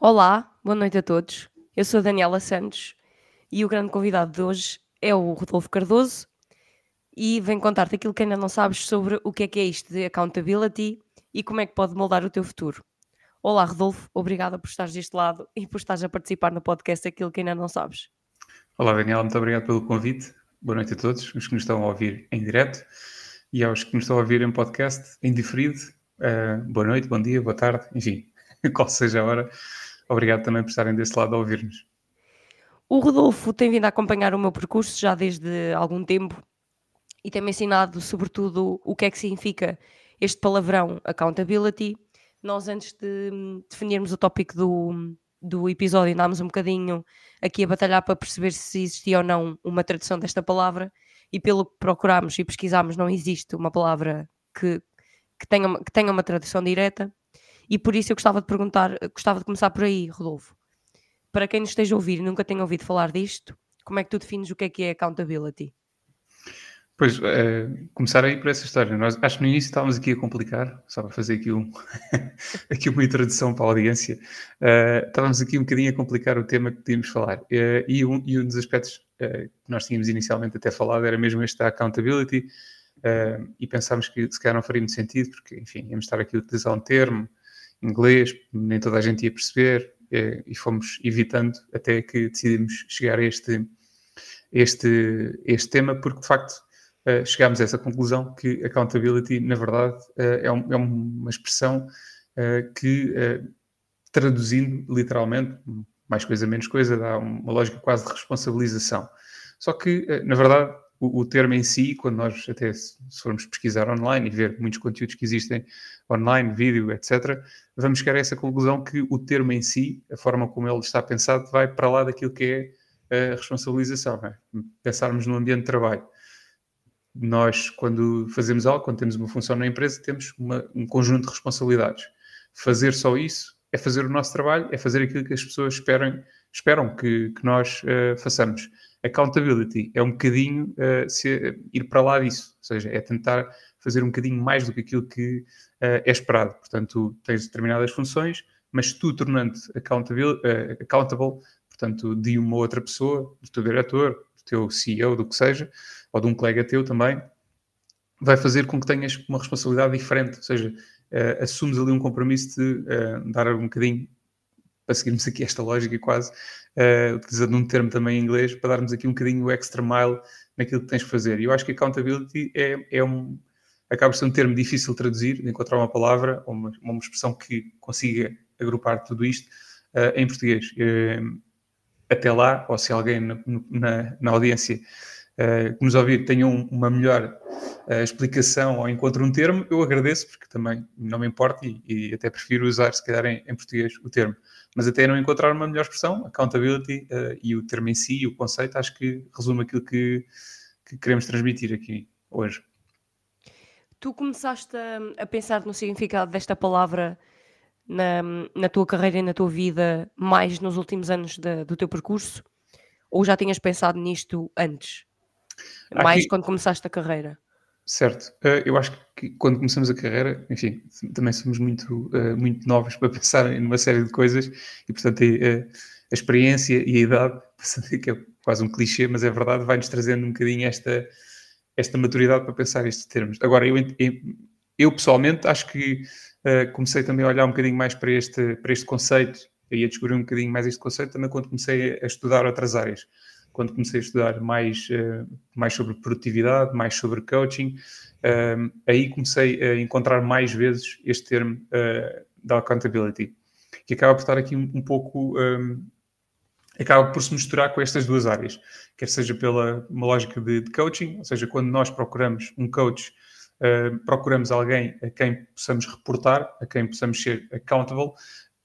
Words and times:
Olá, 0.00 0.56
boa 0.62 0.76
noite 0.76 0.96
a 0.96 1.02
todos. 1.02 1.48
Eu 1.76 1.84
sou 1.84 1.98
a 1.98 2.02
Daniela 2.04 2.38
Santos 2.38 2.94
e 3.50 3.64
o 3.64 3.68
grande 3.68 3.90
convidado 3.90 4.30
de 4.30 4.40
hoje 4.40 4.78
é 5.02 5.12
o 5.12 5.32
Rodolfo 5.32 5.68
Cardoso 5.68 6.24
e 7.16 7.40
vem 7.40 7.58
contar-te 7.58 7.96
aquilo 7.96 8.14
que 8.14 8.22
ainda 8.22 8.36
não 8.36 8.48
sabes 8.48 8.86
sobre 8.86 9.20
o 9.24 9.32
que 9.32 9.42
é 9.42 9.48
que 9.48 9.58
é 9.58 9.64
isto 9.64 9.92
de 9.92 10.04
accountability 10.04 11.00
e 11.34 11.42
como 11.42 11.60
é 11.62 11.66
que 11.66 11.74
pode 11.74 11.96
moldar 11.96 12.24
o 12.24 12.30
teu 12.30 12.44
futuro. 12.44 12.84
Olá, 13.42 13.64
Rodolfo, 13.64 14.08
obrigada 14.14 14.56
por 14.56 14.68
estares 14.68 14.94
deste 14.94 15.16
lado 15.16 15.48
e 15.56 15.66
por 15.66 15.78
estares 15.78 16.04
a 16.04 16.08
participar 16.08 16.52
no 16.52 16.60
podcast 16.60 17.08
Aquilo 17.08 17.32
que 17.32 17.40
ainda 17.40 17.56
não 17.56 17.66
sabes. 17.66 18.08
Olá, 18.78 18.92
Daniela, 18.92 19.24
muito 19.24 19.36
obrigado 19.36 19.66
pelo 19.66 19.84
convite. 19.84 20.32
Boa 20.62 20.76
noite 20.76 20.92
a 20.92 20.96
todos, 20.96 21.34
os 21.34 21.48
que 21.48 21.54
nos 21.54 21.64
estão 21.64 21.82
a 21.82 21.88
ouvir 21.88 22.28
em 22.30 22.44
direto 22.44 22.86
e 23.52 23.64
aos 23.64 23.82
que 23.82 23.94
nos 23.94 24.04
estão 24.04 24.16
a 24.16 24.20
ouvir 24.20 24.42
em 24.42 24.52
podcast, 24.52 25.18
em 25.20 25.34
diferido. 25.34 25.80
Uh, 26.20 26.62
boa 26.72 26.86
noite, 26.86 27.08
bom 27.08 27.20
dia, 27.20 27.42
boa 27.42 27.56
tarde, 27.56 27.84
enfim, 27.96 28.24
qual 28.72 28.88
seja 28.88 29.22
a 29.22 29.24
hora. 29.24 29.50
Obrigado 30.08 30.42
também 30.42 30.62
por 30.62 30.70
estarem 30.70 30.94
desse 30.94 31.18
lado 31.18 31.34
a 31.34 31.38
ouvir-nos. 31.38 31.86
O 32.88 33.00
Rodolfo 33.00 33.52
tem 33.52 33.70
vindo 33.70 33.84
a 33.84 33.88
acompanhar 33.88 34.34
o 34.34 34.38
meu 34.38 34.50
percurso 34.50 34.98
já 34.98 35.14
desde 35.14 35.72
algum 35.74 36.02
tempo 36.02 36.42
e 37.22 37.30
tem-me 37.30 37.50
ensinado, 37.50 38.00
sobretudo, 38.00 38.80
o 38.82 38.96
que 38.96 39.04
é 39.04 39.10
que 39.10 39.18
significa 39.18 39.78
este 40.20 40.40
palavrão 40.40 41.00
accountability. 41.04 41.96
Nós, 42.42 42.68
antes 42.68 42.92
de 42.94 43.30
definirmos 43.68 44.12
o 44.12 44.16
tópico 44.16 44.56
do, 44.56 45.14
do 45.42 45.68
episódio, 45.68 46.14
andámos 46.14 46.40
um 46.40 46.46
bocadinho 46.46 47.04
aqui 47.42 47.64
a 47.64 47.66
batalhar 47.66 48.02
para 48.02 48.16
perceber 48.16 48.52
se 48.52 48.82
existia 48.82 49.18
ou 49.18 49.24
não 49.24 49.58
uma 49.62 49.84
tradução 49.84 50.18
desta 50.18 50.42
palavra 50.42 50.90
e 51.32 51.38
pelo 51.38 51.66
que 51.66 51.76
procurámos 51.78 52.38
e 52.38 52.44
pesquisámos, 52.44 52.96
não 52.96 53.10
existe 53.10 53.54
uma 53.54 53.70
palavra 53.70 54.28
que, 54.58 54.80
que, 55.38 55.46
tenha, 55.46 55.68
que 55.78 55.92
tenha 55.92 56.10
uma 56.10 56.22
tradução 56.22 56.62
direta. 56.62 57.12
E 57.68 57.78
por 57.78 57.94
isso 57.94 58.12
eu 58.12 58.16
gostava 58.16 58.40
de 58.40 58.46
perguntar, 58.46 58.96
gostava 59.12 59.38
de 59.38 59.44
começar 59.44 59.70
por 59.70 59.84
aí, 59.84 60.08
Rodolfo. 60.08 60.56
Para 61.30 61.46
quem 61.46 61.60
nos 61.60 61.70
esteja 61.70 61.94
a 61.94 61.96
ouvir 61.96 62.18
e 62.18 62.22
nunca 62.22 62.44
tenha 62.44 62.62
ouvido 62.62 62.84
falar 62.84 63.12
disto, 63.12 63.56
como 63.84 63.98
é 63.98 64.04
que 64.04 64.10
tu 64.10 64.18
defines 64.18 64.50
o 64.50 64.56
que 64.56 64.64
é 64.64 64.68
que 64.68 64.82
é 64.82 64.90
accountability? 64.90 65.74
Pois, 66.98 67.20
é, 67.22 67.70
começar 67.94 68.24
aí 68.24 68.36
por 68.38 68.48
essa 68.48 68.64
história. 68.64 68.98
Nós, 68.98 69.16
acho 69.22 69.38
que 69.38 69.44
no 69.44 69.48
início 69.48 69.68
estávamos 69.68 69.98
aqui 69.98 70.10
a 70.10 70.16
complicar, 70.16 70.82
só 70.88 71.00
para 71.00 71.12
fazer 71.12 71.34
aqui, 71.34 71.52
um, 71.52 71.70
aqui 72.68 72.88
uma 72.88 73.04
introdução 73.04 73.54
para 73.54 73.66
a 73.66 73.68
audiência. 73.68 74.18
Uh, 74.60 75.06
estávamos 75.06 75.40
aqui 75.40 75.56
um 75.56 75.62
bocadinho 75.62 75.90
a 75.90 75.94
complicar 75.94 76.36
o 76.36 76.42
tema 76.42 76.72
que 76.72 76.78
podíamos 76.78 77.08
falar. 77.08 77.38
Uh, 77.42 77.84
e, 77.86 78.04
um, 78.04 78.20
e 78.26 78.36
um 78.36 78.44
dos 78.44 78.56
aspectos 78.56 78.96
uh, 79.20 79.48
que 79.48 79.70
nós 79.70 79.86
tínhamos 79.86 80.08
inicialmente 80.08 80.56
até 80.56 80.72
falado 80.72 81.06
era 81.06 81.16
mesmo 81.16 81.40
este 81.44 81.58
da 81.58 81.68
accountability. 81.68 82.48
e 83.60 83.66
pensámos 83.68 84.08
que 84.08 84.28
se 84.28 84.40
calhar 84.40 84.56
não 84.56 84.62
faria 84.62 84.82
muito 84.82 84.92
sentido, 84.92 85.30
porque, 85.30 85.54
enfim, 85.54 85.86
íamos 85.88 86.06
estar 86.06 86.18
aqui 86.18 86.34
a 86.34 86.40
utilizar 86.40 86.74
um 86.74 86.80
termo 86.80 87.28
inglês, 87.82 88.34
nem 88.52 88.80
toda 88.80 88.98
a 88.98 89.00
gente 89.00 89.24
ia 89.24 89.30
perceber, 89.30 89.94
e, 90.10 90.42
e 90.46 90.54
fomos 90.54 90.98
evitando 91.04 91.58
até 91.74 92.02
que 92.02 92.28
decidimos 92.28 92.84
chegar 92.88 93.18
a 93.18 93.24
este, 93.24 93.66
este, 94.52 95.38
este 95.44 95.70
tema, 95.70 95.94
porque 95.94 96.20
de 96.20 96.26
facto 96.26 96.52
uh, 97.06 97.24
chegámos 97.24 97.60
a 97.60 97.64
essa 97.64 97.78
conclusão 97.78 98.34
que 98.34 98.64
accountability, 98.64 99.40
na 99.40 99.54
verdade, 99.54 99.96
uh, 100.18 100.22
é, 100.22 100.46
é, 100.46 100.50
uma 100.50 101.30
expressão 101.30 101.86
que, 102.76 103.12
traduzindo 104.12 104.94
literalmente, 104.94 105.58
mais 106.08 106.24
coisa 106.24 106.46
menos 106.46 106.68
coisa, 106.68 106.96
dá 106.96 107.18
uma 107.18 107.52
lógica 107.52 107.80
quase 107.80 108.06
de 108.06 108.12
responsabilização. 108.12 109.08
Só 109.58 109.72
que, 109.72 110.06
na 110.24 110.36
verdade, 110.36 110.72
o, 111.00 111.24
termo 111.24 111.54
em 111.54 111.62
si, 111.62 111.94
quando 111.94 112.16
nós 112.16 112.46
até 112.48 112.72
se 112.72 112.96
formos 113.20 113.46
pesquisar 113.46 113.88
online 113.88 114.28
e 114.28 114.30
ver 114.30 114.58
muitos 114.60 114.78
conteúdos 114.78 115.14
que 115.14 115.24
existem 115.24 115.64
online, 116.10 116.54
vídeo, 116.54 116.90
etc., 116.90 117.40
vamos 117.76 117.98
chegar 117.98 118.16
a 118.16 118.18
essa 118.18 118.36
conclusão 118.36 118.82
que 118.82 119.06
o 119.10 119.18
termo 119.18 119.52
em 119.52 119.62
si, 119.62 120.02
a 120.10 120.16
forma 120.16 120.48
como 120.48 120.68
ele 120.68 120.78
está 120.78 121.02
pensado, 121.02 121.50
vai 121.50 121.68
para 121.68 121.90
lá 121.90 122.04
daquilo 122.04 122.32
que 122.32 122.72
é 123.10 123.32
a 123.32 123.36
responsabilização. 123.36 124.20
É? 124.24 124.34
Pensarmos 124.82 125.26
no 125.26 125.36
ambiente 125.36 125.60
de 125.60 125.66
trabalho 125.66 126.06
nós, 127.20 127.70
quando 127.70 128.28
fazemos 128.28 128.66
algo, 128.66 128.84
quando 128.84 128.98
temos 128.98 129.16
uma 129.16 129.28
função 129.28 129.56
na 129.56 129.66
empresa, 129.66 130.00
temos 130.02 130.32
uma, 130.38 130.64
um 130.74 130.86
conjunto 130.86 131.24
de 131.24 131.30
responsabilidades. 131.30 132.04
Fazer 132.54 132.94
só 132.94 133.16
isso 133.16 133.56
é 133.72 133.78
fazer 133.78 134.04
o 134.04 134.08
nosso 134.08 134.32
trabalho, 134.32 134.68
é 134.72 134.78
fazer 134.78 135.02
aquilo 135.02 135.24
que 135.24 135.34
as 135.34 135.44
pessoas 135.44 135.74
esperam, 135.74 136.96
que, 136.96 137.30
que 137.30 137.44
nós 137.44 137.82
uh, 137.82 138.18
façamos. 138.18 138.70
Accountability 139.04 139.90
é 139.94 140.02
um 140.02 140.12
bocadinho 140.12 140.74
uh, 140.78 141.08
se, 141.08 141.58
ir 141.72 141.84
para 141.84 142.00
lá 142.00 142.18
disso, 142.18 142.54
ou 142.58 142.64
seja, 142.64 142.88
é 142.90 143.00
tentar 143.00 143.48
fazer 143.78 144.02
um 144.02 144.06
bocadinho 144.06 144.42
mais 144.42 144.66
do 144.66 144.72
que 144.72 144.80
aquilo 144.80 145.02
que 145.06 145.38
uh, 145.82 146.02
é 146.04 146.10
esperado. 146.10 146.54
Portanto, 146.54 147.16
tens 147.24 147.46
determinadas 147.46 147.90
funções, 147.90 148.44
mas 148.72 148.92
tu 148.92 149.14
tornando 149.14 149.54
accountable, 149.74 150.40
accountable, 150.80 151.40
portanto, 151.68 152.14
de 152.14 152.38
uma 152.38 152.56
outra 152.56 152.80
pessoa, 152.80 153.36
do 153.40 153.50
teu 153.50 153.62
diretor, 153.62 154.10
do 154.12 154.44
teu 154.44 154.70
CEO, 154.70 155.16
do 155.16 155.24
que 155.24 155.34
seja, 155.34 155.70
ou 156.12 156.20
de 156.20 156.26
um 156.26 156.34
colega 156.34 156.64
teu 156.64 156.84
também, 156.84 157.20
vai 158.20 158.36
fazer 158.36 158.66
com 158.66 158.80
que 158.80 158.86
tenhas 158.86 159.16
uma 159.28 159.38
responsabilidade 159.38 159.96
diferente, 159.96 160.36
ou 160.36 160.42
seja, 160.42 160.74
uh, 161.12 161.42
assumes 161.42 161.78
ali 161.78 161.92
um 161.92 161.98
compromisso 161.98 162.60
de 162.60 162.80
uh, 162.80 163.32
dar 163.32 163.46
um 163.54 163.62
bocadinho, 163.62 164.08
para 164.84 164.94
seguirmos 164.94 165.26
aqui 165.28 165.44
esta 165.44 165.62
lógica 165.62 165.98
quase, 165.98 166.30
uh, 166.30 167.16
utilizando 167.16 167.56
um 167.56 167.66
termo 167.66 167.90
também 167.90 168.18
em 168.18 168.22
inglês, 168.22 168.54
para 168.54 168.70
darmos 168.70 168.92
aqui 168.92 169.06
um 169.06 169.10
bocadinho 169.10 169.44
o 169.44 169.50
extra 169.50 169.82
mile 169.82 170.20
naquilo 170.56 170.80
que 170.80 170.86
tens 170.88 171.04
que 171.04 171.10
fazer. 171.10 171.38
E 171.40 171.44
eu 171.44 171.52
acho 171.52 171.64
que 171.64 171.72
accountability 171.72 172.50
é, 172.54 172.86
é 172.90 173.04
um, 173.04 173.38
acaba 173.90 174.12
ser 174.12 174.24
um 174.24 174.30
termo 174.30 174.54
difícil 174.54 174.92
de 174.92 174.98
traduzir, 174.98 175.42
de 175.42 175.48
encontrar 175.48 175.78
uma 175.78 175.88
palavra 175.88 176.42
ou 176.46 176.54
uma, 176.54 176.72
uma 176.82 176.98
expressão 176.98 177.34
que 177.34 177.72
consiga 177.80 178.36
agrupar 178.60 179.04
tudo 179.04 179.24
isto 179.24 179.48
uh, 179.94 180.12
em 180.14 180.26
português. 180.26 180.70
Uh, 180.72 181.40
até 182.10 182.32
lá, 182.32 182.66
ou 182.68 182.78
se 182.78 182.92
alguém 182.92 183.20
na, 183.20 183.38
na, 183.70 184.16
na 184.20 184.30
audiência 184.30 184.76
uh, 184.76 185.76
que 185.78 185.84
nos 185.84 185.94
ouvir 185.94 186.24
tenham 186.24 186.66
uma 186.70 186.90
melhor 186.90 187.38
explicação 188.02 188.80
ou 188.80 188.88
encontre 188.88 189.22
um 189.22 189.32
termo, 189.32 189.66
eu 189.70 189.82
agradeço, 189.82 190.28
porque 190.28 190.46
também 190.46 190.86
não 190.96 191.18
me 191.18 191.26
importa 191.26 191.66
e, 191.66 191.82
e 191.86 192.14
até 192.14 192.28
prefiro 192.28 192.66
usar, 192.66 192.92
se 192.92 193.02
calhar, 193.02 193.24
em, 193.24 193.42
em, 193.46 193.56
português 193.56 193.94
o 194.04 194.10
termo. 194.10 194.36
Mas 194.76 194.86
até 194.86 195.06
não 195.06 195.18
encontrar 195.18 195.52
uma 195.52 195.66
melhor 195.66 195.82
expressão, 195.82 196.26
accountability 196.26 197.08
e 197.42 197.56
o 197.56 197.66
termo 197.66 197.88
em 197.88 197.94
si, 197.94 198.26
o 198.26 198.34
conceito, 198.36 198.76
acho 198.76 198.94
que 198.94 199.26
resume 199.34 199.62
aquilo 199.62 199.82
que, 199.82 200.22
que 200.84 200.98
queremos 200.98 201.24
transmitir 201.24 201.72
aqui 201.72 202.06
hoje. 202.30 202.62
Tu 204.00 204.14
começaste 204.14 204.76
a, 204.76 205.22
a 205.22 205.26
pensar 205.26 205.64
no 205.64 205.74
significado 205.74 206.30
desta 206.30 206.54
palavra 206.54 207.18
na, 207.86 208.22
na, 208.54 208.68
tua 208.68 208.86
carreira 208.86 209.18
e 209.18 209.22
na 209.22 209.34
tua 209.34 209.48
vida 209.48 210.10
mais 210.14 210.60
nos 210.60 210.76
últimos 210.76 211.10
anos 211.10 211.36
de, 211.38 211.64
do 211.64 211.76
teu 211.76 211.88
percurso? 211.88 212.44
Ou 213.10 213.24
já 213.24 213.36
tinhas 213.36 213.58
pensado 213.58 213.98
nisto 213.98 214.50
antes? 214.56 215.08
mais 215.94 216.20
Aqui, 216.20 216.28
quando 216.28 216.44
começaste 216.44 216.86
a 216.86 216.90
carreira. 216.90 217.38
Certo. 217.84 218.32
Uh, 218.44 218.62
eu 218.66 218.76
acho 218.76 218.92
que 219.16 219.30
quando 219.30 219.56
começamos 219.56 219.88
a 219.88 219.94
carreira, 219.94 220.46
enfim, 220.50 220.82
também 221.14 221.32
somos 221.32 221.58
muito, 221.58 222.10
uh, 222.14 222.36
muito 222.36 222.68
novos 222.68 222.96
para 222.96 223.08
pensar 223.10 223.50
em 223.52 223.64
uma 223.64 223.78
série 223.78 224.04
de 224.04 224.10
coisas 224.10 224.46
e, 224.88 224.92
portanto, 224.92 225.22
uh, 225.22 225.66
a 226.10 226.14
experiência 226.14 226.82
e 226.86 226.96
a 226.96 227.00
idade, 227.00 227.40
que 228.02 228.10
é 228.10 228.16
quase 228.44 228.62
um 228.62 228.68
clichê, 228.68 229.08
mas 229.08 229.24
é 229.24 229.30
verdade, 229.30 229.64
vai-nos 229.64 229.88
trazendo 229.88 230.26
um 230.26 230.32
bocadinho 230.32 230.66
esta, 230.66 231.08
esta 231.78 231.96
maturidade 231.96 232.44
para 232.44 232.52
pensar 232.52 232.86
estes 232.86 233.06
termos. 233.06 233.38
Agora, 233.40 233.66
eu, 233.66 233.76
eu 234.76 234.92
pessoalmente 234.92 235.46
acho 235.46 235.70
que 235.70 236.02
comecei 236.72 237.02
também 237.02 237.24
a 237.24 237.28
olhar 237.28 237.44
um 237.44 237.48
bocadinho 237.48 237.76
mais 237.76 237.94
para 237.94 238.10
este, 238.10 238.56
para 238.56 238.72
este 238.72 238.84
conceito 238.86 239.38
e 239.70 239.84
a 239.84 239.88
descobrir 239.88 240.14
um 240.14 240.20
bocadinho 240.20 240.50
mais 240.50 240.66
este 240.66 240.80
conceito 240.80 241.12
também 241.12 241.28
quando 241.28 241.48
comecei 241.48 241.98
a 242.02 242.06
estudar 242.06 242.46
outras 242.46 242.74
áreas 242.74 243.06
quando 243.58 243.72
comecei 243.72 243.98
a 243.98 244.02
estudar 244.02 244.40
mais, 244.40 244.88
uh, 244.90 245.26
mais 245.56 245.74
sobre 245.74 245.94
produtividade, 245.94 246.72
mais 246.76 246.94
sobre 246.94 247.22
coaching, 247.22 247.74
uh, 248.22 248.72
aí 248.86 249.08
comecei 249.10 249.60
a 249.60 249.80
encontrar 249.80 250.22
mais 250.22 250.52
vezes 250.52 250.96
este 251.04 251.28
termo 251.28 251.56
uh, 251.56 252.24
da 252.40 252.58
accountability, 252.58 253.34
que 253.84 253.94
acaba 253.94 254.14
por 254.14 254.20
estar 254.20 254.38
aqui 254.38 254.54
um, 254.54 254.70
um 254.74 254.80
pouco. 254.80 255.34
Acaba 256.78 257.10
por 257.10 257.22
se 257.22 257.32
misturar 257.32 257.74
com 257.74 257.80
estas 257.80 258.06
duas 258.06 258.26
áreas, 258.26 258.60
quer 258.96 259.08
seja 259.08 259.34
pela 259.34 259.86
uma 259.90 260.06
lógica 260.06 260.40
de, 260.40 260.60
de 260.60 260.70
coaching, 260.70 261.18
ou 261.18 261.24
seja, 261.24 261.46
quando 261.46 261.68
nós 261.68 261.90
procuramos 261.90 262.52
um 262.56 262.70
coach, 262.70 263.12
procuramos 264.06 264.52
alguém 264.52 264.96
a 265.02 265.10
quem 265.10 265.44
possamos 265.46 265.86
reportar, 265.86 266.48
a 266.60 266.66
quem 266.66 266.86
possamos 266.86 267.20
ser 267.20 267.48
accountable, 267.52 268.12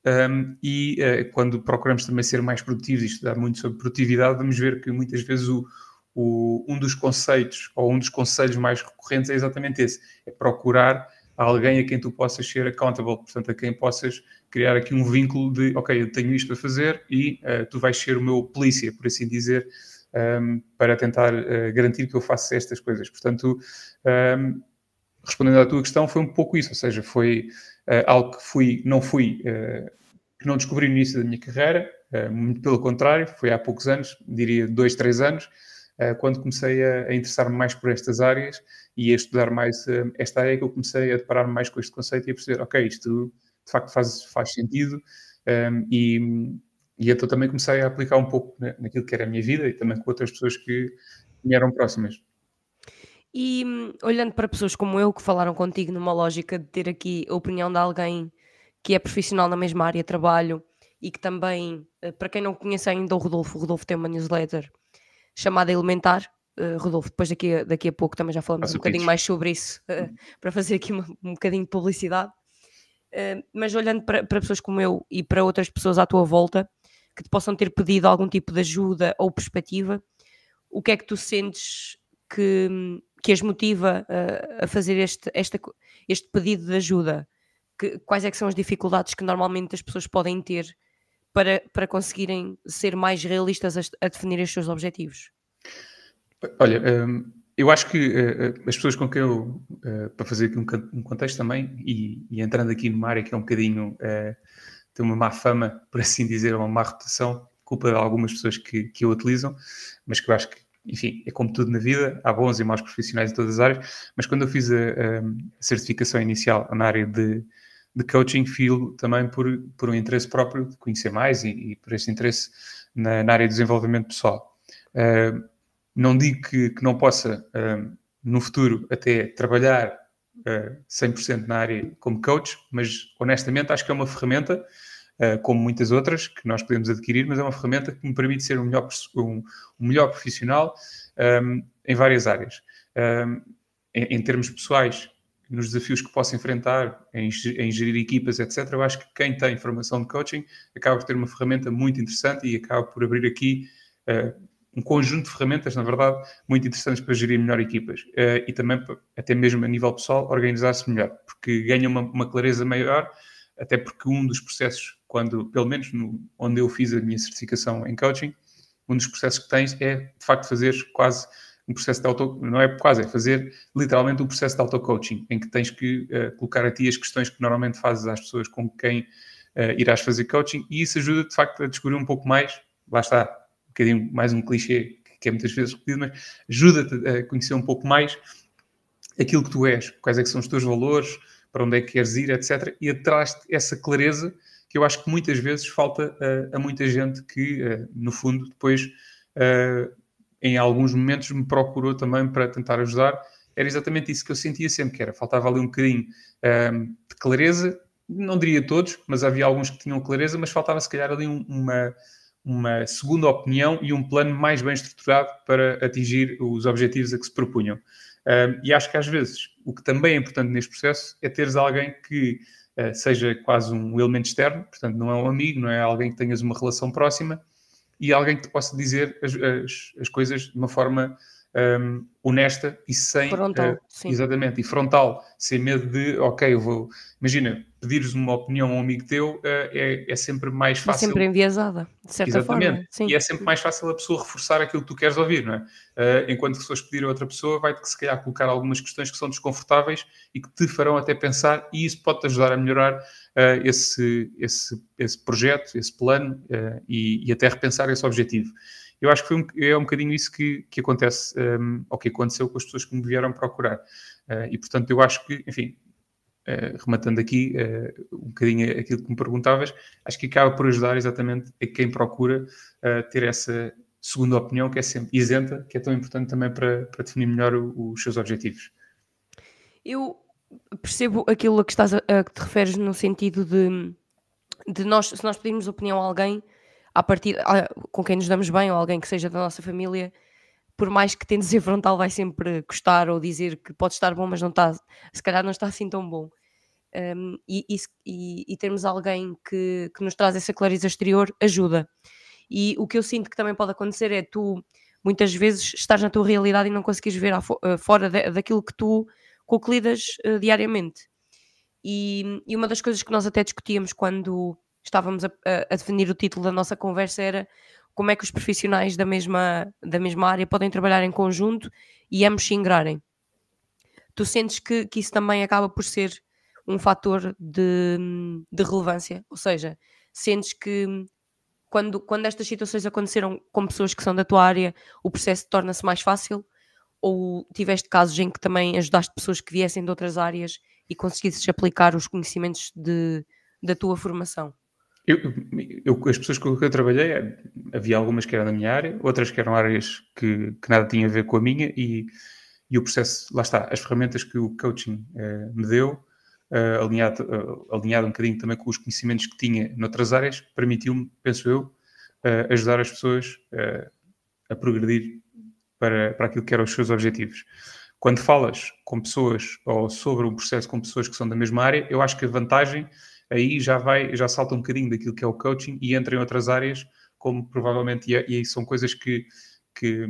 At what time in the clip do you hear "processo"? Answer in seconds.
171.74-172.02, 174.28-174.56, 220.70-221.18, 335.10-335.48, 352.84-353.36, 370.34-370.70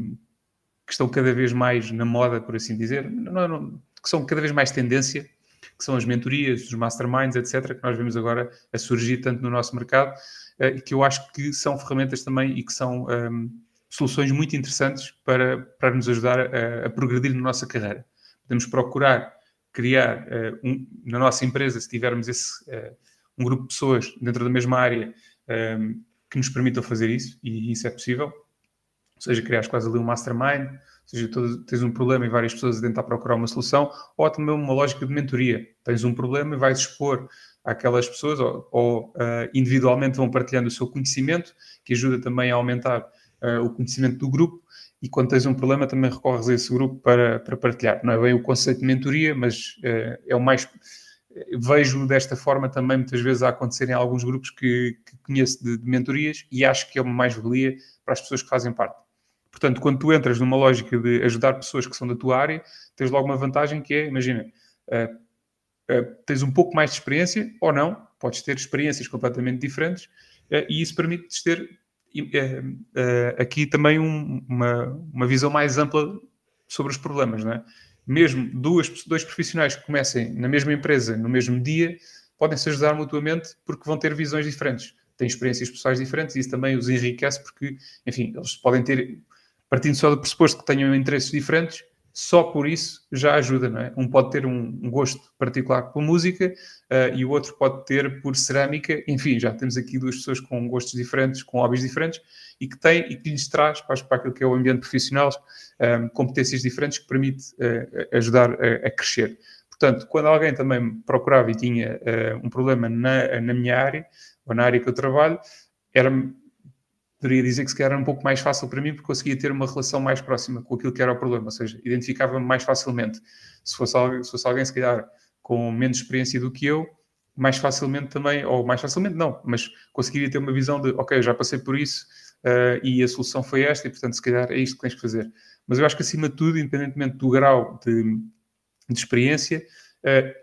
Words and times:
que, 0.86 0.92
estão 0.92 1.08
cada 1.08 1.34
vez 1.34 1.54
mais 1.54 1.90
na 1.92 2.04
moda, 2.04 2.42
por 2.42 2.56
assim 2.56 2.78
dizer, 2.78 3.10
não, 3.10 3.48
não, 3.48 3.82
que 4.02 4.10
são 4.10 4.26
cada 4.26 4.42
vez 4.42 4.52
mais 4.52 4.72
tendência, 4.72 5.24
que 5.24 5.84
são 5.84 5.96
as 5.96 6.04
mentorias, 6.04 6.66
os 6.66 6.74
masterminds, 6.74 7.36
etc., 7.38 7.76
que 7.76 7.84
nós 7.84 7.98
vemos 7.98 8.18
agora 8.18 8.52
a 8.74 8.78
surgir 8.78 9.18
tanto 9.18 9.42
no 9.42 9.50
nosso 9.50 9.74
mercado, 9.74 10.14
uh, 10.60 10.84
que 10.84 10.94
eu 10.94 11.02
acho 11.02 11.32
que 11.32 11.54
são 11.54 11.78
ferramentas 11.78 12.24
também 12.24 12.58
e 12.58 12.64
que 12.64 12.74
são 12.74 13.06
um, 13.06 13.12
ehm, 13.12 13.50
soluções 13.90 14.32
muito 14.32 14.56
interessantes 14.56 15.12
para, 15.24 15.62
para 15.80 15.96
nos 15.96 16.10
ajudar 16.10 16.40
a, 16.40 16.88
a 16.88 16.90
progredir 16.90 17.34
na 17.34 17.42
nossa 17.42 17.66
carreira. 17.66 18.06
Podemos 18.42 18.66
procurar 18.66 19.34
criar 19.74 20.28
uh, 20.28 20.60
um, 20.64 20.88
na 21.04 21.18
nossa 21.18 21.44
empresa, 21.44 21.82
se 21.82 21.90
tivermos 21.90 22.28
esse, 22.28 22.64
uh, 22.70 22.96
um 23.38 23.44
grupo 23.44 23.64
de 23.64 23.70
pessoas 23.70 24.14
dentro 24.22 24.44
da 24.44 24.50
mesma 24.50 24.78
área 24.80 25.14
um, 25.48 25.54
ehm, 25.54 25.94
que 26.30 26.38
nos 26.38 26.50
permitam 26.50 26.82
fazer 26.82 27.10
isso, 27.10 27.38
e 27.44 27.72
isso 27.72 27.88
é 27.88 27.92
possível. 27.92 28.26
Ou 28.28 29.22
seja, 29.22 29.42
criar 29.42 29.68
quase 29.68 29.88
ali 29.88 30.00
um 30.00 30.04
mastermind, 30.04 30.68
ou 30.68 30.80
seja, 31.06 31.30
tens 31.68 31.84
um 31.84 31.92
problema 31.92 32.26
e 32.26 32.30
várias 32.30 32.54
pessoas 32.54 32.80
a 32.80 32.82
tentar 32.82 33.04
procurar 33.04 33.36
uma 33.36 33.48
solução, 33.48 33.92
ou 34.18 34.30
também 34.30 34.54
uma 34.54 34.74
lógica 34.74 35.06
de 35.06 35.14
mentoria. 35.14 35.66
Tens 35.84 36.04
um 36.04 36.14
problema 36.14 36.56
e 36.56 36.58
vais 36.58 36.80
expor 36.80 37.28
àquelas 37.64 38.08
pessoas, 38.08 38.40
ou, 38.40 38.68
ou 38.72 39.10
uh, 39.10 39.50
individualmente 39.54 40.18
vão 40.18 40.30
partilhando 40.30 40.68
o 40.68 40.72
seu 40.72 40.88
conhecimento, 40.88 41.54
que 41.86 41.94
ajuda 41.94 42.20
também 42.20 42.52
a 42.52 42.56
aumentar 42.56 43.02
uh, 43.42 43.64
o 43.64 43.70
conhecimento 43.70 44.18
do 44.18 44.30
grupo, 44.30 44.64
e 45.02 45.10
quando 45.10 45.30
tens 45.30 45.46
um 45.46 45.54
problema 45.54 45.86
também 45.86 46.10
recorres 46.10 46.48
a 46.48 46.54
esse 46.54 46.74
grupo 46.74 46.96
para, 46.96 47.40
para 47.40 47.58
partilhar. 47.58 48.00
Não 48.04 48.14
é 48.14 48.18
bem 48.18 48.34
o 48.34 48.42
conceito 48.42 48.80
de 48.80 48.86
mentoria, 48.86 49.36
mas 49.36 49.76
uh, 49.80 50.18
é 50.28 50.36
o 50.36 50.40
mais. 50.40 50.68
Vejo 51.60 52.06
desta 52.06 52.36
forma 52.36 52.70
também 52.70 52.98
muitas 52.98 53.20
vezes 53.22 53.42
a 53.42 53.50
acontecer 53.50 53.90
em 53.90 53.94
alguns 53.94 54.24
grupos 54.24 54.52
que, 54.52 54.98
que 55.06 55.18
conheço 55.24 55.64
de, 55.64 55.78
de, 55.78 55.90
mentorias 55.90 56.46
e 56.52 56.64
acho 56.64 56.92
que 56.92 57.00
é 57.00 57.02
uma 57.02 57.14
mais-valia 57.14 57.76
para 58.06 58.14
as 58.14 58.22
pessoas 58.22 58.44
que 58.44 58.50
fazem 58.50 58.72
parte. 58.72 58.96
Portanto, 59.52 59.82
quando 59.82 60.00
tu 60.00 60.14
entras 60.14 60.40
numa 60.40 60.58
lógica 60.58 60.98
de 60.98 61.24
ajudar 61.24 61.54
pessoas 61.54 61.88
que 61.88 61.96
são 61.96 62.08
da 62.08 62.16
tua 62.16 62.38
área, 62.38 62.64
tens 62.96 63.10
logo 63.10 63.26
uma 63.26 63.38
vantagem 63.38 63.82
que 63.82 63.94
é, 63.94 64.08
imagina, 64.08 64.46
uh, 64.88 65.94
uh, 65.96 66.16
tens 66.26 66.44
um 66.44 66.52
pouco 66.52 66.76
mais 66.76 66.92
de 66.92 66.98
experiência 66.98 67.52
ou 67.62 67.72
não, 67.72 68.08
podes 68.20 68.42
ter 68.42 68.56
experiências 68.56 69.08
completamente 69.08 69.60
diferentes 69.60 70.06
uh, 70.06 70.66
e 70.70 70.82
isso 70.82 70.96
permite-te 70.96 71.44
ter 71.44 71.80
aqui 73.40 73.66
também 73.66 73.98
um, 73.98 74.46
uma, 74.48 74.86
uma 75.12 75.26
visão 75.26 75.50
mais 75.50 75.80
ampla 75.80 76.20
sobre 76.68 76.92
os 76.92 76.98
problemas, 76.98 77.44
não 77.44 77.54
é? 77.54 77.64
Mesmo 78.06 78.50
duas, 78.54 79.04
dois 79.06 79.24
profissionais 79.24 79.76
que 79.76 79.86
comecem 79.86 80.34
na 80.34 80.48
mesma 80.48 80.74
empresa, 80.74 81.16
no 81.16 81.30
mesmo 81.30 81.60
dia, 81.62 81.98
podem 82.38 82.58
se 82.58 82.70
ajudar 82.70 82.94
mutuamente 82.94 83.56
porque 83.66 83.84
vão 83.86 83.98
ter 83.98 84.14
visões 84.14 84.46
diferentes, 84.46 84.94
têm 85.16 85.28
experiências 85.28 85.70
pessoais 85.70 86.00
diferentes 86.00 86.36
e 86.36 86.40
isso 86.40 86.50
também 86.50 86.76
os 86.76 86.90
enriquece 86.90 87.42
porque, 87.42 87.78
enfim, 88.06 88.34
eles 88.36 88.56
podem 88.58 88.84
ter, 88.84 89.20
partindo 89.70 89.96
só 89.96 90.10
do 90.10 90.20
pressuposto 90.20 90.60
que 90.60 90.66
tenham 90.66 90.94
interesses 90.94 91.32
diferentes, 91.32 91.84
só 92.14 92.44
por 92.44 92.68
isso 92.68 93.02
já 93.12 93.34
ajuda, 93.34 93.68
não 93.68 93.82
é? 93.82 93.92
Um 93.98 94.08
pode 94.08 94.30
ter 94.30 94.46
um, 94.46 94.72
gosto 94.92 95.34
particular 95.36 95.92
por 95.92 96.04
música 96.04 96.54
uh, 96.92 97.16
e 97.16 97.26
o 97.26 97.32
outro 97.32 97.58
pode 97.58 97.84
ter 97.86 98.22
por 98.22 98.36
cerâmica. 98.36 99.04
Enfim, 99.08 99.40
já 99.40 99.52
temos 99.52 99.76
aqui 99.78 99.98
duas 99.98 100.18
pessoas 100.18 100.40
com 100.40 100.68
gostos 100.68 100.94
diferentes, 100.94 101.42
com 101.42 101.58
hobbies 101.58 101.82
diferentes 101.82 102.22
e 102.62 102.68
que 102.68 102.80
têm 102.80 103.12
e 103.12 103.18
que 103.18 103.32
lhes 103.32 103.50
traz 103.50 103.82
para, 103.82 104.00
para 104.04 104.18
aquilo 104.18 104.34
que 104.34 104.44
é 104.44 104.48
o 104.48 104.54
ambiente 104.54 104.82
profissional 104.82 105.30
um, 105.30 105.86
eh, 105.86 106.10
competências 106.14 106.62
diferentes 106.62 107.00
que 107.00 107.08
permite 107.08 107.56
uh, 107.56 108.16
ajudar 108.16 108.52
a, 108.52 108.88
a, 108.88 108.92
crescer. 108.92 109.40
Portanto, 109.68 110.06
quando 110.08 110.28
alguém 110.28 110.54
também 110.54 111.02
procurava 111.02 111.50
e 111.50 111.56
tinha 111.56 111.96
uh, 111.96 112.46
um 112.46 112.50
problema 112.50 112.88
na, 112.88 113.42
na 113.42 113.54
minha 113.56 113.76
área 113.76 114.06
ou 114.46 114.54
na 114.54 114.66
área 114.66 114.80
que 114.80 114.88
eu 114.88 114.94
trabalho, 114.94 115.40
era 115.92 116.12
poderia 117.24 117.42
dizer 117.42 117.64
que 117.64 117.72
se 117.72 117.78
calhar 117.78 117.94
era 117.94 118.02
um 118.02 118.04
pouco 118.04 118.22
mais 118.22 118.42
fácil 118.42 118.68
para 118.68 118.82
mim 118.82 118.94
porque 118.94 119.08
conseguia 119.08 119.40
ter 119.40 119.50
uma 119.50 119.66
relação 119.66 120.02
mais 120.02 120.20
próxima 120.20 120.62
com 120.62 120.76
aquilo 120.76 120.92
que 120.92 121.02
era 121.02 121.14
o 121.14 121.16
problema, 121.16 121.46
ou 121.46 121.52
seja, 121.52 121.80
identificava-me 121.86 122.46
mais 122.46 122.64
facilmente. 122.64 123.22
Se 123.64 123.78
fosse, 123.78 123.96
alguém, 123.96 124.22
se 124.22 124.30
fosse 124.30 124.46
alguém, 124.46 124.66
se 124.66 124.74
calhar, 124.74 125.08
com 125.42 125.72
menos 125.72 125.98
experiência 125.98 126.38
do 126.38 126.52
que 126.52 126.66
eu, 126.66 126.86
mais 127.34 127.56
facilmente 127.56 128.10
também, 128.10 128.46
ou 128.46 128.66
mais 128.66 128.82
facilmente 128.82 129.16
não, 129.16 129.42
mas 129.46 129.70
conseguiria 129.94 130.30
ter 130.30 130.38
uma 130.38 130.52
visão 130.52 130.82
de, 130.82 130.90
ok, 130.90 131.22
já 131.22 131.34
passei 131.34 131.60
por 131.60 131.80
isso 131.80 132.06
uh, 132.44 132.86
e 132.86 133.02
a 133.02 133.08
solução 133.08 133.42
foi 133.42 133.62
esta 133.62 133.88
e, 133.88 133.92
portanto, 133.92 134.16
se 134.16 134.22
calhar 134.22 134.52
é 134.52 134.58
isto 134.58 134.76
que 134.76 134.82
tens 134.82 134.94
que 134.94 135.02
fazer. 135.02 135.32
Mas 135.66 135.80
eu 135.80 135.86
acho 135.86 135.96
que, 135.96 136.04
acima 136.04 136.28
de 136.28 136.36
tudo, 136.36 136.60
independentemente 136.60 137.16
do 137.16 137.30
grau 137.30 137.80
de, 137.86 138.04
de 138.90 139.00
experiência, 139.00 139.66
uh, 140.04 140.34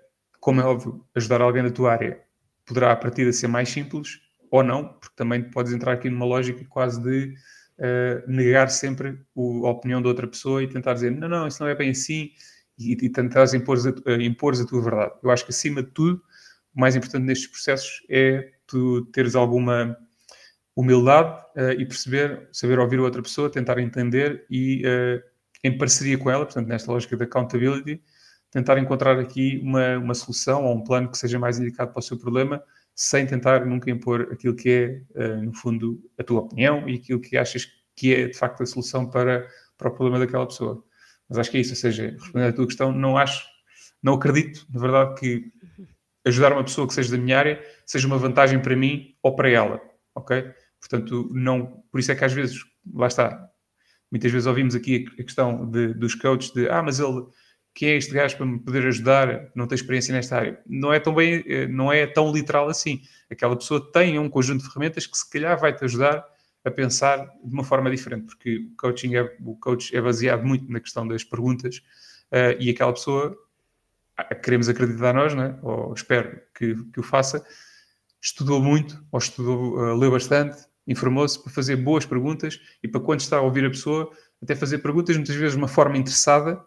como 0.41 0.63
é 0.63 0.65
óbvio, 0.65 1.07
ajudar 1.15 1.43
alguém 1.43 1.63
da 1.63 1.71
tua 1.71 1.93
área 1.93 2.19
poderá, 2.65 2.93
a 2.93 2.97
partir 2.97 3.27
de 3.27 3.35
ser 3.35 3.49
mais 3.49 3.69
simples, 3.69 4.19
ou 4.50 4.62
não, 4.62 4.85
porque 4.85 5.14
também 5.16 5.42
podes 5.42 5.73
entrar 5.73 5.92
aqui 5.92 6.11
numa 6.11 6.26
lógica 6.26 6.64
quase 6.69 7.00
de 7.00 7.35
uh, 7.78 8.30
negar 8.30 8.69
sempre 8.71 9.19
o, 9.35 9.66
a 9.66 9.71
opinião 9.71 10.02
de 10.02 10.09
outra 10.09 10.26
pessoa 10.26 10.62
e 10.62 10.69
tentar 10.69 10.95
dizer 10.95 11.12
não, 11.12 11.28
não, 11.28 11.47
isso 11.47 11.62
não 11.62 11.71
é 11.71 11.75
bem 11.75 11.90
assim 11.90 12.30
e, 12.78 12.97
e 13.00 13.57
impor 13.57 13.78
a, 13.78 14.11
uh, 14.11 14.21
impor 14.21 14.54
a 14.61 14.66
tua 14.66 14.83
verdade. 14.83 15.12
Eu 15.23 15.30
acho 15.30 15.45
que 15.45 15.50
acima 15.50 15.83
de 15.83 15.90
tudo, 15.90 16.23
o 16.75 16.80
mais 16.80 16.97
importante 16.97 17.25
nestes 17.25 17.49
processos 17.49 18.04
é 18.09 18.52
tu 18.66 19.04
teres 19.07 19.35
alguma 19.35 19.97
humildade 20.75 21.40
uh, 21.57 21.73
e 21.78 21.87
perceber, 21.87 22.49
saber 22.52 22.78
ouvir 22.78 22.99
a 22.99 23.02
outra 23.02 23.23
pessoa, 23.23 23.50
tentar 23.50 23.78
entender 23.78 24.45
e 24.50 24.83
em 25.62 25.76
parceria 25.76 26.16
com 26.16 26.30
ela, 26.30 26.47
portanto, 26.47 26.69
nesta 26.69 26.90
lógica 26.90 27.14
de 27.14 27.25
accountability, 27.25 28.02
tentar 28.50 28.78
encontrar 28.78 29.19
aqui 29.19 29.61
uma, 29.62 29.99
uma 29.99 30.14
solução 30.14 30.64
ou 30.64 30.75
um 30.75 30.83
plano 30.83 31.11
que 31.11 31.19
seja 31.19 31.38
mais 31.38 31.59
indicado 31.59 31.92
para 31.92 32.00
o 32.00 32.02
seu 32.02 32.19
problema 32.19 32.62
sem 33.02 33.25
tentar 33.25 33.64
nunca 33.64 33.90
impor 33.90 34.28
aquilo 34.30 34.54
que 34.54 34.69
é, 34.69 35.02
uh, 35.19 35.42
no 35.42 35.54
fundo, 35.54 35.99
a 36.19 36.23
tua 36.23 36.40
opinião 36.40 36.87
e 36.87 36.97
aquilo 36.97 37.19
que 37.19 37.35
achas 37.35 37.66
que 37.97 38.14
é, 38.14 38.28
de 38.28 38.37
facto, 38.37 38.62
a 38.62 38.66
solução 38.66 39.09
para, 39.09 39.49
para 39.78 39.88
o 39.88 39.90
problema 39.90 40.19
daquela 40.19 40.47
pessoa. 40.47 40.85
Mas 41.26 41.38
acho 41.38 41.50
que 41.50 41.57
é 41.57 41.61
isso, 41.62 41.73
ou 41.73 41.76
seja, 41.76 42.11
respondendo 42.11 42.50
à 42.50 42.52
tua 42.52 42.66
questão, 42.66 42.92
não 42.92 43.16
acho, 43.16 43.42
não 44.02 44.12
acredito, 44.12 44.66
na 44.71 44.78
verdade, 44.78 45.19
que 45.19 45.50
ajudar 46.26 46.52
uma 46.52 46.62
pessoa 46.62 46.87
que 46.87 46.92
seja 46.92 47.12
da 47.12 47.16
minha 47.16 47.38
área 47.38 47.64
seja 47.87 48.07
uma 48.07 48.19
vantagem 48.19 48.61
para 48.61 48.76
mim 48.76 49.16
ou 49.23 49.35
para 49.35 49.49
ela, 49.49 49.80
ok? 50.14 50.52
Portanto, 50.78 51.30
não, 51.33 51.83
por 51.90 52.00
isso 52.00 52.12
é 52.12 52.14
que 52.14 52.25
às 52.26 52.35
vezes, 52.35 52.61
lá 52.92 53.07
está, 53.07 53.49
muitas 54.11 54.30
vezes 54.30 54.47
ouvimos 54.47 54.75
aqui 54.75 55.07
a 55.19 55.23
questão 55.23 55.71
de, 55.71 55.95
dos 55.95 56.14
coaches 56.14 56.52
de, 56.52 56.69
ah, 56.69 56.83
mas 56.83 57.00
ele 57.00 57.25
quem 57.75 57.91
é 57.91 57.97
este 57.97 58.12
gajo 58.12 58.37
para 58.37 58.47
me 58.47 58.59
poder 58.59 58.87
ajudar, 58.87 59.50
não 59.55 59.67
tem 59.67 59.77
experiência 59.77 60.15
nesta 60.15 60.37
área. 60.37 60.61
Não 60.67 60.93
é 60.93 60.99
tão 60.99 61.15
bem, 61.15 61.45
eh, 61.47 61.67
não 61.67 61.93
é 61.93 62.07
tão 62.07 62.33
literal 62.33 62.69
assim. 62.69 63.03
Aquela 63.31 63.57
pessoa 63.57 63.91
tem 63.93 64.19
um 64.19 64.29
conjunto 64.29 64.62
de 64.62 64.69
ferramentas 64.69 65.07
que 65.07 65.17
se 65.17 65.29
calhar 65.31 65.59
vai 65.59 65.75
te 65.75 65.85
ajudar 65.85 66.25
a 66.65 66.71
pensar 66.71 67.27
de 67.43 67.55
uma 67.55 67.65
forma 67.65 67.91
diferente, 67.91 68.27
porque 68.27 68.59
o 68.59 68.77
coaching 68.77 69.15
é, 69.17 69.37
o 69.45 69.57
coach 69.57 69.97
é 69.97 70.00
baseado 70.00 70.45
muito 70.45 70.71
na 70.71 70.81
questão 70.81 71.07
das 71.09 71.25
perguntas 71.25 71.79
uh, 72.31 72.61
e 72.61 72.69
aquela 72.69 72.93
pessoa, 72.93 73.35
queremos 74.43 74.69
acreditar 74.69 75.15
nós, 75.15 75.35
né? 75.35 75.59
ou 75.62 75.95
espero 75.95 76.39
que, 76.55 76.75
que 76.93 77.00
o 77.00 77.03
faça, 77.03 77.43
estudou 78.21 78.61
muito, 78.61 79.03
ou 79.11 79.19
estudou, 79.19 79.79
uh, 79.79 79.97
leu 79.97 80.11
bastante, 80.11 80.59
informou-se 80.87 81.43
para 81.43 81.50
fazer 81.50 81.77
boas 81.77 82.05
perguntas 82.05 82.61
e 82.83 82.89
para 82.89 83.00
quando 83.00 83.21
está 83.21 83.39
a 83.39 83.41
ouvir 83.41 83.65
a 83.65 83.71
pessoa, 83.71 84.11
até 84.43 84.55
fazer 84.55 84.79
perguntas 84.79 85.17
muitas 85.17 85.37
vezes 85.37 85.53
de 85.53 85.59
uma 85.59 85.69
forma 85.69 85.97
interessada 85.97 86.62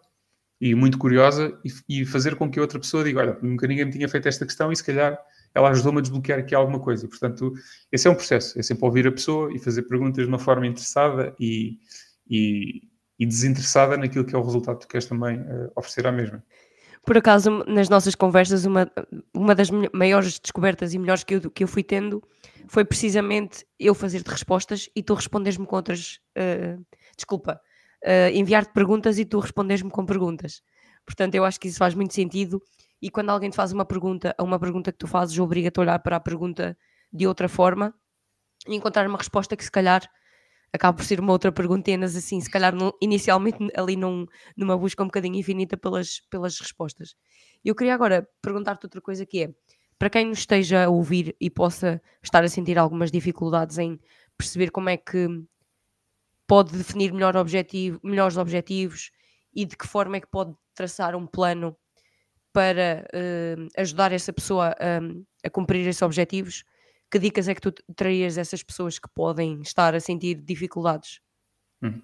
e 0.64 0.74
muito 0.74 0.96
curiosa 0.96 1.52
e, 1.62 2.00
e, 2.00 2.06
fazer 2.06 2.36
com 2.36 2.50
que 2.50 2.58
outra 2.58 2.78
pessoa 2.78 3.04
diga, 3.04 3.20
olha, 3.20 3.38
nunca 3.42 3.66
ninguém 3.66 3.84
me 3.84 3.90
tinha 3.90 4.08
feito 4.08 4.26
esta 4.26 4.46
questão 4.46 4.72
e 4.72 4.76
se 4.76 4.82
calhar 4.82 5.18
ela 5.54 5.68
ajudou-me 5.68 5.98
a 5.98 6.00
desbloquear 6.00 6.38
aqui 6.38 6.54
alguma 6.54 6.80
coisa. 6.80 7.06
Portanto, 7.06 7.52
esse 7.92 8.08
é 8.08 8.10
um 8.10 8.14
processo, 8.14 8.58
é 8.58 8.62
sempre 8.62 8.82
ouvir 8.86 9.06
a 9.06 9.12
pessoa 9.12 9.54
e 9.54 9.58
fazer 9.58 9.82
perguntas 9.82 10.24
de 10.24 10.28
uma 10.28 10.38
forma 10.38 10.66
interessada 10.66 11.36
e, 11.38 11.78
e, 12.26 12.80
e 13.18 13.26
desinteressada 13.26 13.98
naquilo 13.98 14.24
que 14.24 14.34
é 14.34 14.38
o 14.38 14.42
resultado 14.42 14.78
que 14.78 14.86
tu 14.86 14.88
queres 14.88 15.06
também 15.06 15.38
uh, 15.38 15.70
oferecer 15.76 16.06
à 16.06 16.12
mesma. 16.12 16.42
Por 17.04 17.18
acaso, 17.18 17.62
nas 17.68 17.90
nossas 17.90 18.14
conversas, 18.14 18.64
uma, 18.64 18.90
uma 19.34 19.54
das 19.54 19.68
maiores 19.92 20.38
descobertas 20.38 20.94
e 20.94 20.98
melhores 20.98 21.24
que 21.24 21.34
eu, 21.34 21.50
que 21.50 21.62
eu 21.62 21.68
fui 21.68 21.82
tendo 21.82 22.22
foi 22.68 22.86
precisamente 22.86 23.66
eu 23.78 23.94
fazer-te 23.94 24.30
respostas 24.30 24.88
e 24.96 25.02
tu 25.02 25.12
respondes-me 25.12 25.66
com 25.66 25.76
outras. 25.76 26.20
Uh, 26.34 26.82
desculpa, 27.14 27.60
uh, 28.04 28.30
enviar-te 28.32 28.72
perguntas 28.72 29.18
e 29.18 29.24
tu 29.24 29.38
respondes-me 29.38 29.90
com 29.90 30.04
perguntas. 30.04 30.62
Portanto, 31.04 31.34
eu 31.34 31.44
acho 31.44 31.58
que 31.58 31.68
isso 31.68 31.78
faz 31.78 31.94
muito 31.94 32.14
sentido. 32.14 32.62
E 33.00 33.10
quando 33.10 33.30
alguém 33.30 33.50
te 33.50 33.56
faz 33.56 33.72
uma 33.72 33.84
pergunta, 33.84 34.34
a 34.38 34.42
uma 34.42 34.58
pergunta 34.58 34.92
que 34.92 34.98
tu 34.98 35.06
fazes, 35.06 35.38
obriga-te 35.38 35.78
a 35.78 35.82
olhar 35.82 35.98
para 35.98 36.16
a 36.16 36.20
pergunta 36.20 36.76
de 37.12 37.26
outra 37.26 37.48
forma 37.48 37.94
e 38.66 38.74
encontrar 38.74 39.06
uma 39.06 39.18
resposta 39.18 39.56
que 39.56 39.64
se 39.64 39.70
calhar 39.70 40.08
acaba 40.72 40.96
por 40.96 41.04
ser 41.04 41.20
uma 41.20 41.32
outra 41.32 41.52
pergunta, 41.52 41.90
assim, 42.04 42.40
se 42.40 42.50
calhar 42.50 42.74
inicialmente 43.00 43.58
ali 43.76 43.94
num, 43.94 44.26
numa 44.56 44.76
busca 44.76 45.02
um 45.02 45.06
bocadinho 45.06 45.36
infinita 45.36 45.76
pelas, 45.76 46.20
pelas 46.28 46.58
respostas. 46.58 47.14
Eu 47.64 47.76
queria 47.76 47.94
agora 47.94 48.28
perguntar-te 48.42 48.84
outra 48.84 49.00
coisa 49.00 49.24
que 49.24 49.44
é, 49.44 49.54
para 49.98 50.10
quem 50.10 50.26
nos 50.26 50.40
esteja 50.40 50.84
a 50.84 50.88
ouvir 50.88 51.36
e 51.40 51.48
possa 51.48 52.02
estar 52.20 52.42
a 52.42 52.48
sentir 52.48 52.76
algumas 52.76 53.12
dificuldades 53.12 53.78
em 53.78 54.00
perceber 54.36 54.70
como 54.70 54.88
é 54.88 54.96
que 54.96 55.28
pode 56.46 56.76
definir 56.76 57.12
melhor 57.12 57.36
objetivo, 57.36 58.00
melhores 58.02 58.36
objetivos 58.36 59.10
e 59.54 59.64
de 59.64 59.76
que 59.76 59.86
forma 59.86 60.16
é 60.16 60.20
que 60.20 60.26
pode 60.26 60.54
traçar 60.74 61.14
um 61.14 61.26
plano 61.26 61.76
para 62.52 63.06
uh, 63.12 63.68
ajudar 63.76 64.12
essa 64.12 64.32
pessoa 64.32 64.74
a, 64.78 65.46
a 65.46 65.50
cumprir 65.50 65.86
esses 65.86 66.02
objetivos, 66.02 66.64
que 67.10 67.18
dicas 67.18 67.48
é 67.48 67.54
que 67.54 67.60
tu 67.60 67.72
trarias 67.96 68.38
essas 68.38 68.62
pessoas 68.62 68.98
que 68.98 69.08
podem 69.12 69.60
estar 69.60 69.94
a 69.94 70.00
sentir 70.00 70.36
dificuldades? 70.36 71.20
Hum. 71.82 72.00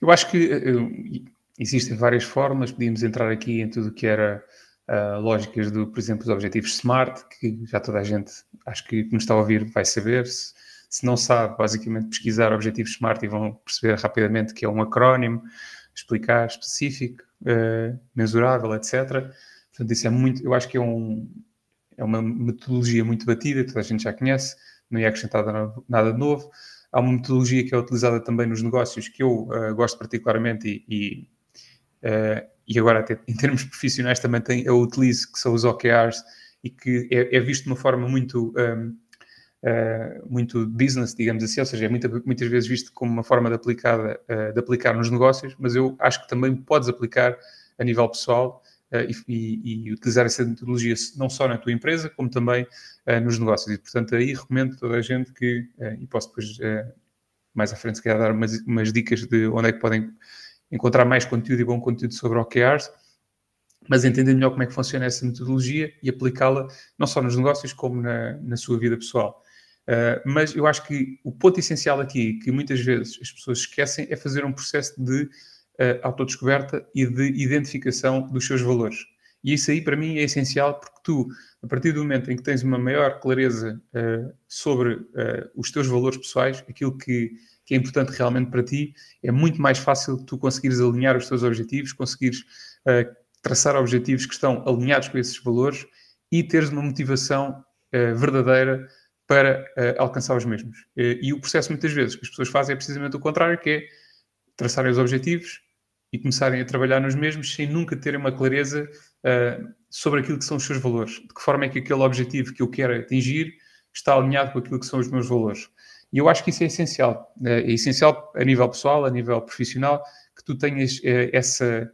Eu 0.00 0.10
acho 0.10 0.30
que 0.30 0.52
uh, 0.52 1.24
existem 1.58 1.96
várias 1.96 2.24
formas, 2.24 2.72
podíamos 2.72 3.02
entrar 3.02 3.30
aqui 3.30 3.60
em 3.60 3.70
tudo 3.70 3.92
que 3.92 4.06
era 4.06 4.44
uh, 4.88 5.20
lógicas 5.20 5.70
do, 5.70 5.86
por 5.86 5.98
exemplo, 5.98 6.24
os 6.24 6.30
objetivos 6.30 6.76
SMART, 6.76 7.22
que 7.40 7.64
já 7.66 7.80
toda 7.80 7.98
a 7.98 8.04
gente, 8.04 8.32
acho 8.66 8.86
que 8.86 9.04
nos 9.04 9.22
está 9.22 9.34
a 9.34 9.38
ouvir, 9.38 9.64
vai 9.70 9.84
saber. 9.84 10.26
Se, 10.26 10.54
se 10.94 11.04
não 11.04 11.16
sabe, 11.16 11.58
basicamente 11.58 12.06
pesquisar 12.06 12.52
objetivos 12.52 12.92
SMART 12.92 13.20
e 13.24 13.26
vão 13.26 13.52
perceber 13.64 13.98
rapidamente 13.98 14.54
que 14.54 14.64
é 14.64 14.68
um 14.68 14.80
acrónimo, 14.80 15.42
explicar 15.92 16.46
específico, 16.46 17.20
uh, 17.42 17.98
mensurável, 18.14 18.72
etc. 18.76 19.10
Portanto, 19.70 19.90
isso 19.90 20.06
é 20.06 20.10
muito, 20.10 20.44
eu 20.44 20.54
acho 20.54 20.68
que 20.68 20.76
é, 20.76 20.80
um, 20.80 21.28
é 21.96 22.04
uma 22.04 22.22
metodologia 22.22 23.04
muito 23.04 23.26
batida, 23.26 23.66
toda 23.66 23.80
a 23.80 23.82
gente 23.82 24.04
já 24.04 24.12
conhece, 24.12 24.54
não 24.88 25.00
ia 25.00 25.08
acrescentar 25.08 25.44
nada 25.88 26.12
de 26.12 26.18
novo. 26.18 26.48
Há 26.92 27.00
uma 27.00 27.12
metodologia 27.12 27.66
que 27.66 27.74
é 27.74 27.76
utilizada 27.78 28.20
também 28.20 28.46
nos 28.46 28.62
negócios 28.62 29.08
que 29.08 29.20
eu 29.20 29.48
uh, 29.48 29.74
gosto 29.74 29.98
particularmente 29.98 30.84
e, 30.86 31.28
e 32.02 32.08
uh, 32.08 32.54
e 32.68 32.78
agora 32.78 33.00
até 33.00 33.18
em 33.26 33.34
termos 33.34 33.64
profissionais 33.66 34.20
também 34.20 34.40
tem, 34.40 34.62
eu 34.62 34.78
utilizo, 34.80 35.32
que 35.32 35.40
são 35.40 35.54
os 35.54 35.64
OKRs, 35.64 36.22
e 36.64 36.70
que 36.70 37.08
é, 37.12 37.36
é 37.36 37.40
visto 37.40 37.64
de 37.64 37.70
uma 37.70 37.76
forma 37.76 38.08
muito, 38.08 38.54
um, 38.56 38.96
eh, 39.66 40.20
muito 40.28 40.66
business, 40.66 41.14
digamos 41.14 41.42
assim, 41.42 41.58
ou 41.58 41.64
seja, 41.64 41.86
é 41.86 41.88
muita, 41.88 42.06
muitas 42.26 42.46
vezes 42.48 42.68
visto 42.68 42.92
como 42.92 43.10
uma 43.10 43.24
forma 43.24 43.48
de, 43.48 43.56
aplicada, 43.56 44.20
uh, 44.28 44.52
de 44.52 44.60
aplicar 44.60 44.92
nos 44.92 45.10
negócios, 45.10 45.56
mas 45.58 45.74
eu 45.74 45.96
acho 46.00 46.20
que 46.20 46.28
também 46.28 46.54
podes 46.54 46.86
aplicar 46.86 47.38
a 47.78 47.82
nível 47.82 48.06
pessoal 48.06 48.62
uh, 48.92 49.10
e, 49.26 49.86
e, 49.86 49.92
utilizar 49.94 50.26
essa 50.26 50.44
metodologia 50.44 50.94
não 51.16 51.30
só 51.30 51.48
na 51.48 51.56
tua 51.56 51.72
empresa, 51.72 52.10
como 52.10 52.28
também 52.28 52.66
nos 53.22 53.38
negócios. 53.38 53.74
E, 53.74 53.78
portanto, 53.78 54.14
aí 54.14 54.34
recomendo 54.34 54.76
toda 54.76 54.96
a 54.96 55.00
gente 55.00 55.32
que, 55.32 55.66
e 55.98 56.06
posso 56.06 56.28
depois, 56.28 56.58
mais 57.54 57.72
à 57.72 57.76
frente, 57.76 57.96
se 57.96 58.04
calhar, 58.04 58.18
dar 58.18 58.32
umas, 58.32 58.60
umas 58.66 58.92
dicas 58.92 59.26
de 59.26 59.46
onde 59.46 59.68
é 59.68 59.72
que 59.72 59.78
podem 59.78 60.10
encontrar 60.70 61.06
mais 61.06 61.24
conteúdo 61.24 61.60
e 61.60 61.64
bom 61.64 61.80
conteúdo 61.80 62.12
sobre 62.12 62.38
OKRs, 62.38 62.90
mas 63.88 64.04
entender 64.04 64.34
melhor 64.34 64.50
como 64.50 64.62
é 64.62 64.66
que 64.66 64.74
funciona 64.74 65.06
essa 65.06 65.24
metodologia 65.24 65.92
e 66.02 66.10
aplicá-la 66.10 66.66
não 66.98 67.06
só 67.06 67.22
nos 67.22 67.36
negócios 67.36 67.72
como 67.72 68.02
na, 68.02 68.34
na 68.38 68.56
sua 68.56 68.78
vida 68.78 68.96
pessoal. 68.96 69.42
Uh, 69.88 70.20
mas 70.24 70.54
eu 70.56 70.66
acho 70.66 70.86
que 70.86 71.18
o 71.22 71.30
ponto 71.30 71.60
essencial 71.60 72.00
aqui, 72.00 72.38
que 72.38 72.50
muitas 72.50 72.80
vezes 72.80 73.18
as 73.20 73.30
pessoas 73.30 73.58
esquecem, 73.58 74.06
é 74.08 74.16
fazer 74.16 74.44
um 74.44 74.52
processo 74.52 74.94
de 75.02 75.24
uh, 75.24 76.00
autodescoberta 76.02 76.86
e 76.94 77.06
de 77.06 77.42
identificação 77.42 78.26
dos 78.28 78.46
seus 78.46 78.62
valores. 78.62 78.96
E 79.42 79.52
isso 79.52 79.70
aí 79.70 79.82
para 79.82 79.94
mim 79.94 80.16
é 80.16 80.22
essencial 80.22 80.80
porque 80.80 81.00
tu, 81.04 81.28
a 81.62 81.66
partir 81.66 81.92
do 81.92 82.00
momento 82.00 82.32
em 82.32 82.36
que 82.36 82.42
tens 82.42 82.62
uma 82.62 82.78
maior 82.78 83.20
clareza 83.20 83.78
uh, 83.94 84.32
sobre 84.48 85.06
os 85.54 85.70
teus 85.70 85.86
valores 85.86 86.16
pessoais, 86.16 86.64
aquilo 86.68 86.96
que 86.96 87.32
que 87.66 87.72
é 87.72 87.78
importante 87.78 88.10
realmente 88.10 88.50
para 88.50 88.62
ti, 88.62 88.92
é 89.22 89.32
muito 89.32 89.58
mais 89.58 89.78
fácil 89.78 90.18
tu 90.18 90.36
conseguires 90.36 90.82
alinhar 90.82 91.16
os 91.16 91.26
teus 91.26 91.42
objetivos, 91.42 91.94
conseguires 91.94 92.44
traçar 93.40 93.74
objetivos 93.74 94.26
que 94.26 94.34
estão 94.34 94.62
alinhados 94.68 95.08
com 95.08 95.16
esses 95.16 95.42
valores 95.42 95.86
e 96.30 96.42
teres 96.42 96.68
uma 96.68 96.82
motivação 96.82 97.64
verdadeira 97.90 98.86
para 99.34 99.64
uh, 99.76 100.00
alcançar 100.02 100.36
os 100.36 100.44
mesmos. 100.44 100.86
e 100.96 101.32
o 101.32 101.40
processo, 101.40 101.72
muitas 101.72 101.92
vezes, 101.92 102.14
que 102.14 102.22
as 102.22 102.28
pessoas 102.28 102.48
fazem 102.48 102.74
é 102.74 102.76
precisamente 102.76 103.16
o 103.16 103.18
contrário, 103.18 103.58
que 103.58 103.70
é 103.70 103.82
traçarem 104.56 104.92
os 104.92 104.98
objetivos 104.98 105.60
e 106.12 106.18
começarem 106.18 106.60
a 106.60 106.64
trabalhar 106.64 107.00
nos 107.00 107.16
mesmos 107.16 107.52
sem 107.52 107.66
nunca 107.66 107.96
terem 107.96 108.20
uma 108.20 108.30
clareza 108.30 108.88
sobre 109.90 110.20
aquilo 110.20 110.38
que 110.38 110.44
são 110.44 110.58
os 110.58 110.64
seus 110.64 110.78
valores. 110.78 111.14
De 111.14 111.34
que 111.34 111.42
forma 111.42 111.64
é 111.64 111.68
que 111.68 111.80
aquele 111.80 112.02
objetivo 112.02 112.54
que 112.54 112.62
eu 112.62 112.70
quero 112.70 112.94
atingir 112.94 113.52
está 113.92 114.14
alinhado 114.14 114.52
com 114.52 114.60
aquilo 114.60 114.78
que 114.78 114.86
são 114.86 115.00
os 115.00 115.10
meus 115.10 115.28
valores. 115.28 115.68
E 116.14 116.18
eu 116.18 116.28
acho 116.28 116.44
que 116.44 116.50
isso 116.50 116.62
é 116.62 116.66
essencial. 116.66 117.34
É, 117.44 117.72
essencial 117.72 118.32
a 118.36 118.44
nível 118.44 118.68
pessoal, 118.68 119.04
a 119.04 119.10
nível 119.10 119.42
profissional, 119.42 120.00
que 120.36 120.44
tu 120.44 120.56
tenhas 120.56 120.98
uh, 120.98 121.30
essa. 121.32 121.90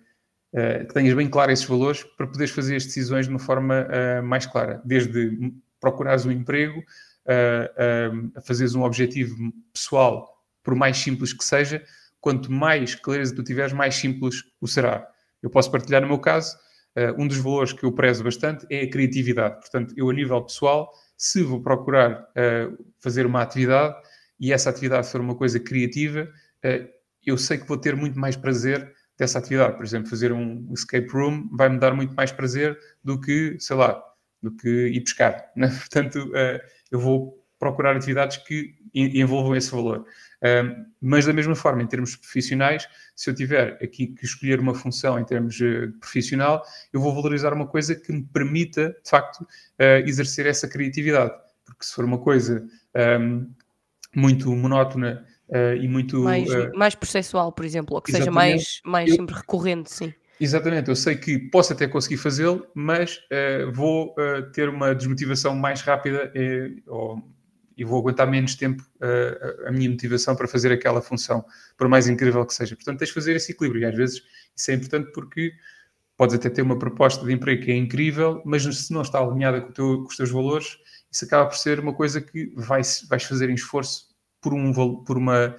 Uh, 0.53 0.87
que 0.87 0.93
tenhas 0.93 1.15
bem 1.15 1.31
claro 1.31 1.51
esses 1.53 1.65
valores 1.65 2.05
para 2.19 2.27
poderes 2.27 2.51
fazer 2.53 2.77
as 2.77 2.85
decisões 2.85 3.27
de 3.27 3.31
uma 3.31 3.39
forma 3.39 3.87
uh, 3.87 4.23
mais 4.23 4.45
clara. 4.45 4.83
Desde 4.85 5.53
procurares 5.81 6.27
um 6.27 6.31
emprego, 6.31 6.83
a 7.27 8.41
fazeres 8.41 8.75
um 8.75 8.83
objetivo 8.83 9.37
pessoal, 9.73 10.29
por 10.63 10.75
mais 10.75 10.97
simples 10.99 11.33
que 11.33 11.45
seja, 11.45 11.83
quanto 12.21 12.51
mais 12.51 12.95
clareza 12.95 13.35
tu 13.35 13.43
tiveres, 13.43 13.73
mais 13.73 13.95
simples 13.95 14.45
o 14.61 14.67
será. 14.67 15.07
Eu 15.43 15.51
posso 15.51 15.71
partilhar 15.71 16.03
no 16.03 16.09
meu 16.09 16.19
caso, 16.19 16.57
um 17.17 17.27
dos 17.27 17.39
valores 17.39 17.73
que 17.73 17.85
eu 17.85 17.93
prezo 17.93 18.25
bastante 18.25 18.67
é 18.69 18.83
a 18.83 18.91
criatividade. 18.91 19.61
Portanto, 19.61 19.95
eu 19.97 20.11
a 20.11 20.13
nível 20.13 20.43
pessoal, 20.43 20.93
se 21.17 21.43
vou 21.43 21.63
procurar 21.63 22.27
fazer 23.01 23.25
uma 23.27 23.43
atividade, 23.43 23.95
e 24.41 24.53
essa 24.53 24.71
atividade 24.71 25.07
for 25.07 25.21
uma 25.21 25.35
coisa 25.35 25.61
criativa, 25.61 26.27
eh, 26.63 26.89
eu 27.25 27.37
sei 27.37 27.59
que 27.59 27.69
vou 27.69 27.77
ter 27.77 27.95
muito 27.95 28.19
mais 28.19 28.37
prazer 28.37 28.91
dessa 29.19 29.39
atividade. 29.39 29.77
Por 29.77 29.85
exemplo, 29.85 30.09
fazer 30.09 30.33
um 30.33 30.73
escape 30.73 31.09
room 31.13 31.47
vai-me 31.55 31.79
dar 31.79 31.95
muito 31.95 32.15
mais 32.15 32.33
prazer 32.33 32.79
do 33.05 33.21
que, 33.21 33.57
sei 33.61 33.77
lá, 33.77 34.03
do 34.43 34.51
que 34.51 34.69
ir 34.69 35.01
pescar. 35.01 35.51
Né? 35.57 35.69
Portanto, 35.69 36.31
eh, 36.35 36.61
eu 36.91 36.99
vou 36.99 37.39
procurar 37.59 37.97
atividades 37.97 38.39
que 38.39 38.75
envolvam 38.95 39.55
esse 39.55 39.71
valor. 39.71 40.07
mas 41.01 41.27
da 41.27 41.33
mesma 41.33 41.55
forma, 41.55 41.83
em 41.83 41.87
termos 41.87 42.17
profissionais, 42.17 42.89
se 43.15 43.29
eu 43.29 43.35
tiver 43.35 43.79
aqui 43.83 44.07
que 44.07 44.25
escolher 44.25 44.59
uma 44.59 44.75
função 44.75 45.19
em 45.19 45.25
termos 45.25 45.61
eh, 45.61 45.89
profissional, 46.01 46.63
eu 46.93 47.01
vou 47.01 47.15
valorizar 47.15 47.53
uma 47.53 47.67
coisa 47.67 47.95
que 47.95 48.11
me 48.11 48.23
permita, 48.23 48.97
de 49.05 49.11
facto, 49.11 49.47
exercer 50.07 50.47
essa 50.47 50.67
criatividade. 50.67 51.33
Porque 51.65 51.85
se 51.85 51.95
for 51.95 52.05
uma 52.05 52.19
coisa 52.19 52.67
muito 54.15 54.55
monótona 54.55 55.25
uh, 55.51 55.77
e 55.77 55.89
muito. 55.89 56.21
Mais, 56.21 56.49
uh, 56.49 56.71
mais 56.75 56.95
processual, 56.95 57.53
por 57.53 57.65
exemplo, 57.65 57.95
ou 57.95 58.03
que 58.03 58.13
seja 58.13 58.31
mais, 58.31 58.81
mais 58.85 59.11
eu, 59.11 59.17
sempre 59.17 59.35
recorrente, 59.35 59.93
sim. 59.93 60.13
Exatamente, 60.41 60.89
eu 60.89 60.97
sei 60.97 61.17
que 61.17 61.39
posso 61.39 61.75
até 61.75 61.87
conseguir 61.87 62.17
fazê-lo, 62.17 62.67
mas 62.75 63.19
uh, 63.19 63.71
vou 63.73 64.15
ter 64.55 64.71
uma 64.71 64.95
desmotivação 64.95 65.55
mais 65.55 65.83
rápida 65.83 66.33
e, 66.35 66.83
ou, 66.87 67.23
e 67.77 67.85
vou 67.85 68.01
aguentar 68.01 68.29
menos 68.29 68.55
tempo 68.55 68.83
a 69.67 69.71
minha 69.71 69.91
motivação 69.91 70.35
para 70.35 70.49
fazer 70.49 70.73
aquela 70.73 71.03
função, 71.03 71.45
por 71.77 71.89
mais 71.89 72.09
incrível 72.09 72.45
que 72.47 72.55
seja. 72.55 72.75
Portanto, 72.75 72.99
tens 72.99 73.09
de 73.09 73.15
fazer 73.15 73.37
esse 73.37 73.53
equilíbrio 73.53 73.83
e 73.83 73.85
às 73.85 73.95
vezes 73.95 74.23
isso 74.57 74.71
é 74.71 74.75
importante 74.75 75.13
porque 75.13 75.53
podes 76.21 76.35
até 76.35 76.51
ter 76.51 76.61
uma 76.61 76.79
proposta 76.79 77.25
de 77.25 77.33
emprego 77.33 77.65
que 77.65 77.71
é 77.71 77.77
incrível, 77.77 78.43
mas 78.45 78.63
se 78.63 78.93
não 78.93 79.01
está 79.01 79.19
alinhada 79.19 79.63
com, 79.63 79.73
teu, 79.73 80.03
com 80.03 80.09
os 80.09 80.17
teus 80.19 80.31
valores, 80.31 80.77
isso 81.11 81.25
acaba 81.25 81.49
por 81.49 81.57
ser 81.57 81.81
uma 81.81 81.95
coisa 81.95 82.21
que 82.21 82.53
vais, 82.55 83.07
vais 83.09 83.25
fazer 83.25 83.49
em 83.49 83.55
esforço 83.55 84.09
por 84.39 84.53
um, 84.53 85.03
por 85.03 85.17
uma, 85.17 85.57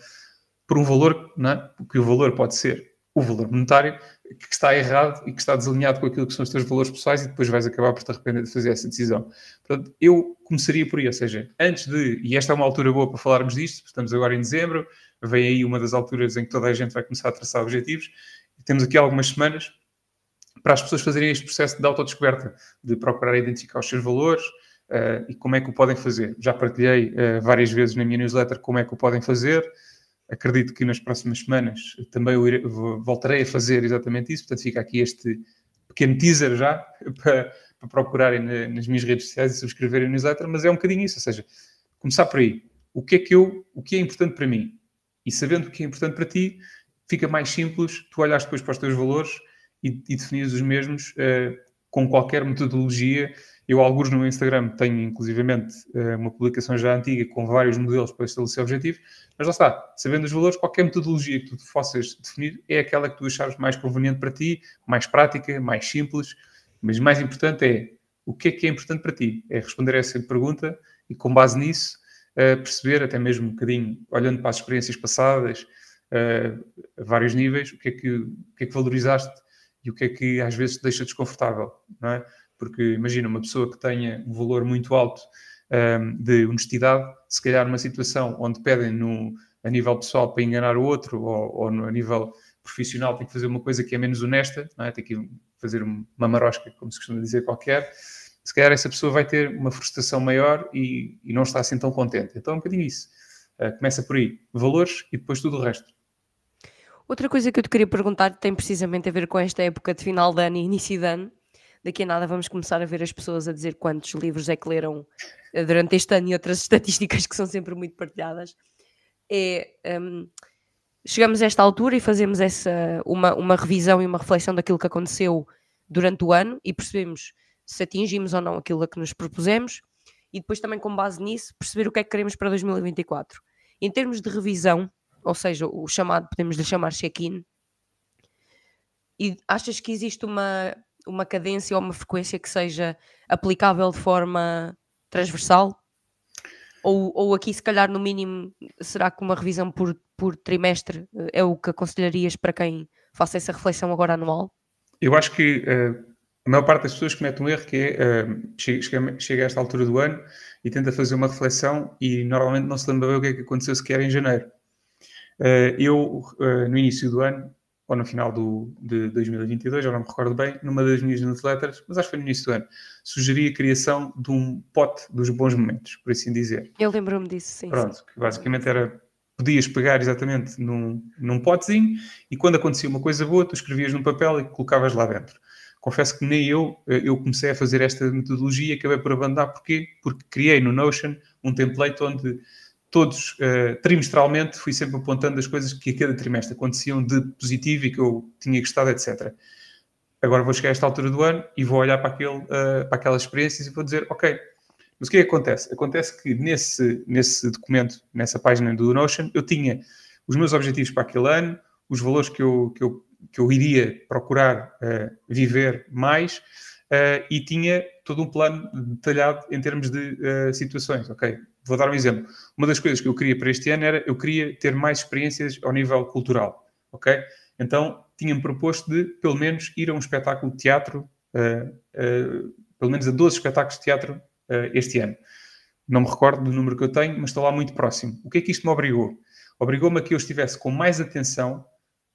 por 0.67 0.77
um 0.77 0.83
valor, 0.83 1.33
é? 1.39 1.83
que 1.91 1.97
o 1.97 2.03
valor 2.03 2.35
pode 2.35 2.55
ser 2.55 2.91
o 3.15 3.21
valor 3.21 3.51
monetário, 3.51 3.99
que 4.35 4.53
está 4.53 4.75
errado 4.75 5.21
e 5.27 5.31
que 5.31 5.39
está 5.39 5.55
desalinhado 5.55 5.99
com 5.99 6.05
aquilo 6.05 6.27
que 6.27 6.33
são 6.33 6.43
os 6.43 6.49
teus 6.49 6.63
valores 6.63 6.91
pessoais 6.91 7.23
e 7.23 7.27
depois 7.27 7.47
vais 7.49 7.65
acabar 7.65 7.93
por 7.93 8.03
te 8.03 8.11
arrepender 8.11 8.43
de 8.43 8.51
fazer 8.51 8.71
essa 8.71 8.87
decisão. 8.87 9.29
Portanto, 9.65 9.93
eu 9.99 10.37
começaria 10.43 10.87
por 10.87 10.99
aí, 10.99 11.07
ou 11.07 11.13
seja, 11.13 11.49
antes 11.59 11.87
de, 11.87 12.19
e 12.23 12.35
esta 12.35 12.53
é 12.53 12.55
uma 12.55 12.65
altura 12.65 12.91
boa 12.91 13.09
para 13.09 13.17
falarmos 13.17 13.55
disto, 13.55 13.85
estamos 13.85 14.13
agora 14.13 14.35
em 14.35 14.39
dezembro, 14.39 14.85
vem 15.23 15.47
aí 15.47 15.65
uma 15.65 15.79
das 15.79 15.93
alturas 15.93 16.37
em 16.37 16.43
que 16.43 16.49
toda 16.49 16.67
a 16.67 16.73
gente 16.73 16.93
vai 16.93 17.03
começar 17.03 17.29
a 17.29 17.31
traçar 17.31 17.61
objetivos, 17.61 18.09
temos 18.65 18.83
aqui 18.83 18.97
algumas 18.97 19.27
semanas 19.27 19.71
para 20.63 20.73
as 20.73 20.81
pessoas 20.81 21.01
fazerem 21.01 21.31
este 21.31 21.45
processo 21.45 21.79
de 21.79 21.85
autodescoberta, 21.85 22.53
de 22.83 22.95
procurar 22.95 23.37
identificar 23.37 23.79
os 23.79 23.89
seus 23.89 24.03
valores, 24.03 24.43
uh, 24.91 25.25
e 25.29 25.35
como 25.35 25.55
é 25.55 25.61
que 25.61 25.69
o 25.69 25.73
podem 25.73 25.95
fazer. 25.95 26.35
Já 26.39 26.53
partilhei 26.53 27.09
uh, 27.09 27.41
várias 27.41 27.71
vezes 27.71 27.95
na 27.95 28.05
minha 28.05 28.17
newsletter 28.17 28.59
como 28.59 28.77
é 28.77 28.83
que 28.83 28.93
o 28.93 28.97
podem 28.97 29.21
fazer. 29.21 29.63
Acredito 30.31 30.73
que 30.73 30.85
nas 30.85 30.99
próximas 30.99 31.39
semanas 31.39 31.79
também 32.09 32.41
irei, 32.47 32.61
voltarei 32.61 33.41
a 33.41 33.45
fazer 33.45 33.83
exatamente 33.83 34.31
isso. 34.31 34.43
Portanto, 34.43 34.63
fica 34.63 34.79
aqui 34.79 34.99
este 34.99 35.39
pequeno 35.89 36.17
teaser 36.17 36.55
já 36.55 36.77
para, 37.21 37.53
para 37.79 37.89
procurarem 37.89 38.39
na, 38.39 38.67
nas 38.69 38.87
minhas 38.87 39.03
redes 39.03 39.27
sociais 39.27 39.55
e 39.55 39.59
subscreverem 39.59 40.07
a 40.07 40.09
newsletter. 40.09 40.47
Mas 40.47 40.63
é 40.63 40.71
um 40.71 40.75
bocadinho 40.75 41.01
isso, 41.01 41.17
ou 41.17 41.21
seja, 41.21 41.45
começar 41.99 42.25
por 42.25 42.39
aí. 42.39 42.63
O 42.93 43.03
que 43.03 43.15
é 43.15 43.19
que 43.19 43.35
eu, 43.35 43.65
o 43.73 43.83
que 43.83 43.95
é 43.95 43.99
importante 43.99 44.35
para 44.35 44.47
mim? 44.47 44.79
E 45.25 45.31
sabendo 45.31 45.67
o 45.67 45.71
que 45.71 45.83
é 45.83 45.85
importante 45.85 46.15
para 46.15 46.25
ti, 46.25 46.59
fica 47.09 47.27
mais 47.27 47.49
simples 47.49 48.03
tu 48.09 48.21
olhares 48.21 48.45
depois 48.45 48.61
para 48.61 48.71
os 48.71 48.77
teus 48.77 48.95
valores 48.95 49.29
e, 49.83 50.01
e 50.07 50.15
definires 50.15 50.53
os 50.53 50.61
mesmos 50.61 51.11
uh, 51.11 51.70
com 51.91 52.07
qualquer 52.07 52.43
metodologia. 52.43 53.31
Eu, 53.67 53.79
alguns 53.79 54.09
no 54.09 54.25
Instagram, 54.25 54.69
tenho 54.69 55.01
inclusivamente 55.01 55.75
uh, 55.93 56.17
uma 56.17 56.31
publicação 56.31 56.77
já 56.77 56.95
antiga 56.95 57.31
com 57.33 57.45
vários 57.45 57.77
modelos 57.77 58.11
para 58.11 58.25
estabelecer 58.25 58.63
objetivos, 58.63 59.01
mas 59.37 59.47
lá 59.47 59.51
está, 59.51 59.93
sabendo 59.95 60.25
os 60.25 60.31
valores, 60.31 60.57
qualquer 60.57 60.83
metodologia 60.83 61.39
que 61.39 61.55
tu 61.55 61.63
possas 61.71 62.15
definir 62.15 62.63
é 62.67 62.79
aquela 62.79 63.09
que 63.09 63.17
tu 63.17 63.25
achares 63.27 63.55
mais 63.57 63.75
conveniente 63.75 64.19
para 64.19 64.31
ti, 64.31 64.61
mais 64.87 65.05
prática, 65.05 65.59
mais 65.61 65.87
simples, 65.87 66.35
mas 66.81 66.97
mais 66.97 67.21
importante 67.21 67.65
é 67.65 67.91
o 68.25 68.33
que 68.33 68.47
é 68.47 68.51
que 68.51 68.67
é 68.67 68.69
importante 68.69 69.01
para 69.01 69.11
ti? 69.11 69.45
É 69.49 69.59
responder 69.59 69.95
a 69.95 69.99
essa 69.99 70.19
pergunta 70.19 70.77
e, 71.09 71.15
com 71.15 71.33
base 71.33 71.57
nisso, 71.57 71.97
uh, 72.33 72.57
perceber, 72.57 73.03
até 73.03 73.19
mesmo 73.19 73.47
um 73.47 73.51
bocadinho, 73.51 73.97
olhando 74.09 74.39
para 74.39 74.49
as 74.49 74.57
experiências 74.57 74.95
passadas, 74.95 75.63
uh, 76.11 76.63
a 76.97 77.03
vários 77.03 77.33
níveis, 77.33 77.71
o 77.71 77.77
que, 77.77 77.89
é 77.89 77.91
que, 77.91 78.09
o 78.09 78.35
que 78.57 78.63
é 78.63 78.67
que 78.67 78.73
valorizaste 78.73 79.41
e 79.83 79.89
o 79.89 79.93
que 79.93 80.05
é 80.05 80.09
que 80.09 80.41
às 80.41 80.55
vezes 80.55 80.77
te 80.77 80.83
deixa 80.83 81.03
desconfortável, 81.03 81.71
não 81.99 82.09
é? 82.09 82.25
Porque 82.57 82.93
imagina 82.93 83.27
uma 83.27 83.41
pessoa 83.41 83.69
que 83.71 83.79
tenha 83.79 84.23
um 84.27 84.33
valor 84.33 84.63
muito 84.63 84.93
alto 84.93 85.21
um, 85.71 86.15
de 86.21 86.45
honestidade, 86.45 87.03
se 87.27 87.41
calhar 87.41 87.65
numa 87.65 87.77
situação 87.77 88.35
onde 88.39 88.61
pedem 88.61 88.91
no, 88.91 89.33
a 89.63 89.69
nível 89.69 89.97
pessoal 89.97 90.33
para 90.33 90.43
enganar 90.43 90.77
o 90.77 90.83
outro 90.83 91.21
ou, 91.21 91.55
ou 91.55 91.71
no, 91.71 91.85
a 91.85 91.91
nível 91.91 92.31
profissional 92.61 93.17
tem 93.17 93.25
que 93.25 93.33
fazer 93.33 93.47
uma 93.47 93.59
coisa 93.59 93.83
que 93.83 93.95
é 93.95 93.97
menos 93.97 94.21
honesta, 94.21 94.69
não 94.77 94.85
é? 94.85 94.91
tem 94.91 95.03
que 95.03 95.15
fazer 95.59 95.83
uma 95.83 96.27
marosca, 96.27 96.71
como 96.79 96.91
se 96.91 96.99
costuma 96.99 97.21
dizer 97.21 97.43
qualquer, 97.43 97.91
se 98.43 98.53
calhar 98.53 98.71
essa 98.71 98.89
pessoa 98.89 99.11
vai 99.11 99.25
ter 99.25 99.49
uma 99.49 99.71
frustração 99.71 100.19
maior 100.19 100.69
e, 100.73 101.19
e 101.23 101.33
não 101.33 101.43
está 101.43 101.59
assim 101.59 101.77
tão 101.77 101.91
contente. 101.91 102.33
Então 102.35 102.53
é 102.53 102.55
um 102.55 102.59
bocadinho 102.59 102.83
isso. 102.83 103.07
Uh, 103.59 103.75
começa 103.77 104.01
por 104.01 104.15
aí, 104.15 104.39
valores 104.51 105.05
e 105.11 105.17
depois 105.17 105.41
tudo 105.41 105.57
o 105.57 105.61
resto. 105.61 105.93
Outra 107.11 107.27
coisa 107.27 107.51
que 107.51 107.59
eu 107.59 107.63
te 107.63 107.67
queria 107.67 107.85
perguntar 107.85 108.37
tem 108.37 108.55
precisamente 108.55 109.09
a 109.09 109.11
ver 109.11 109.27
com 109.27 109.37
esta 109.37 109.61
época 109.61 109.93
de 109.93 110.01
final 110.01 110.33
de 110.33 110.43
ano 110.43 110.55
e 110.55 110.61
início 110.61 110.97
de 110.97 111.05
ano. 111.05 111.29
Daqui 111.83 112.03
a 112.03 112.05
nada 112.05 112.25
vamos 112.25 112.47
começar 112.47 112.81
a 112.81 112.85
ver 112.85 113.03
as 113.03 113.11
pessoas 113.11 113.49
a 113.49 113.51
dizer 113.51 113.75
quantos 113.75 114.13
livros 114.13 114.47
é 114.47 114.55
que 114.55 114.69
leram 114.69 115.05
eh, 115.53 115.65
durante 115.65 115.93
este 115.93 116.15
ano 116.15 116.29
e 116.29 116.33
outras 116.33 116.59
estatísticas 116.63 117.27
que 117.27 117.35
são 117.35 117.45
sempre 117.45 117.75
muito 117.75 117.97
partilhadas. 117.97 118.55
É, 119.29 119.73
um, 119.99 120.25
chegamos 121.05 121.41
a 121.41 121.47
esta 121.47 121.61
altura 121.61 121.97
e 121.97 121.99
fazemos 121.99 122.39
essa, 122.39 122.71
uma, 123.05 123.35
uma 123.35 123.57
revisão 123.57 124.01
e 124.01 124.05
uma 124.05 124.17
reflexão 124.17 124.55
daquilo 124.55 124.79
que 124.79 124.87
aconteceu 124.87 125.45
durante 125.89 126.23
o 126.23 126.31
ano 126.31 126.61
e 126.63 126.71
percebemos 126.71 127.33
se 127.65 127.83
atingimos 127.83 128.33
ou 128.33 128.39
não 128.39 128.55
aquilo 128.55 128.83
a 128.83 128.87
que 128.87 128.97
nos 128.97 129.11
propusemos 129.11 129.81
e 130.31 130.39
depois 130.39 130.61
também 130.61 130.79
com 130.79 130.95
base 130.95 131.21
nisso 131.21 131.53
perceber 131.59 131.89
o 131.89 131.91
que 131.91 131.99
é 131.99 132.05
que 132.05 132.09
queremos 132.09 132.37
para 132.37 132.47
2024. 132.47 133.41
Em 133.81 133.91
termos 133.91 134.21
de 134.21 134.29
revisão, 134.29 134.89
ou 135.23 135.33
seja, 135.33 135.67
o 135.67 135.87
chamado, 135.87 136.27
podemos 136.29 136.57
lhe 136.57 136.63
chamar 136.63 136.91
check-in, 136.91 137.43
e 139.21 139.37
achas 139.47 139.79
que 139.79 139.91
existe 139.91 140.25
uma, 140.25 140.75
uma 141.07 141.25
cadência 141.27 141.77
ou 141.77 141.83
uma 141.83 141.93
frequência 141.93 142.39
que 142.39 142.49
seja 142.49 142.97
aplicável 143.29 143.91
de 143.91 143.99
forma 143.99 144.75
transversal? 145.11 145.79
Ou, 146.83 147.11
ou 147.13 147.35
aqui, 147.35 147.53
se 147.53 147.61
calhar, 147.61 147.87
no 147.87 147.99
mínimo, 147.99 148.51
será 148.81 149.11
que 149.11 149.21
uma 149.21 149.35
revisão 149.35 149.71
por, 149.71 149.95
por 150.17 150.35
trimestre 150.35 151.07
eh, 151.15 151.29
é 151.33 151.43
o 151.43 151.55
que 151.55 151.69
aconselharias 151.69 152.35
para 152.35 152.51
quem 152.51 152.89
faça 153.13 153.37
essa 153.37 153.51
reflexão 153.51 153.91
agora 153.91 154.15
anual? 154.15 154.51
Eu 154.99 155.13
acho 155.13 155.31
que 155.35 155.59
uh, 155.59 156.03
a 156.47 156.49
maior 156.49 156.63
parte 156.63 156.83
das 156.83 156.93
pessoas 156.93 157.13
comete 157.13 157.43
um 157.43 157.49
erro 157.49 157.65
que 157.67 157.77
é 157.77 158.23
uh, 158.23 158.53
chega, 158.57 159.19
chega, 159.19 159.43
a 159.43 159.45
esta 159.45 159.59
altura 159.59 159.85
do 159.85 159.99
ano 159.99 160.19
e 160.63 160.71
tenta 160.71 160.91
fazer 160.91 161.13
uma 161.13 161.27
reflexão 161.27 161.95
e 162.01 162.23
normalmente 162.23 162.65
não 162.65 162.77
se 162.77 162.89
lembra 162.89 163.09
bem 163.09 163.17
o 163.17 163.21
que 163.21 163.27
é 163.27 163.33
que 163.33 163.41
aconteceu 163.41 163.75
sequer 163.75 164.01
em 164.01 164.09
janeiro. 164.09 164.51
Uh, 165.39 165.75
eu, 165.77 166.23
uh, 166.39 166.69
no 166.69 166.77
início 166.77 167.09
do 167.09 167.21
ano, 167.21 167.53
ou 167.87 167.95
no 167.95 168.05
final 168.05 168.31
do, 168.31 168.73
de 168.79 169.09
2022, 169.09 169.83
já 169.83 169.91
não 169.91 169.99
me 169.99 170.05
recordo 170.05 170.33
bem, 170.33 170.57
numa 170.63 170.81
das 170.83 171.01
minhas 171.01 171.19
newsletters, 171.19 171.83
mas 171.87 171.97
acho 171.97 172.07
que 172.07 172.11
foi 172.11 172.19
no 172.19 172.25
início 172.25 172.45
do 172.45 172.53
ano, 172.53 172.65
sugeri 173.03 173.47
a 173.47 173.53
criação 173.53 174.13
de 174.17 174.31
um 174.31 174.63
pote 174.71 175.03
dos 175.09 175.29
bons 175.29 175.53
momentos, 175.55 175.97
por 175.97 176.11
assim 176.11 176.31
dizer. 176.31 176.71
Eu 176.79 176.89
lembro-me 176.89 177.27
disso, 177.27 177.49
sim. 177.49 177.69
Pronto, 177.69 177.95
sim. 177.95 178.03
que 178.13 178.19
basicamente 178.19 178.69
era, 178.69 179.01
podias 179.35 179.67
pegar 179.67 179.99
exatamente 179.99 180.61
num, 180.61 181.03
num 181.19 181.39
potezinho 181.39 181.97
e 182.29 182.37
quando 182.37 182.55
acontecia 182.55 182.87
uma 182.87 183.01
coisa 183.01 183.25
boa, 183.25 183.43
tu 183.43 183.55
escrevias 183.55 183.91
num 183.91 184.03
papel 184.03 184.39
e 184.39 184.43
colocavas 184.45 184.93
lá 184.93 185.05
dentro. 185.05 185.37
Confesso 185.81 186.17
que 186.17 186.25
nem 186.25 186.47
eu, 186.47 186.77
eh, 186.87 187.01
eu 187.03 187.17
comecei 187.17 187.49
a 187.49 187.55
fazer 187.55 187.81
esta 187.81 188.09
metodologia 188.11 188.75
e 188.75 188.77
acabei 188.77 188.99
por 188.99 189.11
abandonar. 189.11 189.51
Porquê? 189.51 189.87
Porque 190.03 190.23
criei 190.29 190.61
no 190.61 190.71
Notion 190.71 191.15
um 191.43 191.53
template 191.53 192.01
onde 192.03 192.39
todos, 192.91 193.37
uh, 193.39 193.81
trimestralmente, 193.81 194.57
fui 194.57 194.73
sempre 194.73 194.97
apontando 194.97 195.39
as 195.39 195.47
coisas 195.47 195.71
que 195.71 195.91
a 195.91 195.97
cada 195.97 196.13
trimestre 196.13 196.53
aconteciam 196.53 197.01
de 197.01 197.21
positivo 197.39 197.85
e 197.85 197.91
que 197.91 197.99
eu 197.99 198.29
tinha 198.37 198.59
gostado, 198.59 198.89
etc. 198.89 199.33
Agora 200.21 200.43
vou 200.43 200.53
chegar 200.53 200.69
a 200.69 200.71
esta 200.73 200.85
altura 200.85 201.09
do 201.09 201.23
ano 201.23 201.43
e 201.55 201.63
vou 201.63 201.79
olhar 201.79 201.97
para, 201.99 202.09
aquele, 202.09 202.35
uh, 202.35 202.47
para 202.89 202.95
aquelas 202.95 203.21
experiências 203.21 203.65
e 203.65 203.71
vou 203.71 203.83
dizer, 203.83 204.05
ok, 204.09 204.37
mas 204.99 205.07
o 205.07 205.11
que 205.11 205.17
é 205.17 205.23
que 205.23 205.27
acontece? 205.29 205.73
Acontece 205.73 206.21
que 206.21 206.35
nesse, 206.35 207.01
nesse 207.07 207.49
documento, 207.49 208.01
nessa 208.13 208.37
página 208.37 208.75
do 208.75 208.93
Notion, 208.93 209.31
eu 209.33 209.41
tinha 209.41 209.79
os 210.27 210.35
meus 210.35 210.51
objetivos 210.51 210.91
para 210.91 211.03
aquele 211.03 211.27
ano, 211.29 211.57
os 211.89 212.01
valores 212.01 212.27
que 212.27 212.43
eu, 212.43 212.71
que 212.75 212.83
eu, 212.83 213.03
que 213.31 213.39
eu 213.39 213.51
iria 213.51 213.99
procurar 214.07 214.73
uh, 214.83 215.17
viver 215.27 215.87
mais 215.89 216.41
e 217.29 217.39
tinha 217.45 217.85
todo 218.03 218.21
um 218.21 218.29
plano 218.29 218.69
detalhado 218.73 219.45
em 219.49 219.61
termos 219.61 219.89
de 219.89 220.17
situações, 220.51 221.09
ok? 221.09 221.37
Vou 221.63 221.77
dar 221.77 221.89
um 221.89 221.93
exemplo. 221.93 222.25
Uma 222.57 222.67
das 222.67 222.79
coisas 222.79 222.99
que 222.99 223.07
eu 223.07 223.15
queria 223.15 223.37
para 223.37 223.49
este 223.49 223.69
ano 223.69 223.83
era 223.83 224.03
eu 224.07 224.15
queria 224.17 224.57
ter 224.57 224.75
mais 224.75 224.99
experiências 224.99 225.59
ao 225.63 225.71
nível 225.71 226.05
cultural, 226.05 226.65
ok? 226.91 227.19
Então 227.59 228.03
tinha-me 228.17 228.41
proposto 228.41 228.89
de 228.89 229.05
pelo 229.21 229.35
menos 229.35 229.71
ir 229.77 229.89
a 229.89 229.93
um 229.93 229.99
espetáculo 229.99 230.51
de 230.51 230.57
teatro, 230.57 231.09
uh, 231.35 231.69
uh, 231.69 232.53
pelo 232.79 232.91
menos 232.91 233.07
a 233.07 233.11
12 233.11 233.37
espetáculos 233.37 233.77
de 233.77 233.83
teatro 233.83 234.13
uh, 234.49 234.71
este 234.73 234.99
ano. 234.99 235.15
Não 235.87 236.01
me 236.01 236.09
recordo 236.09 236.43
do 236.43 236.51
número 236.51 236.77
que 236.77 236.83
eu 236.83 236.91
tenho, 236.91 237.19
mas 237.19 237.29
estou 237.29 237.43
lá 237.43 237.51
muito 237.51 237.73
próximo. 237.73 238.19
O 238.23 238.29
que 238.29 238.37
é 238.37 238.41
que 238.41 238.51
isto 238.51 238.65
me 238.65 238.71
obrigou? 238.71 239.17
Obrigou-me 239.59 239.99
a 239.99 240.01
que 240.01 240.13
eu 240.13 240.17
estivesse 240.17 240.57
com 240.57 240.71
mais 240.71 241.01
atenção 241.01 241.65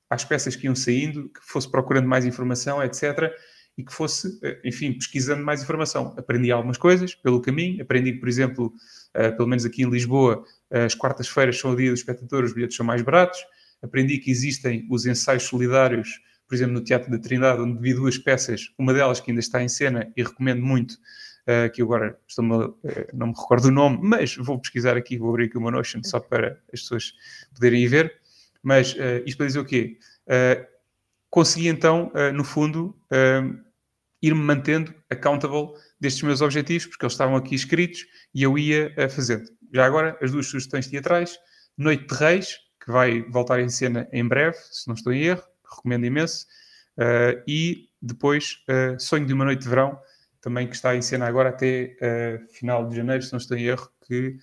às 0.08 0.24
peças 0.24 0.56
que 0.56 0.66
iam 0.66 0.74
saindo, 0.74 1.28
que 1.28 1.40
fosse 1.42 1.70
procurando 1.70 2.08
mais 2.08 2.24
informação, 2.24 2.82
etc 2.82 3.32
e 3.78 3.84
que 3.84 3.92
fosse, 3.92 4.40
enfim, 4.64 4.92
pesquisando 4.94 5.44
mais 5.44 5.62
informação. 5.62 6.14
Aprendi 6.16 6.50
algumas 6.50 6.78
coisas 6.78 7.14
pelo 7.14 7.40
caminho, 7.40 7.82
aprendi, 7.82 8.12
por 8.14 8.28
exemplo, 8.28 8.72
pelo 9.36 9.48
menos 9.48 9.64
aqui 9.64 9.82
em 9.82 9.90
Lisboa, 9.90 10.44
uh, 10.70 10.78
as 10.78 10.94
quartas-feiras 10.94 11.58
são 11.58 11.72
o 11.72 11.76
dia 11.76 11.90
do 11.90 11.94
espectador, 11.94 12.44
os 12.44 12.52
bilhetes 12.52 12.76
são 12.76 12.84
mais 12.84 13.02
baratos. 13.02 13.38
Aprendi 13.82 14.18
que 14.18 14.30
existem 14.30 14.86
os 14.90 15.06
ensaios 15.06 15.44
solidários, 15.44 16.20
por 16.48 16.54
exemplo, 16.54 16.74
no 16.74 16.80
Teatro 16.82 17.10
da 17.10 17.18
Trindade, 17.18 17.60
onde 17.60 17.80
vi 17.80 17.94
duas 17.94 18.18
peças, 18.18 18.72
uma 18.78 18.92
delas 18.92 19.20
que 19.20 19.30
ainda 19.30 19.40
está 19.40 19.62
em 19.62 19.68
cena 19.68 20.12
e 20.16 20.22
recomendo 20.22 20.62
muito, 20.62 20.92
uh, 20.92 21.70
que 21.72 21.82
agora 21.82 22.18
estou 22.26 22.44
não 23.12 23.28
me 23.28 23.34
recordo 23.34 23.68
o 23.68 23.70
nome, 23.70 23.98
mas 24.02 24.36
vou 24.36 24.58
pesquisar 24.60 24.96
aqui, 24.96 25.18
vou 25.18 25.30
abrir 25.30 25.46
aqui 25.46 25.58
uma 25.58 25.70
Notion 25.70 26.02
só 26.04 26.20
para 26.20 26.60
as 26.72 26.80
pessoas 26.80 27.12
poderem 27.54 27.82
ir 27.82 27.88
ver. 27.88 28.20
Mas 28.62 28.96
isto 29.24 29.36
para 29.36 29.46
dizer 29.46 29.60
o 29.60 29.64
quê? 29.64 29.96
consegui 31.30 31.68
então, 31.68 32.10
no 32.34 32.42
fundo, 32.42 32.96
ir-me 34.20 34.40
mantendo 34.40 34.92
accountable 35.08 35.74
destes 36.00 36.22
meus 36.22 36.40
objetivos, 36.40 36.86
porque 36.86 37.04
eles 37.04 37.12
estavam 37.12 37.36
aqui 37.36 37.54
escritos 37.54 38.04
e 38.34 38.42
eu 38.42 38.58
ia 38.58 38.94
uh, 38.98 39.10
fazendo. 39.10 39.44
Já 39.72 39.84
agora, 39.84 40.16
as 40.22 40.30
duas 40.30 40.46
sugestões 40.46 40.86
teatrais, 40.86 41.38
Noite 41.76 42.06
de 42.06 42.14
Reis, 42.14 42.56
que 42.84 42.90
vai 42.90 43.22
voltar 43.30 43.60
em 43.60 43.68
cena 43.68 44.08
em 44.12 44.26
breve, 44.26 44.56
se 44.70 44.86
não 44.86 44.94
estou 44.94 45.12
em 45.12 45.22
erro, 45.22 45.42
recomendo 45.68 46.06
imenso, 46.06 46.46
uh, 46.98 47.42
e 47.46 47.88
depois 48.00 48.58
uh, 48.68 48.98
Sonho 49.00 49.26
de 49.26 49.32
uma 49.32 49.44
Noite 49.44 49.62
de 49.62 49.68
Verão, 49.68 49.98
também 50.40 50.68
que 50.68 50.76
está 50.76 50.94
em 50.94 51.02
cena 51.02 51.26
agora 51.26 51.48
até 51.48 51.96
final 52.52 52.88
de 52.88 52.94
janeiro, 52.94 53.20
se 53.20 53.32
não 53.32 53.38
estou 53.38 53.56
em 53.56 53.64
erro, 53.64 53.90
que 54.06 54.36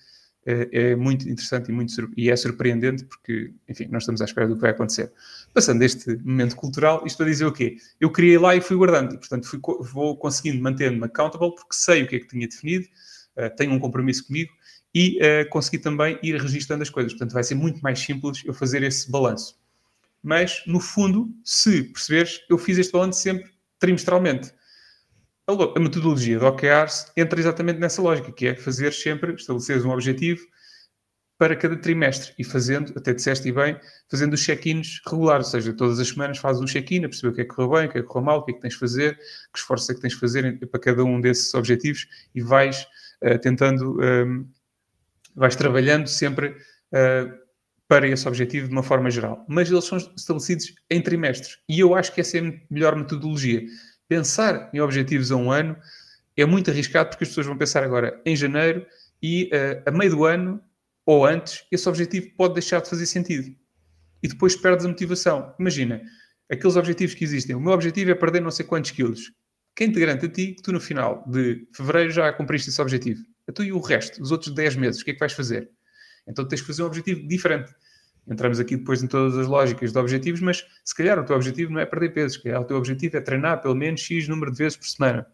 é, 0.46 0.68
é, 0.72 0.96
muito 0.96 1.28
interessante 1.28 1.70
e, 1.70 1.72
muito, 1.72 1.92
e 2.16 2.30
é 2.30 2.36
surpreendente 2.36 3.04
porque, 3.04 3.52
enfim, 3.68 3.88
nós 3.90 4.02
estamos 4.02 4.20
à 4.20 4.24
espera 4.24 4.46
do 4.46 4.54
que 4.54 4.60
vai 4.60 4.70
acontecer. 4.70 5.10
Passando 5.52 5.82
este 5.82 6.16
momento 6.18 6.56
cultural, 6.56 7.02
isto 7.06 7.16
para 7.16 7.26
dizer 7.26 7.46
o 7.46 7.52
quê? 7.52 7.78
Eu 8.00 8.10
criei 8.10 8.36
lá 8.38 8.54
e 8.54 8.60
fui 8.60 8.76
guardando, 8.76 9.14
e, 9.14 9.18
portanto 9.18 9.46
fui, 9.46 9.58
vou 9.92 10.16
conseguindo 10.16 10.62
manter-me 10.62 11.02
accountable 11.04 11.54
porque 11.54 11.74
sei 11.74 12.02
o 12.02 12.06
que 12.06 12.16
é 12.16 12.20
que 12.20 12.28
tinha 12.28 12.46
definido, 12.46 12.86
uh, 13.36 13.54
tenho 13.56 13.72
um 13.72 13.78
compromisso 13.78 14.26
comigo 14.26 14.52
e 14.94 15.18
uh, 15.18 15.48
consegui 15.48 15.78
também 15.78 16.18
ir 16.22 16.40
registrando 16.40 16.82
as 16.82 16.90
coisas. 16.90 17.12
Portanto, 17.12 17.32
vai 17.32 17.42
ser 17.42 17.54
muito 17.54 17.80
mais 17.80 17.98
simples 17.98 18.42
eu 18.44 18.54
fazer 18.54 18.82
esse 18.82 19.10
balanço. 19.10 19.58
Mas, 20.22 20.62
no 20.66 20.78
fundo, 20.78 21.34
se 21.42 21.82
perceberes, 21.84 22.40
eu 22.48 22.56
fiz 22.56 22.78
este 22.78 22.92
balanço 22.92 23.20
sempre 23.20 23.50
trimestralmente 23.78 24.52
a 25.46 25.80
metodologia 25.80 26.38
do 26.38 26.46
OKRs 26.46 27.12
entra 27.16 27.38
exatamente 27.38 27.78
nessa 27.78 28.00
lógica, 28.00 28.32
que 28.32 28.46
é 28.46 28.54
fazer 28.54 28.92
sempre, 28.92 29.34
estabelecer 29.34 29.84
um 29.84 29.90
objetivo 29.90 30.42
para 31.36 31.56
cada 31.56 31.76
trimestre 31.76 32.32
e 32.38 32.44
fazendo, 32.44 32.92
até 32.96 33.12
disseste 33.12 33.50
bem, 33.52 33.78
fazendo 34.08 34.34
os 34.34 34.40
check-ins 34.42 35.00
regulares, 35.06 35.46
ou 35.48 35.52
seja, 35.52 35.72
todas 35.72 35.98
as 35.98 36.08
semanas 36.08 36.38
fazes 36.38 36.62
um 36.62 36.64
check-in 36.64 37.04
a 37.04 37.08
perceber 37.08 37.32
o 37.32 37.34
que 37.34 37.40
é 37.40 37.44
que 37.44 37.50
correu 37.50 37.70
bem, 37.70 37.86
o 37.86 37.90
que 37.92 37.98
é 37.98 38.02
que 38.02 38.06
correu 38.06 38.24
mal, 38.24 38.38
o 38.38 38.44
que 38.44 38.52
é 38.52 38.54
que 38.54 38.60
tens 38.60 38.74
de 38.74 38.78
fazer, 38.78 39.16
que 39.52 39.58
esforço 39.58 39.90
é 39.90 39.94
que 39.94 40.00
tens 40.00 40.14
de 40.14 40.20
fazer 40.20 40.58
para 40.68 40.80
cada 40.80 41.04
um 41.04 41.20
desses 41.20 41.52
objetivos 41.54 42.06
e 42.34 42.40
vais 42.40 42.86
uh, 43.22 43.38
tentando 43.40 44.00
um, 44.00 44.48
vais 45.34 45.56
trabalhando 45.56 46.06
sempre 46.06 46.48
uh, 46.48 47.44
para 47.88 48.08
esse 48.08 48.26
objetivo 48.26 48.68
de 48.68 48.72
uma 48.72 48.82
forma 48.82 49.10
geral. 49.10 49.44
Mas 49.48 49.70
eles 49.70 49.84
são 49.84 49.98
estabelecidos 49.98 50.72
em 50.88 51.02
trimestres. 51.02 51.58
E 51.68 51.80
eu 51.80 51.94
acho 51.94 52.12
que 52.12 52.20
essa 52.20 52.38
é 52.38 52.40
a 52.40 52.52
melhor 52.70 52.96
metodologia. 52.96 53.62
Pensar 54.08 54.70
em 54.72 54.80
objetivos 54.80 55.30
a 55.30 55.36
um 55.36 55.50
ano 55.50 55.76
é 56.36 56.44
muito 56.44 56.70
arriscado 56.70 57.10
porque 57.10 57.24
as 57.24 57.28
pessoas 57.28 57.46
vão 57.46 57.56
pensar 57.56 57.82
agora 57.82 58.20
em 58.24 58.36
janeiro 58.36 58.86
e 59.22 59.50
uh, 59.52 59.88
a 59.88 59.90
meio 59.90 60.10
do 60.10 60.24
ano 60.24 60.60
ou 61.06 61.26
antes, 61.26 61.64
esse 61.70 61.88
objetivo 61.88 62.30
pode 62.36 62.54
deixar 62.54 62.80
de 62.80 62.88
fazer 62.88 63.06
sentido. 63.06 63.54
E 64.22 64.28
depois 64.28 64.56
perdes 64.56 64.86
a 64.86 64.88
motivação. 64.88 65.54
Imagina, 65.60 66.02
aqueles 66.50 66.76
objetivos 66.76 67.14
que 67.14 67.24
existem. 67.24 67.54
O 67.54 67.60
meu 67.60 67.72
objetivo 67.72 68.10
é 68.10 68.14
perder 68.14 68.40
não 68.40 68.50
sei 68.50 68.64
quantos 68.64 68.90
quilos. 68.90 69.30
Quem 69.76 69.90
te 69.90 70.00
garante 70.00 70.26
a 70.26 70.28
ti 70.28 70.52
que 70.52 70.62
tu 70.62 70.72
no 70.72 70.80
final 70.80 71.24
de 71.28 71.66
fevereiro 71.74 72.10
já 72.10 72.32
cumpriste 72.32 72.70
esse 72.70 72.80
objetivo? 72.80 73.20
A 73.48 73.52
tu 73.52 73.62
e 73.62 73.72
o 73.72 73.80
resto, 73.80 74.22
os 74.22 74.30
outros 74.30 74.54
10 74.54 74.76
meses, 74.76 75.02
o 75.02 75.04
que 75.04 75.10
é 75.10 75.14
que 75.14 75.20
vais 75.20 75.32
fazer? 75.32 75.68
Então 76.26 76.46
tens 76.46 76.62
que 76.62 76.66
fazer 76.66 76.82
um 76.82 76.86
objetivo 76.86 77.26
diferente. 77.26 77.70
Entramos 78.26 78.58
aqui 78.58 78.76
depois 78.76 79.02
em 79.02 79.06
todas 79.06 79.36
as 79.36 79.46
lógicas 79.46 79.92
de 79.92 79.98
objetivos, 79.98 80.40
mas 80.40 80.66
se 80.82 80.94
calhar 80.94 81.18
o 81.18 81.24
teu 81.24 81.36
objetivo 81.36 81.72
não 81.72 81.80
é 81.80 81.86
perder 81.86 82.10
peso, 82.10 82.36
se 82.36 82.42
calhar 82.42 82.60
o 82.60 82.64
teu 82.64 82.76
objetivo 82.76 83.16
é 83.16 83.20
treinar 83.20 83.60
pelo 83.60 83.74
menos 83.74 84.00
X 84.00 84.28
número 84.28 84.50
de 84.50 84.58
vezes 84.58 84.76
por 84.76 84.86
semana. 84.86 85.26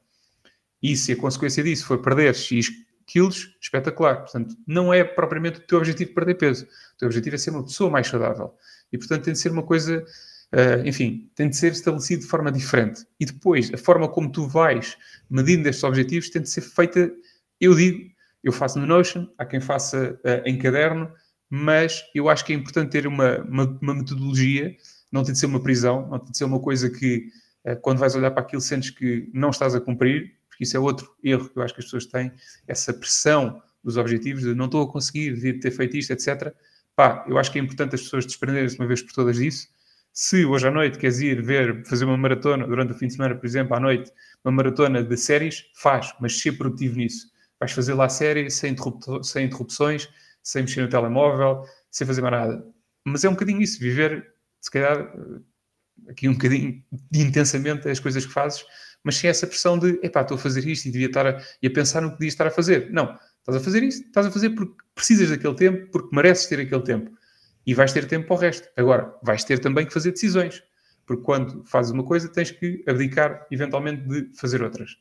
E 0.82 0.96
se 0.96 1.12
a 1.12 1.16
consequência 1.16 1.62
disso 1.62 1.86
for 1.86 1.98
perder 1.98 2.34
X 2.34 2.70
quilos, 3.10 3.56
espetacular. 3.60 4.20
Portanto, 4.20 4.56
não 4.66 4.94
é 4.94 5.02
propriamente 5.02 5.58
o 5.58 5.62
teu 5.62 5.78
objetivo 5.78 6.14
perder 6.14 6.34
peso. 6.34 6.64
O 6.64 6.98
teu 6.98 7.06
objetivo 7.06 7.34
é 7.34 7.38
ser 7.38 7.50
uma 7.50 7.64
pessoa 7.64 7.90
mais 7.90 8.06
saudável. 8.06 8.54
E, 8.92 8.96
portanto, 8.98 9.24
tem 9.24 9.32
de 9.32 9.38
ser 9.38 9.50
uma 9.50 9.64
coisa, 9.64 10.04
uh, 10.52 10.86
enfim, 10.86 11.28
tem 11.34 11.48
de 11.48 11.56
ser 11.56 11.72
estabelecido 11.72 12.22
de 12.22 12.28
forma 12.28 12.52
diferente. 12.52 13.04
E 13.18 13.26
depois, 13.26 13.72
a 13.74 13.76
forma 13.76 14.08
como 14.08 14.30
tu 14.30 14.46
vais 14.46 14.96
medindo 15.28 15.68
estes 15.68 15.82
objetivos 15.82 16.30
tem 16.30 16.42
de 16.42 16.48
ser 16.48 16.60
feita, 16.60 17.12
eu 17.60 17.74
digo, 17.74 18.10
eu 18.44 18.52
faço 18.52 18.78
no 18.78 18.86
Notion, 18.86 19.26
há 19.36 19.44
quem 19.44 19.60
faça 19.60 20.18
uh, 20.24 20.48
em 20.48 20.56
caderno, 20.56 21.10
mas 21.50 22.04
eu 22.14 22.28
acho 22.28 22.44
que 22.44 22.52
é 22.52 22.56
importante 22.56 22.92
ter 22.92 23.08
uma, 23.08 23.38
uma, 23.38 23.78
uma, 23.82 23.94
metodologia, 23.94 24.76
não 25.10 25.24
tem 25.24 25.32
de 25.32 25.40
ser 25.40 25.46
uma 25.46 25.60
prisão, 25.60 26.08
não 26.08 26.20
tem 26.20 26.30
de 26.30 26.38
ser 26.38 26.44
uma 26.44 26.60
coisa 26.60 26.88
que, 26.88 27.26
uh, 27.66 27.76
quando 27.80 27.98
vais 27.98 28.14
olhar 28.14 28.30
para 28.30 28.42
aquilo, 28.42 28.62
sentes 28.62 28.90
que 28.90 29.28
não 29.34 29.50
estás 29.50 29.74
a 29.74 29.80
cumprir, 29.80 30.36
porque 30.48 30.62
isso 30.62 30.76
é 30.76 30.80
outro 30.80 31.12
erro 31.24 31.48
que 31.48 31.58
eu 31.58 31.62
acho 31.62 31.74
que 31.74 31.80
as 31.80 31.86
pessoas 31.86 32.06
têm, 32.06 32.30
essa 32.68 32.94
pressão 32.94 33.60
dos 33.82 33.96
objetivos, 33.96 34.44
de 34.44 34.54
não 34.54 34.66
estou 34.66 34.82
a 34.82 34.92
conseguir, 34.92 35.34
devia 35.34 35.58
ter 35.58 35.72
feito 35.72 35.96
isto, 35.96 36.12
etc. 36.12 36.54
Pá, 36.94 37.24
eu 37.28 37.36
acho 37.36 37.50
que 37.50 37.58
é 37.58 37.62
importante 37.62 37.94
as 37.94 38.02
pessoas 38.02 38.26
desprenderem-se 38.26 38.78
uma 38.78 38.86
vez 38.86 39.02
por 39.02 39.12
todas 39.12 39.36
disso. 39.36 39.68
Se 40.12 40.44
hoje 40.44 40.68
à 40.68 40.70
noite 40.70 40.98
queres 40.98 41.20
ir 41.20 41.42
ver, 41.42 41.84
fazer 41.86 42.04
uma 42.04 42.16
maratona, 42.16 42.66
durante 42.66 42.92
o 42.92 42.94
fim 42.94 43.06
de 43.06 43.14
semana, 43.14 43.34
por 43.34 43.46
exemplo, 43.46 43.74
à 43.74 43.80
noite, 43.80 44.12
uma 44.44 44.52
maratona 44.52 45.02
de 45.02 45.16
séries, 45.16 45.64
faz, 45.74 46.12
mas 46.20 46.38
ser 46.38 46.52
produtivo 46.52 46.96
nisso. 46.96 47.28
Vais 47.58 47.72
fazer 47.72 47.94
lá 47.94 48.06
a 48.06 48.08
série 48.08 48.50
sem, 48.50 48.76
sem 49.22 49.46
interrupções, 49.46 50.08
sem 50.42 50.62
mexer 50.62 50.82
no 50.82 50.88
telemóvel, 50.88 51.64
sem 51.90 52.06
fazer 52.06 52.22
mais 52.22 52.32
nada. 52.32 52.64
Mas 53.04 53.24
é 53.24 53.28
um 53.28 53.32
bocadinho 53.32 53.62
isso, 53.62 53.78
viver, 53.80 54.34
se 54.60 54.70
calhar, 54.70 55.12
aqui 56.08 56.28
um 56.28 56.32
bocadinho 56.32 56.82
intensamente 57.14 57.88
as 57.88 58.00
coisas 58.00 58.24
que 58.24 58.32
fazes, 58.32 58.64
mas 59.02 59.16
sem 59.16 59.30
essa 59.30 59.46
pressão 59.46 59.78
de, 59.78 59.98
epá, 60.02 60.22
estou 60.22 60.36
a 60.36 60.38
fazer 60.38 60.66
isto 60.66 60.86
e 60.86 60.90
devia 60.90 61.06
estar 61.06 61.26
a, 61.26 61.42
e 61.62 61.66
a 61.66 61.70
pensar 61.70 62.02
no 62.02 62.10
que 62.10 62.16
devia 62.16 62.28
estar 62.28 62.46
a 62.46 62.50
fazer. 62.50 62.90
Não, 62.90 63.18
estás 63.38 63.56
a 63.56 63.60
fazer 63.60 63.82
isto, 63.82 64.06
estás 64.06 64.26
a 64.26 64.30
fazer 64.30 64.50
porque 64.50 64.74
precisas 64.94 65.30
daquele 65.30 65.54
tempo, 65.54 65.90
porque 65.90 66.14
mereces 66.14 66.46
ter 66.46 66.60
aquele 66.60 66.82
tempo. 66.82 67.10
E 67.66 67.74
vais 67.74 67.92
ter 67.92 68.06
tempo 68.06 68.26
para 68.26 68.36
o 68.36 68.38
resto. 68.38 68.68
Agora, 68.76 69.14
vais 69.22 69.44
ter 69.44 69.58
também 69.58 69.86
que 69.86 69.92
fazer 69.92 70.12
decisões. 70.12 70.62
Porque 71.06 71.22
quando 71.22 71.64
fazes 71.64 71.92
uma 71.92 72.04
coisa, 72.04 72.28
tens 72.28 72.50
que 72.50 72.84
abdicar, 72.86 73.46
eventualmente, 73.50 74.06
de 74.06 74.30
fazer 74.38 74.62
outras. 74.62 74.96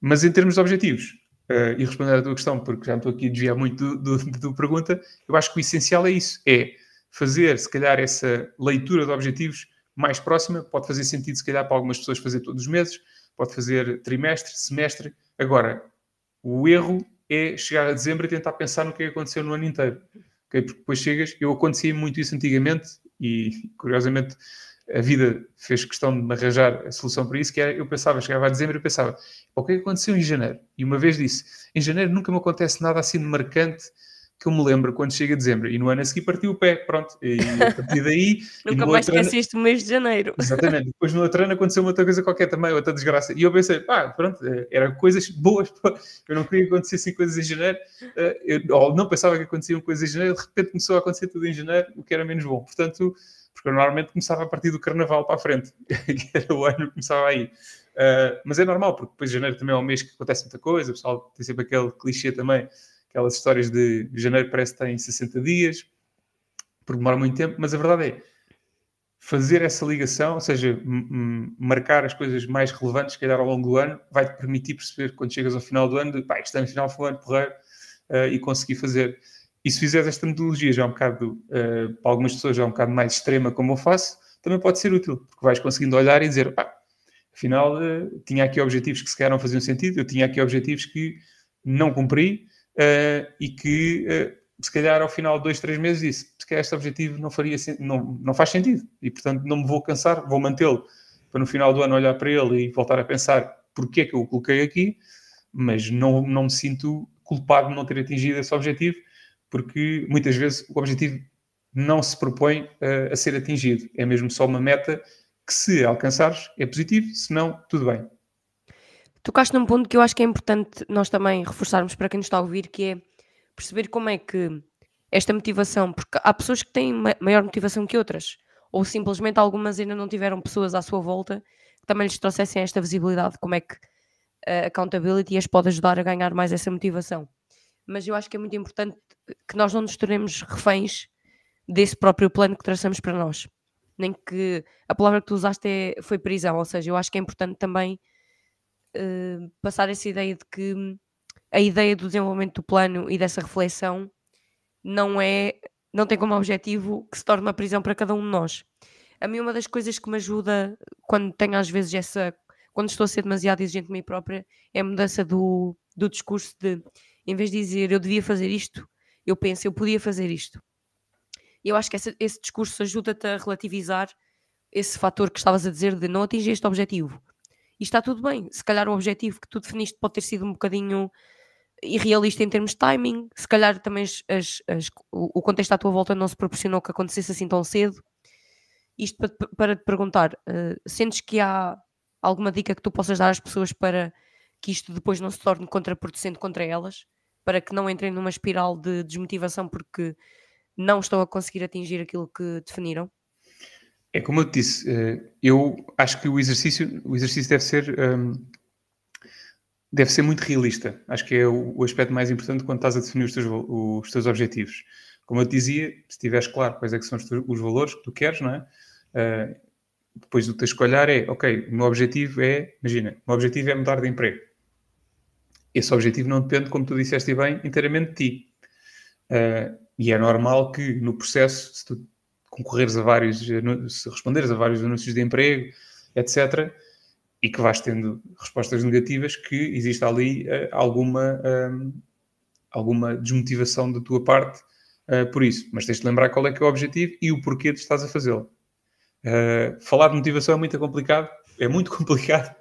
Mas 0.00 0.24
em 0.24 0.32
termos 0.32 0.54
de 0.54 0.60
objetivos, 0.60 1.14
uh, 1.50 1.78
e 1.78 1.84
responder 1.84 2.14
à 2.14 2.22
tua 2.22 2.34
questão, 2.34 2.58
porque 2.60 2.86
já 2.86 2.96
estou 2.96 3.12
aqui 3.12 3.26
a 3.26 3.30
desviar 3.30 3.56
muito 3.56 3.96
da 3.98 4.38
tua 4.38 4.54
pergunta, 4.54 5.00
eu 5.28 5.36
acho 5.36 5.52
que 5.52 5.58
o 5.58 5.60
essencial 5.60 6.06
é 6.06 6.10
isso, 6.10 6.40
é 6.46 6.72
fazer, 7.10 7.58
se 7.58 7.70
calhar, 7.70 7.98
essa 7.98 8.52
leitura 8.58 9.06
de 9.06 9.12
objetivos 9.12 9.66
mais 9.94 10.20
próxima, 10.20 10.62
pode 10.62 10.86
fazer 10.86 11.04
sentido, 11.04 11.36
se 11.36 11.44
calhar, 11.44 11.66
para 11.66 11.76
algumas 11.76 11.98
pessoas 11.98 12.18
fazer 12.18 12.40
todos 12.40 12.62
os 12.62 12.68
meses, 12.68 13.00
pode 13.36 13.54
fazer 13.54 14.02
trimestre, 14.02 14.52
semestre. 14.54 15.14
Agora, 15.38 15.82
o 16.42 16.68
erro 16.68 17.04
é 17.28 17.56
chegar 17.56 17.88
a 17.88 17.92
dezembro 17.92 18.26
e 18.26 18.28
tentar 18.28 18.52
pensar 18.52 18.84
no 18.84 18.92
que 18.92 19.02
é 19.02 19.06
aconteceu 19.06 19.42
no 19.42 19.54
ano 19.54 19.64
inteiro. 19.64 20.00
Okay? 20.48 20.62
Porque 20.62 20.78
depois 20.78 20.98
chegas, 20.98 21.36
eu 21.40 21.50
acontecia 21.52 21.94
muito 21.94 22.20
isso 22.20 22.34
antigamente 22.34 22.86
e, 23.20 23.70
curiosamente, 23.78 24.36
a 24.94 25.00
vida 25.00 25.44
fez 25.56 25.84
questão 25.84 26.14
de 26.14 26.24
me 26.24 26.32
arranjar 26.34 26.86
a 26.86 26.92
solução 26.92 27.26
para 27.26 27.38
isso, 27.38 27.52
que 27.52 27.60
era, 27.60 27.72
eu 27.72 27.86
pensava, 27.86 28.20
chegava 28.20 28.46
a 28.46 28.48
dezembro 28.48 28.76
e 28.76 28.80
pensava, 28.80 29.16
o 29.54 29.64
que 29.64 29.72
é 29.72 29.76
que 29.76 29.82
aconteceu 29.82 30.16
em 30.16 30.22
janeiro? 30.22 30.58
E 30.78 30.84
uma 30.84 30.98
vez 30.98 31.16
disse, 31.16 31.44
em 31.74 31.80
janeiro 31.80 32.12
nunca 32.12 32.30
me 32.30 32.38
acontece 32.38 32.82
nada 32.82 33.00
assim 33.00 33.18
de 33.18 33.24
marcante 33.24 33.84
que 34.38 34.48
eu 34.48 34.52
me 34.52 34.62
lembro 34.62 34.92
quando 34.92 35.12
chega 35.12 35.34
dezembro. 35.34 35.68
E 35.68 35.78
no 35.78 35.88
ano 35.88 36.02
a 36.02 36.04
seguir 36.04 36.20
partiu 36.22 36.50
o 36.50 36.54
pé, 36.54 36.76
pronto. 36.76 37.16
E 37.22 37.38
a 37.62 37.72
partir 37.72 38.02
daí. 38.02 38.38
Nunca 38.66 38.86
mais 38.86 39.08
esqueceste 39.08 39.56
ano... 39.56 39.62
o 39.62 39.64
mês 39.64 39.82
de 39.82 39.88
janeiro. 39.88 40.34
Exatamente. 40.38 40.86
Depois 40.86 41.12
no 41.14 41.22
outro 41.22 41.42
ano 41.42 41.54
aconteceu 41.54 41.82
uma 41.82 41.88
outra 41.90 42.04
coisa 42.04 42.22
qualquer 42.22 42.46
também, 42.46 42.72
outra 42.72 42.92
desgraça. 42.92 43.32
E 43.34 43.42
eu 43.42 43.52
pensei, 43.52 43.80
pá, 43.80 44.10
pronto, 44.10 44.46
eh, 44.46 44.68
eram 44.70 44.94
coisas 44.94 45.28
boas. 45.30 45.72
Eu 46.28 46.34
não 46.34 46.44
queria 46.44 46.66
que 46.66 46.74
acontecessem 46.74 47.14
coisas 47.14 47.38
em 47.38 47.42
janeiro, 47.42 47.78
eh, 48.16 48.40
eu, 48.44 48.76
ou 48.76 48.94
não 48.94 49.08
pensava 49.08 49.36
que 49.36 49.44
aconteciam 49.44 49.80
coisas 49.80 50.08
em 50.08 50.12
janeiro, 50.12 50.34
de 50.34 50.42
repente 50.42 50.72
começou 50.72 50.96
a 50.96 50.98
acontecer 50.98 51.28
tudo 51.28 51.46
em 51.46 51.54
janeiro, 51.54 51.86
o 51.96 52.02
que 52.02 52.12
era 52.12 52.24
menos 52.24 52.44
bom. 52.44 52.62
Portanto, 52.62 53.14
porque 53.56 53.70
eu 53.70 53.72
normalmente 53.72 54.12
começava 54.12 54.44
a 54.44 54.46
partir 54.46 54.70
do 54.70 54.78
carnaval 54.78 55.26
para 55.26 55.34
a 55.34 55.38
frente, 55.38 55.72
que 55.88 56.30
era 56.32 56.54
o 56.54 56.64
ano 56.64 56.86
que 56.86 56.92
começava 56.92 57.26
aí. 57.26 57.44
Uh, 57.44 58.38
mas 58.44 58.58
é 58.58 58.64
normal, 58.64 58.94
porque 58.94 59.12
depois 59.12 59.30
janeiro 59.30 59.56
também 59.56 59.74
é 59.74 59.78
um 59.78 59.82
mês 59.82 60.02
que 60.02 60.14
acontece 60.14 60.44
muita 60.44 60.58
coisa, 60.58 60.90
o 60.90 60.94
pessoal 60.94 61.32
tem 61.34 61.44
sempre 61.44 61.64
aquele 61.64 61.90
clichê 61.90 62.30
também 62.30 62.68
aquelas 63.16 63.34
histórias 63.34 63.70
de 63.70 64.10
janeiro 64.12 64.50
parece 64.50 64.74
que 64.74 64.78
tem 64.78 64.98
60 64.98 65.40
dias, 65.40 65.86
porque 66.84 66.98
demora 66.98 67.16
muito 67.16 67.34
tempo, 67.34 67.56
mas 67.58 67.72
a 67.72 67.78
verdade 67.78 68.08
é 68.08 68.22
fazer 69.18 69.62
essa 69.62 69.86
ligação, 69.86 70.34
ou 70.34 70.40
seja, 70.40 70.78
marcar 71.58 72.04
as 72.04 72.12
coisas 72.12 72.46
mais 72.46 72.70
relevantes, 72.70 73.14
se 73.14 73.18
calhar 73.18 73.40
ao 73.40 73.46
longo 73.46 73.66
do 73.66 73.76
ano, 73.78 73.98
vai-te 74.12 74.36
permitir 74.36 74.74
perceber 74.74 75.14
quando 75.14 75.32
chegas 75.32 75.54
ao 75.54 75.60
final 75.60 75.88
do 75.88 75.96
ano, 75.96 76.12
de, 76.12 76.22
pá, 76.22 76.38
este 76.38 76.56
ano 76.58 76.68
final 76.68 76.88
foi 76.90 77.06
um 77.06 77.08
ano 77.08 77.18
porreiro 77.18 77.52
uh, 78.10 78.26
e 78.26 78.38
conseguir 78.38 78.76
fazer. 78.76 79.18
E 79.66 79.70
se 79.72 79.80
fizeres 79.80 80.06
esta 80.06 80.24
metodologia 80.24 80.72
já 80.72 80.86
um 80.86 80.90
bocado, 80.90 81.42
uh, 81.48 81.92
para 82.00 82.12
algumas 82.12 82.34
pessoas 82.34 82.56
já 82.56 82.64
um 82.64 82.68
bocado 82.68 82.92
mais 82.92 83.14
extrema 83.14 83.50
como 83.50 83.72
eu 83.72 83.76
faço, 83.76 84.16
também 84.40 84.60
pode 84.60 84.78
ser 84.78 84.92
útil, 84.92 85.16
porque 85.16 85.44
vais 85.44 85.58
conseguindo 85.58 85.96
olhar 85.96 86.22
e 86.22 86.28
dizer, 86.28 86.54
pá, 86.54 86.72
afinal 87.34 87.74
uh, 87.74 88.22
tinha 88.24 88.44
aqui 88.44 88.60
objetivos 88.60 89.02
que 89.02 89.10
se 89.10 89.16
calhar 89.16 89.32
não 89.32 89.40
faziam 89.40 89.60
sentido, 89.60 89.98
eu 89.98 90.06
tinha 90.06 90.26
aqui 90.26 90.40
objetivos 90.40 90.86
que 90.86 91.16
não 91.64 91.92
cumpri, 91.92 92.46
uh, 92.78 93.26
e 93.40 93.48
que 93.48 94.36
se 94.62 94.70
calhar 94.70 95.02
ao 95.02 95.08
final 95.08 95.38
de 95.38 95.42
dois, 95.42 95.58
três 95.58 95.78
meses 95.78 96.00
disse 96.00 96.32
se 96.38 96.46
calhar 96.46 96.60
este 96.60 96.74
objetivo 96.76 97.18
não, 97.18 97.28
faria, 97.28 97.56
não, 97.80 98.16
não 98.22 98.32
faz 98.32 98.50
sentido 98.50 98.86
e 99.02 99.10
portanto 99.10 99.42
não 99.44 99.56
me 99.56 99.66
vou 99.66 99.82
cansar, 99.82 100.28
vou 100.28 100.38
mantê-lo 100.38 100.86
para 101.32 101.40
no 101.40 101.46
final 101.46 101.74
do 101.74 101.82
ano 101.82 101.96
olhar 101.96 102.14
para 102.14 102.30
ele 102.30 102.62
e 102.62 102.70
voltar 102.70 103.00
a 103.00 103.04
pensar 103.04 103.52
porque 103.74 104.02
é 104.02 104.04
que 104.04 104.14
eu 104.14 104.20
o 104.20 104.28
coloquei 104.28 104.62
aqui, 104.62 104.96
mas 105.52 105.90
não, 105.90 106.22
não 106.24 106.44
me 106.44 106.50
sinto 106.50 107.08
culpado 107.24 107.68
de 107.68 107.74
não 107.74 107.84
ter 107.84 107.98
atingido 107.98 108.38
esse 108.38 108.54
objetivo, 108.54 108.96
porque 109.50 110.06
muitas 110.08 110.36
vezes 110.36 110.68
o 110.68 110.78
objetivo 110.78 111.18
não 111.74 112.02
se 112.02 112.18
propõe 112.18 112.62
uh, 112.62 113.12
a 113.12 113.16
ser 113.16 113.34
atingido, 113.36 113.88
é 113.96 114.06
mesmo 114.06 114.30
só 114.30 114.46
uma 114.46 114.60
meta 114.60 115.02
que 115.46 115.52
se 115.52 115.84
alcançares 115.84 116.50
é 116.58 116.66
positivo, 116.66 117.14
se 117.14 117.32
não, 117.32 117.60
tudo 117.68 117.86
bem. 117.86 118.08
Tocaste 119.22 119.54
num 119.54 119.66
ponto 119.66 119.88
que 119.88 119.96
eu 119.96 120.00
acho 120.00 120.14
que 120.14 120.22
é 120.22 120.26
importante 120.26 120.84
nós 120.88 121.08
também 121.08 121.44
reforçarmos 121.44 121.94
para 121.94 122.08
quem 122.08 122.18
nos 122.18 122.26
está 122.26 122.38
a 122.38 122.40
ouvir, 122.40 122.68
que 122.68 122.82
é 122.84 123.02
perceber 123.54 123.88
como 123.88 124.08
é 124.08 124.18
que 124.18 124.62
esta 125.10 125.32
motivação, 125.32 125.92
porque 125.92 126.18
há 126.22 126.34
pessoas 126.34 126.62
que 126.62 126.72
têm 126.72 126.92
maior 127.20 127.42
motivação 127.42 127.86
que 127.86 127.96
outras, 127.98 128.38
ou 128.72 128.84
simplesmente 128.84 129.38
algumas 129.38 129.78
ainda 129.78 129.94
não 129.94 130.08
tiveram 130.08 130.40
pessoas 130.40 130.74
à 130.74 130.82
sua 130.82 131.00
volta 131.00 131.42
que 131.80 131.86
também 131.86 132.06
lhes 132.06 132.18
trouxessem 132.18 132.62
esta 132.62 132.80
visibilidade, 132.80 133.38
como 133.38 133.54
é 133.54 133.60
que 133.60 133.76
a 134.46 134.66
accountability 134.66 135.36
as 135.36 135.46
pode 135.46 135.68
ajudar 135.68 135.98
a 135.98 136.02
ganhar 136.02 136.34
mais 136.34 136.52
essa 136.52 136.70
motivação. 136.70 137.28
Mas 137.86 138.06
eu 138.06 138.14
acho 138.14 138.28
que 138.28 138.36
é 138.36 138.40
muito 138.40 138.56
importante 138.56 138.96
que 139.48 139.56
nós 139.56 139.72
não 139.72 139.82
nos 139.82 139.96
tornemos 139.96 140.42
reféns 140.42 141.08
desse 141.68 141.96
próprio 141.96 142.30
plano 142.30 142.56
que 142.56 142.64
traçamos 142.64 143.00
para 143.00 143.12
nós. 143.12 143.48
Nem 143.98 144.12
que 144.12 144.64
a 144.88 144.94
palavra 144.94 145.20
que 145.20 145.26
tu 145.26 145.34
usaste 145.34 145.68
é, 145.68 145.94
foi 146.02 146.18
prisão, 146.18 146.56
ou 146.56 146.64
seja, 146.64 146.90
eu 146.90 146.96
acho 146.96 147.10
que 147.10 147.18
é 147.18 147.20
importante 147.20 147.56
também 147.56 147.98
uh, 148.96 149.50
passar 149.62 149.88
essa 149.88 150.08
ideia 150.08 150.34
de 150.34 150.44
que 150.50 150.98
a 151.50 151.60
ideia 151.60 151.96
do 151.96 152.06
desenvolvimento 152.06 152.56
do 152.56 152.62
plano 152.62 153.10
e 153.10 153.16
dessa 153.16 153.40
reflexão 153.40 154.10
não 154.84 155.20
é, 155.20 155.54
não 155.92 156.06
tem 156.06 156.18
como 156.18 156.34
objetivo 156.34 157.08
que 157.10 157.18
se 157.18 157.24
torne 157.24 157.42
uma 157.42 157.54
prisão 157.54 157.80
para 157.80 157.94
cada 157.94 158.14
um 158.14 158.20
de 158.20 158.26
nós. 158.26 158.64
A 159.20 159.26
mim 159.26 159.40
uma 159.40 159.52
das 159.52 159.66
coisas 159.66 159.98
que 159.98 160.10
me 160.10 160.16
ajuda 160.16 160.78
quando 161.02 161.32
tenho 161.32 161.56
às 161.56 161.70
vezes 161.70 161.94
essa, 161.94 162.34
quando 162.72 162.90
estou 162.90 163.04
a 163.04 163.08
ser 163.08 163.22
demasiado 163.22 163.62
exigente 163.62 163.86
de 163.86 163.92
mim 163.92 164.02
própria, 164.02 164.44
é 164.74 164.80
a 164.80 164.84
mudança 164.84 165.24
do, 165.24 165.74
do 165.96 166.08
discurso 166.10 166.54
de, 166.60 166.82
em 167.26 167.36
vez 167.36 167.50
de 167.50 167.58
dizer 167.58 167.92
eu 167.92 167.98
devia 167.98 168.22
fazer 168.22 168.48
isto, 168.48 168.88
eu 169.24 169.36
penso 169.36 169.66
eu 169.66 169.72
podia 169.72 169.98
fazer 170.00 170.30
isto. 170.30 170.62
E 171.64 171.68
eu 171.68 171.76
acho 171.76 171.90
que 171.90 171.96
esse, 171.96 172.40
discurso 172.40 172.82
ajuda-te 172.82 173.26
a 173.26 173.36
relativizar 173.38 174.08
esse 174.70 174.98
fator 174.98 175.30
que 175.30 175.38
estavas 175.38 175.66
a 175.66 175.70
dizer 175.70 175.96
de 175.96 176.06
não 176.06 176.22
atingir 176.22 176.52
este 176.52 176.66
objetivo 176.66 177.20
e 177.78 177.84
está 177.84 178.00
tudo 178.00 178.22
bem. 178.22 178.48
Se 178.52 178.64
calhar 178.64 178.88
o 178.88 178.92
objetivo 178.92 179.40
que 179.40 179.48
tu 179.48 179.60
definiste 179.60 179.98
pode 180.00 180.14
ter 180.14 180.20
sido 180.20 180.44
um 180.44 180.52
bocadinho 180.52 181.10
irrealista 181.82 182.42
em 182.42 182.48
termos 182.48 182.70
de 182.70 182.78
timing, 182.78 183.28
se 183.36 183.46
calhar 183.46 183.78
também 183.80 184.04
as, 184.04 184.22
as, 184.68 184.90
o 185.10 185.42
contexto 185.42 185.72
à 185.72 185.78
tua 185.78 185.90
volta 185.90 186.14
não 186.14 186.26
se 186.26 186.36
proporcionou 186.36 186.80
que 186.80 186.90
acontecesse 186.90 187.32
assim 187.32 187.48
tão 187.48 187.62
cedo. 187.62 188.02
Isto 188.98 189.18
para, 189.18 189.48
para 189.56 189.76
te 189.76 189.84
perguntar, 189.84 190.34
uh, 190.48 190.80
sentes 190.88 191.20
que 191.20 191.38
há 191.38 191.76
alguma 192.22 192.50
dica 192.50 192.74
que 192.74 192.82
tu 192.82 192.90
possas 192.90 193.18
dar 193.18 193.30
às 193.30 193.40
pessoas 193.40 193.72
para 193.72 194.12
que 194.62 194.70
isto 194.70 194.92
depois 194.92 195.20
não 195.20 195.30
se 195.30 195.38
torne 195.38 195.66
contraproducente 195.66 196.38
contra 196.38 196.64
elas? 196.64 197.04
Para 197.46 197.60
que 197.62 197.72
não 197.72 197.88
entrem 197.88 198.10
numa 198.10 198.28
espiral 198.28 198.76
de 198.76 199.04
desmotivação 199.04 199.68
porque 199.68 200.14
não 200.76 201.00
estão 201.00 201.20
a 201.22 201.26
conseguir 201.26 201.64
atingir 201.64 202.00
aquilo 202.00 202.28
que 202.28 202.60
definiram? 202.66 203.10
É 204.12 204.20
como 204.20 204.40
eu 204.40 204.44
te 204.44 204.54
disse, 204.54 204.90
eh, 204.90 205.30
eu 205.42 205.76
acho 205.96 206.20
que 206.20 206.28
o 206.28 206.38
exercício, 206.38 207.00
o 207.04 207.14
exercício 207.14 207.48
deve 207.48 207.62
ser 207.62 207.98
um, 207.98 208.32
deve 209.92 210.10
ser 210.10 210.22
muito 210.22 210.40
realista. 210.40 211.00
Acho 211.08 211.24
que 211.24 211.34
é 211.34 211.46
o, 211.46 211.82
aspecto 211.84 212.12
mais 212.12 212.30
importante 212.30 212.64
quando 212.64 212.78
estás 212.78 212.96
a 212.96 213.00
definir 213.00 213.24
os 213.24 213.32
teus, 213.32 213.46
os 213.46 214.10
teus 214.10 214.26
objetivos. 214.26 214.84
Como 215.24 215.40
eu 215.40 215.46
te 215.46 215.52
dizia, 215.52 215.92
se 216.08 216.18
tiveres 216.18 216.46
claro 216.46 216.78
quais 216.78 216.92
é 216.92 217.00
são 217.00 217.18
os, 217.18 217.24
teus, 217.24 217.44
os 217.46 217.60
valores 217.60 217.94
que 217.94 218.02
tu 218.02 218.12
queres, 218.12 218.40
não 218.40 218.50
é? 218.50 218.66
Uh, 219.14 219.56
depois 220.14 220.48
o 220.48 220.56
que 220.56 220.82
olhar 220.82 221.08
é, 221.08 221.28
ok, 221.28 221.68
o 221.68 221.74
meu 221.74 221.86
objetivo 221.86 222.40
é, 222.40 222.74
imagina, 222.82 223.10
o 223.26 223.30
meu 223.30 223.34
objetivo 223.36 223.70
é 223.70 223.74
mudar 223.74 224.00
de 224.00 224.08
emprego. 224.08 224.38
Esse 225.76 225.92
objetivo 225.92 226.28
não 226.28 226.40
depende, 226.40 226.70
como 226.70 226.86
tu 226.86 226.96
disseste 226.96 227.34
bem, 227.34 227.60
inteiramente 227.62 228.08
de 228.08 228.14
ti. 228.14 228.46
Uh, 229.30 229.76
e 229.98 230.10
é 230.10 230.16
normal 230.16 230.72
que 230.72 230.94
no 230.94 231.12
processo, 231.18 231.74
se 231.74 231.84
tu 231.84 232.06
concorreres 232.48 232.96
a 232.96 233.02
vários, 233.02 233.40
se 233.40 234.08
responderes 234.08 234.50
a 234.50 234.54
vários 234.54 234.82
anúncios 234.82 235.14
de 235.14 235.20
emprego, 235.20 235.70
etc., 236.14 236.72
e 237.42 237.50
que 237.50 237.60
vais 237.60 237.78
tendo 237.82 238.22
respostas 238.40 238.82
negativas, 238.82 239.36
que 239.36 239.54
existe 239.54 240.02
ali 240.02 240.48
uh, 240.48 240.68
alguma, 240.72 241.42
um, 241.44 241.92
alguma 242.70 243.14
desmotivação 243.14 243.92
da 243.92 244.00
tua 244.00 244.24
parte 244.24 244.62
uh, 245.08 245.30
por 245.30 245.42
isso. 245.42 245.68
Mas 245.72 245.84
tens 245.84 246.00
de 246.00 246.06
lembrar 246.06 246.30
qual 246.30 246.46
é 246.46 246.52
que 246.52 246.62
é 246.62 246.66
o 246.66 246.68
objetivo 246.70 247.12
e 247.20 247.30
o 247.30 247.42
porquê 247.42 247.70
de 247.70 247.80
estás 247.80 248.02
a 248.02 248.08
fazê-lo. 248.08 248.50
Uh, 249.22 249.78
falar 249.84 250.08
de 250.08 250.16
motivação 250.16 250.54
é 250.54 250.58
muito 250.58 250.78
complicado, 250.78 251.28
é 251.60 251.68
muito 251.68 251.90
complicado, 251.94 252.56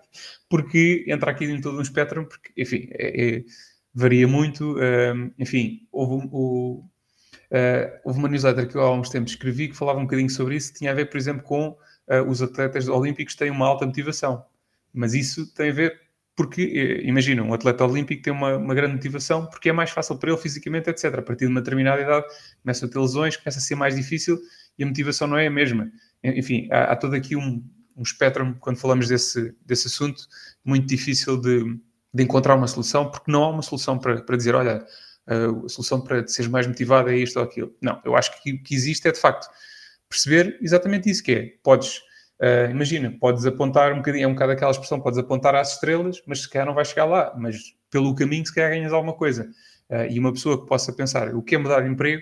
porque 0.49 1.06
entra 1.08 1.32
aqui 1.32 1.45
em 1.45 1.62
todo 1.62 1.78
um 1.78 1.82
espectro, 1.82 2.28
porque, 2.28 2.51
enfim, 2.58 2.88
é, 2.91 3.38
é, 3.38 3.43
varia 3.93 4.28
muito. 4.28 4.75
enfim, 5.39 5.88
houve, 5.91 6.28
o, 6.32 6.84
houve 8.04 8.19
uma 8.19 8.28
newsletter 8.28 8.67
que 8.67 8.75
eu 8.75 8.82
há 8.82 8.93
uns 8.93 9.10
tempos 9.10 9.32
escrevi 9.32 9.69
que 9.69 9.78
falava 9.78 9.99
um 9.99 10.04
bocadinho 10.04 10.30
sobre 10.30 10.56
isso, 10.56 10.73
tinha 10.73 10.91
a 10.91 10.93
ver, 10.93 11.10
por 11.10 11.17
exemplo, 11.17 11.43
com 11.43 11.78
os 12.28 12.41
atletas 12.41 12.88
olímpicos 12.88 13.36
têm 13.36 13.49
uma 13.49 13.67
alta 13.67 13.86
motivação. 13.86 14.45
Mas 14.93 15.13
isso 15.13 15.54
tem 15.54 15.69
a 15.69 15.73
ver 15.73 16.06
porque, 16.36 16.62
eh, 16.62 17.08
imagina, 17.08 17.41
um 17.41 17.54
atleta 17.54 17.86
olímpico 17.86 18.21
tem 18.21 18.34
uma, 18.34 18.58
uma, 18.58 18.75
grande 18.75 18.95
motivação 18.95 19.45
porque 19.45 19.69
é 19.69 19.71
mais 19.71 19.89
fácil 19.89 20.17
para 20.17 20.32
ele 20.32 20.39
fisicamente, 20.39 20.89
etc. 20.89 21.06
A 21.06 21.21
partir 21.21 21.45
de 21.45 21.51
uma 21.51 21.62
determinada 21.62 22.01
idade 22.01 22.25
começa 22.62 22.86
a 22.86 22.89
ter 22.89 22.99
lesões, 22.99 23.38
começa 23.38 23.60
a 23.60 23.62
ser 23.62 23.75
mais 23.75 23.95
difícil 23.95 24.38
e 24.78 24.84
a 24.84 24.88
motivação 24.88 25.28
não 25.28 25.38
é 25.38 25.47
a 25.47 25.51
mesma. 25.51 25.89
Enfim, 26.21 26.67
há, 26.71 26.91
há 26.91 26.95
todo 26.95 27.15
aqui 27.15 27.36
um, 27.38 27.63
um 27.95 28.03
espectro, 28.03 28.55
quando 28.60 28.77
falamos 28.77 29.08
desse, 29.08 29.55
desse 29.65 29.88
assunto, 29.88 30.23
muito 30.63 30.86
difícil 30.86 31.39
de, 31.39 31.79
de 32.13 32.23
encontrar 32.23 32.55
uma 32.55 32.67
solução, 32.67 33.10
porque 33.10 33.31
não 33.31 33.43
há 33.43 33.49
uma 33.49 33.62
solução 33.62 33.97
para, 33.97 34.21
para 34.21 34.38
dizer, 34.38 34.55
olha, 34.55 34.86
a 35.27 35.69
solução 35.69 36.01
para 36.01 36.27
seres 36.27 36.49
mais 36.49 36.67
motivado 36.67 37.10
é 37.10 37.17
isto 37.17 37.38
ou 37.38 37.43
aquilo. 37.45 37.75
Não, 37.81 37.99
eu 38.05 38.15
acho 38.15 38.31
que 38.41 38.53
o 38.53 38.63
que 38.63 38.75
existe 38.75 39.08
é, 39.08 39.12
de 39.12 39.19
facto, 39.19 39.47
perceber 40.10 40.58
exatamente 40.62 41.10
isso 41.10 41.23
que 41.23 41.31
é. 41.31 41.53
Podes 41.63 42.01
Uh, 42.39 42.69
imagina, 42.69 43.15
podes 43.17 43.45
apontar 43.45 43.93
um 43.93 43.97
bocadinho, 43.97 44.25
é 44.25 44.27
um 44.27 44.34
bocado 44.34 44.51
aquela 44.51 44.71
expressão, 44.71 44.99
podes 44.99 45.17
apontar 45.17 45.55
às 45.55 45.73
estrelas, 45.73 46.21
mas 46.27 46.41
se 46.41 46.49
calhar 46.49 46.67
não 46.67 46.73
vais 46.73 46.89
chegar 46.89 47.05
lá, 47.05 47.34
mas 47.38 47.73
pelo 47.89 48.13
caminho 48.13 48.45
se 48.45 48.53
calhar 48.53 48.71
ganhas 48.71 48.91
alguma 48.91 49.13
coisa. 49.13 49.49
Uh, 49.89 50.05
e 50.10 50.19
uma 50.19 50.34
pessoa 50.34 50.60
que 50.60 50.67
possa 50.67 50.91
pensar 50.91 51.34
o 51.34 51.41
que 51.41 51.55
é 51.55 51.58
mudar 51.58 51.81
de 51.81 51.89
emprego 51.89 52.21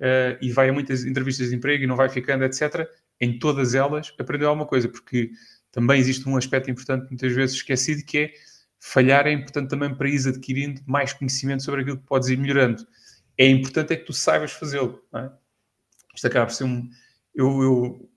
uh, 0.00 0.38
e 0.40 0.50
vai 0.50 0.70
a 0.70 0.72
muitas 0.72 1.04
entrevistas 1.04 1.50
de 1.50 1.56
emprego 1.56 1.84
e 1.84 1.86
não 1.86 1.96
vai 1.96 2.08
ficando, 2.08 2.44
etc., 2.44 2.88
em 3.20 3.38
todas 3.38 3.74
elas 3.74 4.12
aprendeu 4.18 4.48
alguma 4.48 4.66
coisa, 4.66 4.88
porque 4.88 5.30
também 5.70 5.98
existe 5.98 6.28
um 6.28 6.36
aspecto 6.36 6.70
importante, 6.70 7.08
muitas 7.08 7.32
vezes 7.32 7.56
esquecido, 7.56 8.04
que 8.04 8.18
é 8.18 8.32
falhar 8.78 9.26
é 9.26 9.32
importante 9.32 9.70
também 9.70 9.94
para 9.94 10.08
ir 10.08 10.28
adquirindo 10.28 10.80
mais 10.86 11.12
conhecimento 11.12 11.62
sobre 11.62 11.82
aquilo 11.82 11.98
que 11.98 12.06
podes 12.06 12.28
ir 12.28 12.36
melhorando. 12.36 12.86
É 13.36 13.48
importante 13.48 13.92
é 13.92 13.96
que 13.96 14.04
tu 14.04 14.12
saibas 14.12 14.52
fazê-lo. 14.52 15.02
É? 15.14 15.30
Isto 16.14 16.26
acaba 16.26 16.46
por 16.46 16.52
ser 16.52 16.64
um. 16.64 16.88
Eu, 17.34 17.62
eu 17.62 18.10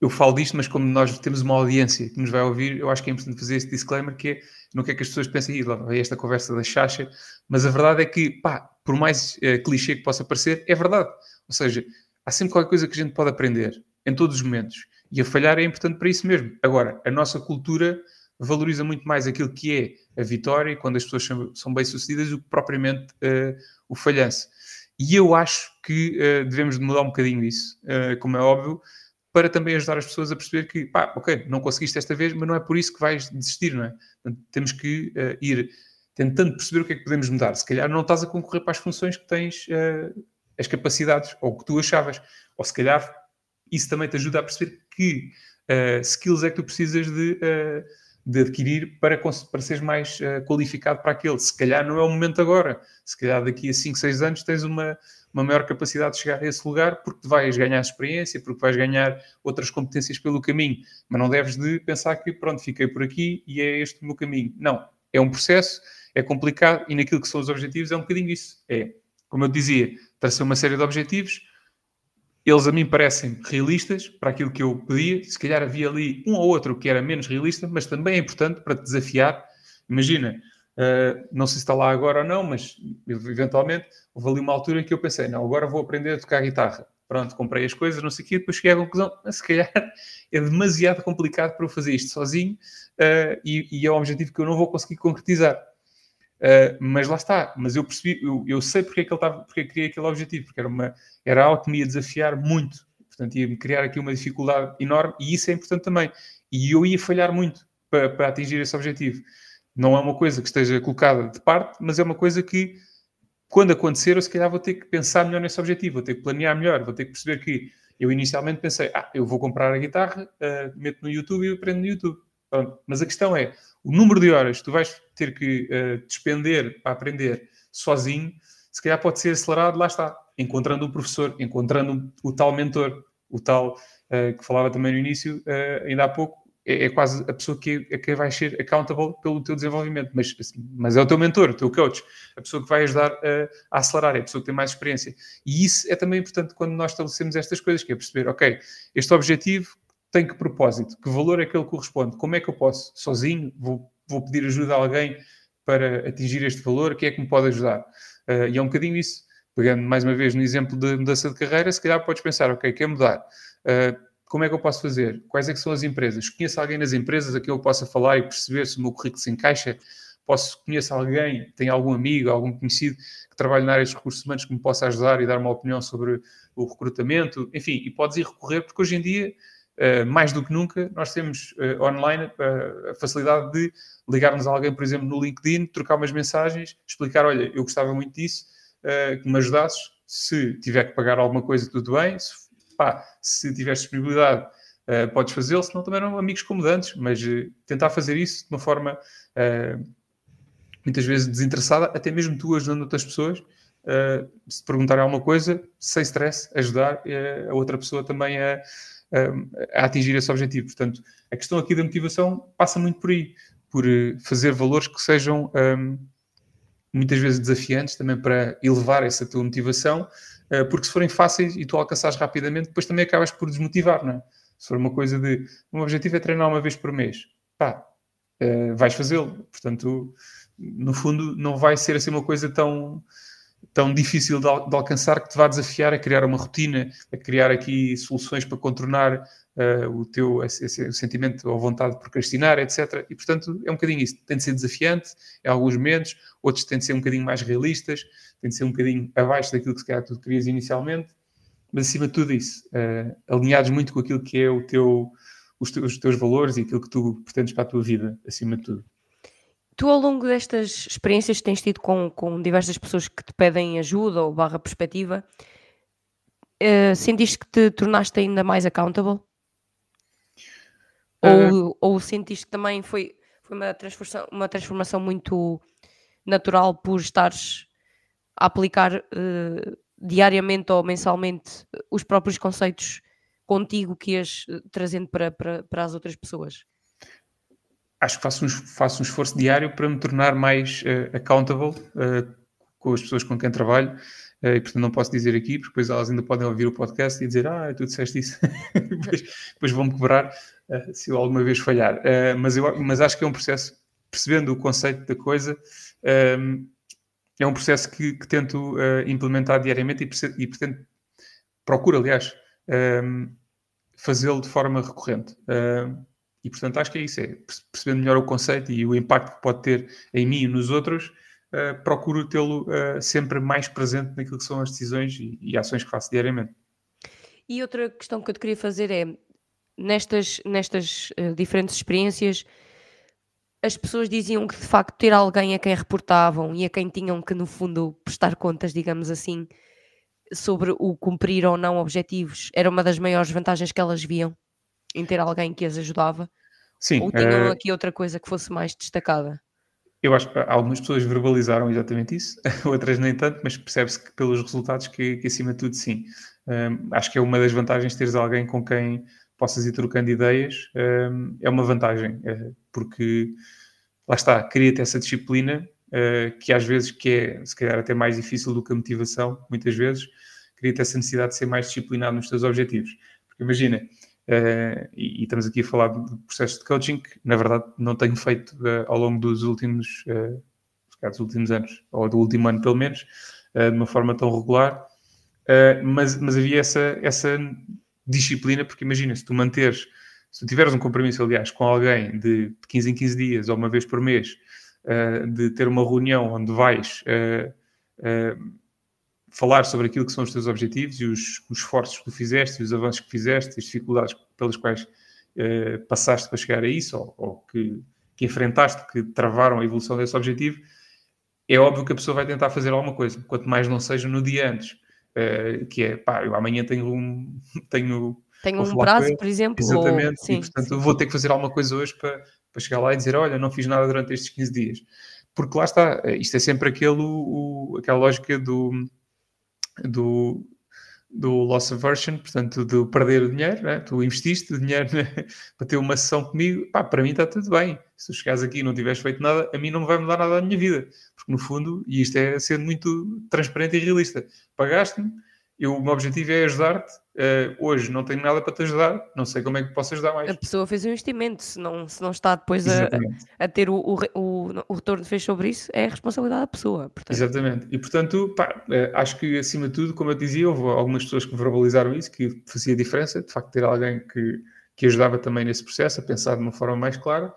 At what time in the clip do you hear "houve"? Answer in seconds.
84.14-84.28, 460.48-460.62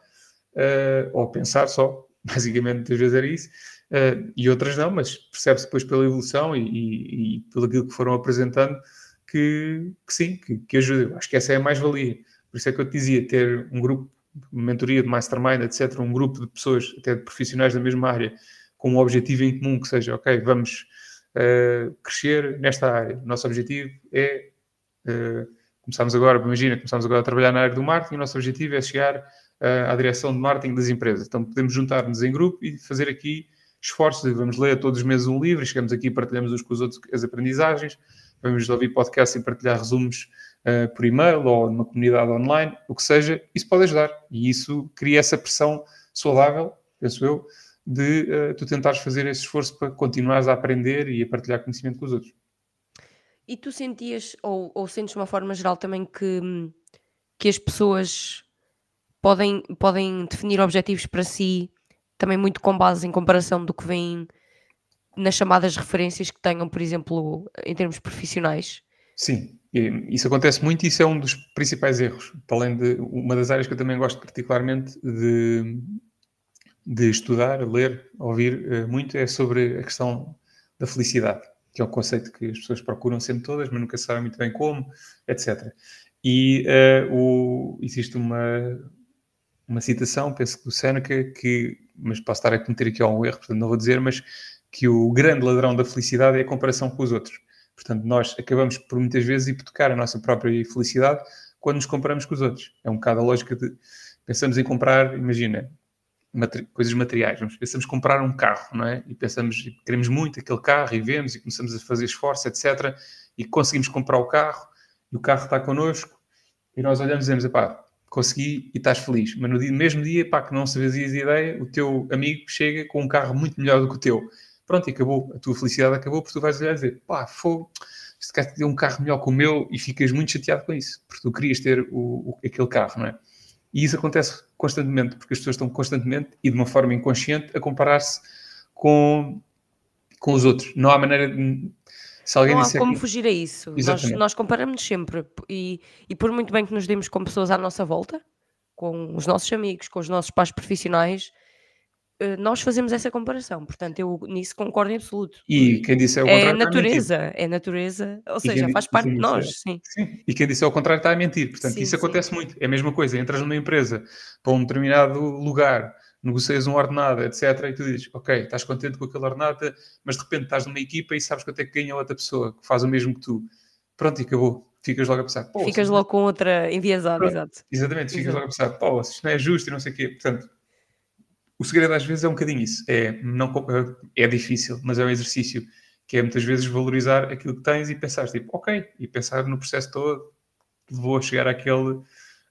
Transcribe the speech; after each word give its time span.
uh, 0.53 1.09
ou 1.13 1.31
pensar 1.31 1.65
só, 1.67 2.05
basicamente, 2.23 2.75
muitas 2.75 2.99
vezes 2.99 3.15
era 3.15 3.25
isso. 3.25 3.49
Uh, 3.91 4.31
e 4.37 4.49
outras 4.49 4.77
não, 4.77 4.89
mas 4.89 5.17
percebe-se 5.17 5.65
depois 5.65 5.83
pela 5.83 6.05
evolução 6.05 6.55
e, 6.55 6.61
e, 6.61 7.35
e 7.35 7.39
pelo 7.51 7.65
aquilo 7.65 7.87
que 7.87 7.93
foram 7.93 8.13
apresentando 8.13 8.79
que, 9.27 9.93
que 10.07 10.13
sim, 10.13 10.37
que, 10.37 10.59
que 10.59 10.77
ajuda. 10.77 11.17
Acho 11.17 11.29
que 11.29 11.35
essa 11.35 11.51
é 11.53 11.57
a 11.57 11.59
mais-valia. 11.59 12.17
Por 12.49 12.57
isso 12.57 12.69
é 12.69 12.71
que 12.71 12.81
eu 12.81 12.85
te 12.85 12.91
dizia, 12.91 13.25
ter 13.27 13.67
um 13.71 13.79
grupo, 13.79 14.11
mentoria 14.51 15.01
de 15.01 15.07
mastermind, 15.07 15.61
etc., 15.61 15.99
um 15.99 16.11
grupo 16.11 16.41
de 16.41 16.47
pessoas, 16.47 16.93
até 16.97 17.15
de 17.15 17.21
profissionais 17.21 17.73
da 17.73 17.79
mesma 17.79 18.09
área, 18.09 18.33
com 18.77 18.91
um 18.91 18.97
objetivo 18.97 19.43
em 19.43 19.57
comum, 19.59 19.79
que 19.79 19.87
seja, 19.87 20.15
ok, 20.15 20.39
vamos 20.41 20.85
uh, 21.35 21.93
crescer 22.03 22.59
nesta 22.59 22.91
área. 22.91 23.21
Nosso 23.23 23.47
objetivo 23.47 23.89
é, 24.11 24.49
uh, 25.07 25.47
começamos 25.81 26.13
agora, 26.13 26.39
imagina, 26.39 26.75
começamos 26.75 27.05
agora 27.05 27.21
a 27.21 27.23
trabalhar 27.23 27.51
na 27.51 27.61
área 27.61 27.75
do 27.75 27.83
marketing, 27.83 28.15
o 28.15 28.19
nosso 28.19 28.37
objetivo 28.37 28.75
é 28.75 28.81
chegar 28.81 29.17
uh, 29.17 29.91
à 29.91 29.95
direção 29.95 30.33
de 30.33 30.39
marketing 30.39 30.75
das 30.75 30.89
empresas. 30.89 31.27
Então 31.27 31.43
podemos 31.43 31.73
juntar-nos 31.73 32.21
em 32.21 32.31
grupo 32.31 32.65
e 32.65 32.77
fazer 32.77 33.07
aqui 33.07 33.47
esforços, 33.81 34.31
vamos 34.33 34.57
ler 34.57 34.79
todos 34.79 34.99
os 34.99 35.05
meses 35.05 35.27
um 35.27 35.39
livro, 35.39 35.65
chegamos 35.65 35.91
aqui 35.91 36.07
e 36.07 36.11
partilhamos 36.11 36.51
uns 36.51 36.61
com 36.61 36.73
os 36.73 36.81
outros 36.81 37.01
as 37.11 37.23
aprendizagens, 37.23 37.97
vamos 38.41 38.69
ouvir 38.69 38.89
podcast 38.89 39.37
e 39.37 39.43
partilhar 39.43 39.77
resumos 39.77 40.29
uh, 40.65 40.93
por 40.95 41.03
e-mail 41.05 41.43
ou 41.45 41.69
numa 41.69 41.85
comunidade 41.85 42.31
online, 42.31 42.77
o 42.87 42.95
que 42.95 43.03
seja, 43.03 43.41
isso 43.53 43.67
pode 43.67 43.83
ajudar. 43.83 44.09
E 44.29 44.49
isso 44.49 44.89
cria 44.95 45.19
essa 45.19 45.37
pressão 45.37 45.83
saudável, 46.13 46.73
penso 46.99 47.25
eu, 47.25 47.47
de 47.85 48.23
uh, 48.23 48.55
tu 48.55 48.65
tentares 48.65 48.99
fazer 48.99 49.25
esse 49.25 49.41
esforço 49.41 49.77
para 49.77 49.89
continuares 49.91 50.47
a 50.47 50.53
aprender 50.53 51.09
e 51.09 51.23
a 51.23 51.27
partilhar 51.27 51.63
conhecimento 51.63 51.97
com 51.97 52.05
os 52.05 52.13
outros. 52.13 52.33
E 53.47 53.57
tu 53.57 53.71
sentias, 53.71 54.35
ou, 54.43 54.71
ou 54.75 54.87
sentes 54.87 55.13
de 55.13 55.19
uma 55.19 55.25
forma 55.25 55.53
geral 55.53 55.75
também, 55.75 56.05
que, 56.05 56.39
que 57.37 57.49
as 57.49 57.57
pessoas 57.57 58.43
podem, 59.21 59.61
podem 59.79 60.25
definir 60.25 60.61
objetivos 60.61 61.05
para 61.05 61.23
si 61.23 61.71
também 62.21 62.37
muito 62.37 62.61
com 62.61 62.77
base 62.77 63.07
em 63.07 63.11
comparação 63.11 63.65
do 63.65 63.73
que 63.73 63.83
vem 63.83 64.27
nas 65.17 65.33
chamadas 65.33 65.75
referências 65.75 66.29
que 66.29 66.39
tenham, 66.39 66.69
por 66.69 66.79
exemplo, 66.79 67.49
em 67.65 67.73
termos 67.73 67.97
profissionais? 67.97 68.83
Sim, 69.15 69.57
isso 69.73 70.27
acontece 70.27 70.63
muito 70.63 70.83
e 70.83 70.87
isso 70.87 71.01
é 71.01 71.05
um 71.05 71.19
dos 71.19 71.33
principais 71.55 71.99
erros. 71.99 72.31
Além 72.49 72.77
de 72.77 72.97
uma 72.99 73.35
das 73.35 73.49
áreas 73.49 73.65
que 73.65 73.73
eu 73.73 73.77
também 73.77 73.97
gosto 73.97 74.19
particularmente 74.19 74.99
de, 75.01 75.81
de 76.85 77.09
estudar, 77.09 77.67
ler, 77.67 78.07
ouvir 78.19 78.71
uh, 78.71 78.87
muito 78.87 79.17
é 79.17 79.25
sobre 79.25 79.79
a 79.79 79.83
questão 79.83 80.35
da 80.77 80.85
felicidade, 80.85 81.41
que 81.73 81.81
é 81.81 81.85
um 81.85 81.89
conceito 81.89 82.31
que 82.31 82.51
as 82.51 82.59
pessoas 82.59 82.81
procuram 82.81 83.19
sempre 83.19 83.41
todas, 83.43 83.67
mas 83.71 83.81
nunca 83.81 83.97
sabem 83.97 84.21
muito 84.21 84.37
bem 84.37 84.53
como, 84.53 84.85
etc. 85.27 85.73
E 86.23 86.67
uh, 86.67 87.15
o, 87.15 87.79
existe 87.81 88.15
uma, 88.15 88.79
uma 89.71 89.81
citação, 89.81 90.33
penso 90.33 90.57
que 90.57 90.65
do 90.65 90.71
Seneca, 90.71 91.23
que 91.23 91.77
mas 91.95 92.19
posso 92.19 92.39
estar 92.39 92.53
a 92.53 92.59
cometer 92.59 92.87
aqui 92.87 93.01
algum 93.01 93.25
erro, 93.25 93.37
portanto 93.37 93.57
não 93.57 93.67
vou 93.67 93.77
dizer, 93.77 93.99
mas 93.99 94.21
que 94.71 94.87
o 94.87 95.11
grande 95.11 95.45
ladrão 95.45 95.75
da 95.75 95.85
felicidade 95.85 96.37
é 96.37 96.41
a 96.41 96.45
comparação 96.45 96.89
com 96.89 97.03
os 97.03 97.11
outros. 97.11 97.39
Portanto, 97.75 98.03
nós 98.03 98.35
acabamos 98.37 98.77
por 98.77 98.99
muitas 98.99 99.23
vezes 99.23 99.47
hipotecar 99.47 99.91
a 99.91 99.95
nossa 99.95 100.19
própria 100.19 100.63
felicidade 100.65 101.23
quando 101.59 101.77
nos 101.77 101.85
comparamos 101.85 102.25
com 102.25 102.33
os 102.33 102.41
outros. 102.41 102.73
É 102.83 102.89
um 102.89 102.95
bocado 102.95 103.21
a 103.21 103.23
lógica 103.23 103.55
de 103.55 103.73
pensamos 104.25 104.57
em 104.57 104.63
comprar, 104.63 105.17
imagina, 105.17 105.71
coisas 106.73 106.93
materiais. 106.93 107.39
Pensamos 107.59 107.85
em 107.85 107.89
comprar 107.89 108.21
um 108.21 108.35
carro, 108.35 108.75
não 108.75 108.87
é? 108.87 109.03
E 109.07 109.15
pensamos, 109.15 109.55
queremos 109.85 110.07
muito 110.07 110.39
aquele 110.39 110.61
carro 110.61 110.93
e 110.93 111.01
vemos 111.01 111.35
e 111.35 111.39
começamos 111.39 111.75
a 111.75 111.79
fazer 111.79 112.05
esforço, 112.05 112.47
etc. 112.47 112.95
E 113.37 113.45
conseguimos 113.45 113.87
comprar 113.87 114.17
o 114.17 114.27
carro 114.27 114.67
e 115.11 115.15
o 115.15 115.19
carro 115.19 115.43
está 115.43 115.59
connosco 115.59 116.19
e 116.75 116.81
nós 116.81 116.99
olhamos 116.99 117.27
e 117.27 117.33
dizemos, 117.33 117.47
pá, 117.47 117.83
consegui 118.11 118.69
e 118.73 118.77
estás 118.77 118.99
feliz. 118.99 119.35
Mas 119.37 119.49
no 119.49 119.57
dia, 119.57 119.71
mesmo 119.71 120.03
dia, 120.03 120.29
pá, 120.29 120.41
que 120.41 120.53
não 120.53 120.67
fazias 120.67 121.13
ideia, 121.13 121.63
o 121.63 121.65
teu 121.65 122.07
amigo 122.11 122.43
chega 122.45 122.85
com 122.89 123.01
um 123.01 123.07
carro 123.07 123.33
muito 123.33 123.59
melhor 123.59 123.79
do 123.79 123.87
que 123.87 123.95
o 123.95 123.97
teu. 123.97 124.21
Pronto, 124.67 124.87
e 124.89 124.91
acabou. 124.91 125.31
A 125.33 125.39
tua 125.39 125.55
felicidade 125.55 125.95
acabou 125.95 126.21
porque 126.21 126.37
tu 126.37 126.41
vais 126.41 126.59
olhar 126.59 126.71
e 126.71 126.75
dizer, 126.75 127.01
pá, 127.07 127.25
fogo, 127.25 127.71
este 128.19 128.33
cara 128.33 128.53
tem 128.53 128.65
um 128.67 128.75
carro 128.75 129.01
melhor 129.01 129.17
que 129.19 129.29
o 129.29 129.31
meu 129.31 129.65
e 129.71 129.79
ficas 129.79 130.11
muito 130.11 130.29
chateado 130.29 130.65
com 130.65 130.73
isso, 130.73 131.01
porque 131.07 131.21
tu 131.21 131.31
querias 131.31 131.61
ter 131.61 131.87
o, 131.89 132.31
o, 132.31 132.39
aquele 132.45 132.67
carro, 132.67 132.99
não 132.99 133.07
é? 133.07 133.17
E 133.73 133.85
isso 133.85 133.95
acontece 133.95 134.43
constantemente, 134.57 135.15
porque 135.15 135.33
as 135.33 135.39
pessoas 135.39 135.55
estão 135.55 135.69
constantemente 135.69 136.31
e 136.43 136.49
de 136.49 136.55
uma 136.55 136.65
forma 136.65 136.93
inconsciente 136.93 137.55
a 137.55 137.61
comparar-se 137.61 138.19
com, 138.73 139.41
com 140.19 140.33
os 140.33 140.43
outros. 140.43 140.73
Não 140.75 140.91
há 140.91 140.99
maneira 140.99 141.33
de 141.33 141.71
se 142.23 142.37
alguém 142.37 142.55
não 142.55 142.61
há 142.61 142.71
como 142.71 142.93
que... 142.93 142.99
fugir 142.99 143.25
a 143.25 143.29
isso. 143.29 143.73
Nós, 143.85 144.11
nós 144.11 144.33
comparamos 144.33 144.81
sempre 144.85 145.25
e, 145.49 145.79
e 146.09 146.15
por 146.15 146.31
muito 146.31 146.51
bem 146.51 146.65
que 146.65 146.73
nos 146.73 146.87
demos 146.87 147.07
com 147.07 147.23
pessoas 147.23 147.51
à 147.51 147.57
nossa 147.57 147.83
volta, 147.85 148.21
com 148.75 149.15
os 149.15 149.27
nossos 149.27 149.51
amigos, 149.53 149.87
com 149.87 149.99
os 149.99 150.09
nossos 150.09 150.31
pais 150.31 150.51
profissionais, 150.51 151.31
eh, 152.21 152.37
nós 152.37 152.61
fazemos 152.61 152.93
essa 152.93 153.09
comparação. 153.09 153.65
Portanto, 153.65 153.97
eu 153.97 154.19
nisso 154.27 154.55
concordo 154.55 154.91
em 154.91 154.95
absoluto. 154.97 155.39
E 155.49 155.81
quem 155.81 155.97
disse 155.97 156.19
é 156.19 156.23
o 156.23 156.25
contrário. 156.27 156.49
É 156.49 156.53
natureza, 156.53 157.15
é 157.35 157.47
natureza, 157.47 158.21
ou 158.27 158.39
seja, 158.39 158.69
faz 158.69 158.85
parte 158.85 159.09
de 159.09 159.17
nós. 159.17 159.47
É, 159.47 159.51
sim. 159.51 159.81
sim. 159.83 160.23
E 160.27 160.33
quem 160.33 160.45
disse 160.45 160.63
é 160.63 160.67
o 160.67 160.71
contrário 160.71 160.99
está 160.99 161.11
a 161.11 161.15
mentir. 161.15 161.49
Portanto, 161.49 161.73
sim, 161.73 161.81
isso 161.81 161.91
sim. 161.91 161.97
acontece 161.97 162.31
muito. 162.31 162.55
É 162.59 162.65
a 162.65 162.69
mesma 162.69 162.93
coisa. 162.93 163.17
Entras 163.17 163.41
numa 163.41 163.55
empresa 163.55 164.03
para 164.43 164.53
um 164.53 164.61
determinado 164.61 165.19
lugar 165.19 165.95
negocias 166.23 166.67
um 166.67 166.75
ordenado, 166.75 167.23
etc. 167.23 167.41
E 167.69 167.73
tu 167.73 167.83
dizes, 167.83 168.09
ok, 168.13 168.43
estás 168.43 168.63
contente 168.63 168.97
com 168.97 169.05
aquele 169.05 169.25
ordenado, 169.25 169.73
mas 170.03 170.17
de 170.17 170.23
repente 170.23 170.43
estás 170.43 170.65
numa 170.65 170.79
equipa 170.79 171.15
e 171.15 171.21
sabes 171.21 171.43
quanto 171.43 171.59
é 171.59 171.65
que 171.65 171.81
ganha 171.81 171.95
outra 171.95 172.15
pessoa 172.15 172.53
que 172.53 172.65
faz 172.65 172.83
o 172.83 172.87
mesmo 172.87 173.13
que 173.15 173.21
tu. 173.21 173.43
Pronto, 173.97 174.21
e 174.21 174.25
acabou. 174.25 174.67
Ficas 174.83 175.07
logo 175.07 175.21
a 175.21 175.23
pensar. 175.23 175.51
Ficas 175.63 175.89
logo 175.89 176.05
com 176.05 176.23
outra 176.23 176.73
enviesada, 176.73 177.23
exato. 177.23 177.63
Exatamente, 177.71 178.13
ficas 178.13 178.33
logo 178.33 178.45
a 178.45 178.49
pensar, 178.49 178.69
pô, 178.71 179.01
isto 179.01 179.23
não 179.23 179.31
é 179.31 179.37
justo 179.37 179.69
e 179.69 179.71
não 179.71 179.79
sei 179.79 179.91
o 179.91 179.95
quê. 179.95 180.07
Portanto, 180.09 180.49
o 181.59 181.63
segredo 181.63 181.93
às 181.93 182.03
vezes 182.03 182.23
é 182.23 182.27
um 182.27 182.31
bocadinho 182.31 182.61
isso. 182.61 182.83
É, 182.87 183.11
não, 183.21 183.53
é 184.15 184.27
difícil, 184.27 184.79
mas 184.83 184.97
é 184.97 185.05
um 185.05 185.09
exercício 185.09 185.63
que 186.07 186.17
é 186.17 186.21
muitas 186.21 186.43
vezes 186.43 186.65
valorizar 186.65 187.31
aquilo 187.31 187.55
que 187.55 187.61
tens 187.61 187.89
e 187.89 187.95
pensar 187.95 188.27
tipo, 188.27 188.49
ok, 188.51 188.83
e 188.99 189.07
pensar 189.07 189.45
no 189.45 189.57
processo 189.57 189.91
todo 189.91 190.33
a 191.15 191.21
chegar 191.21 191.47
àquele, 191.47 192.01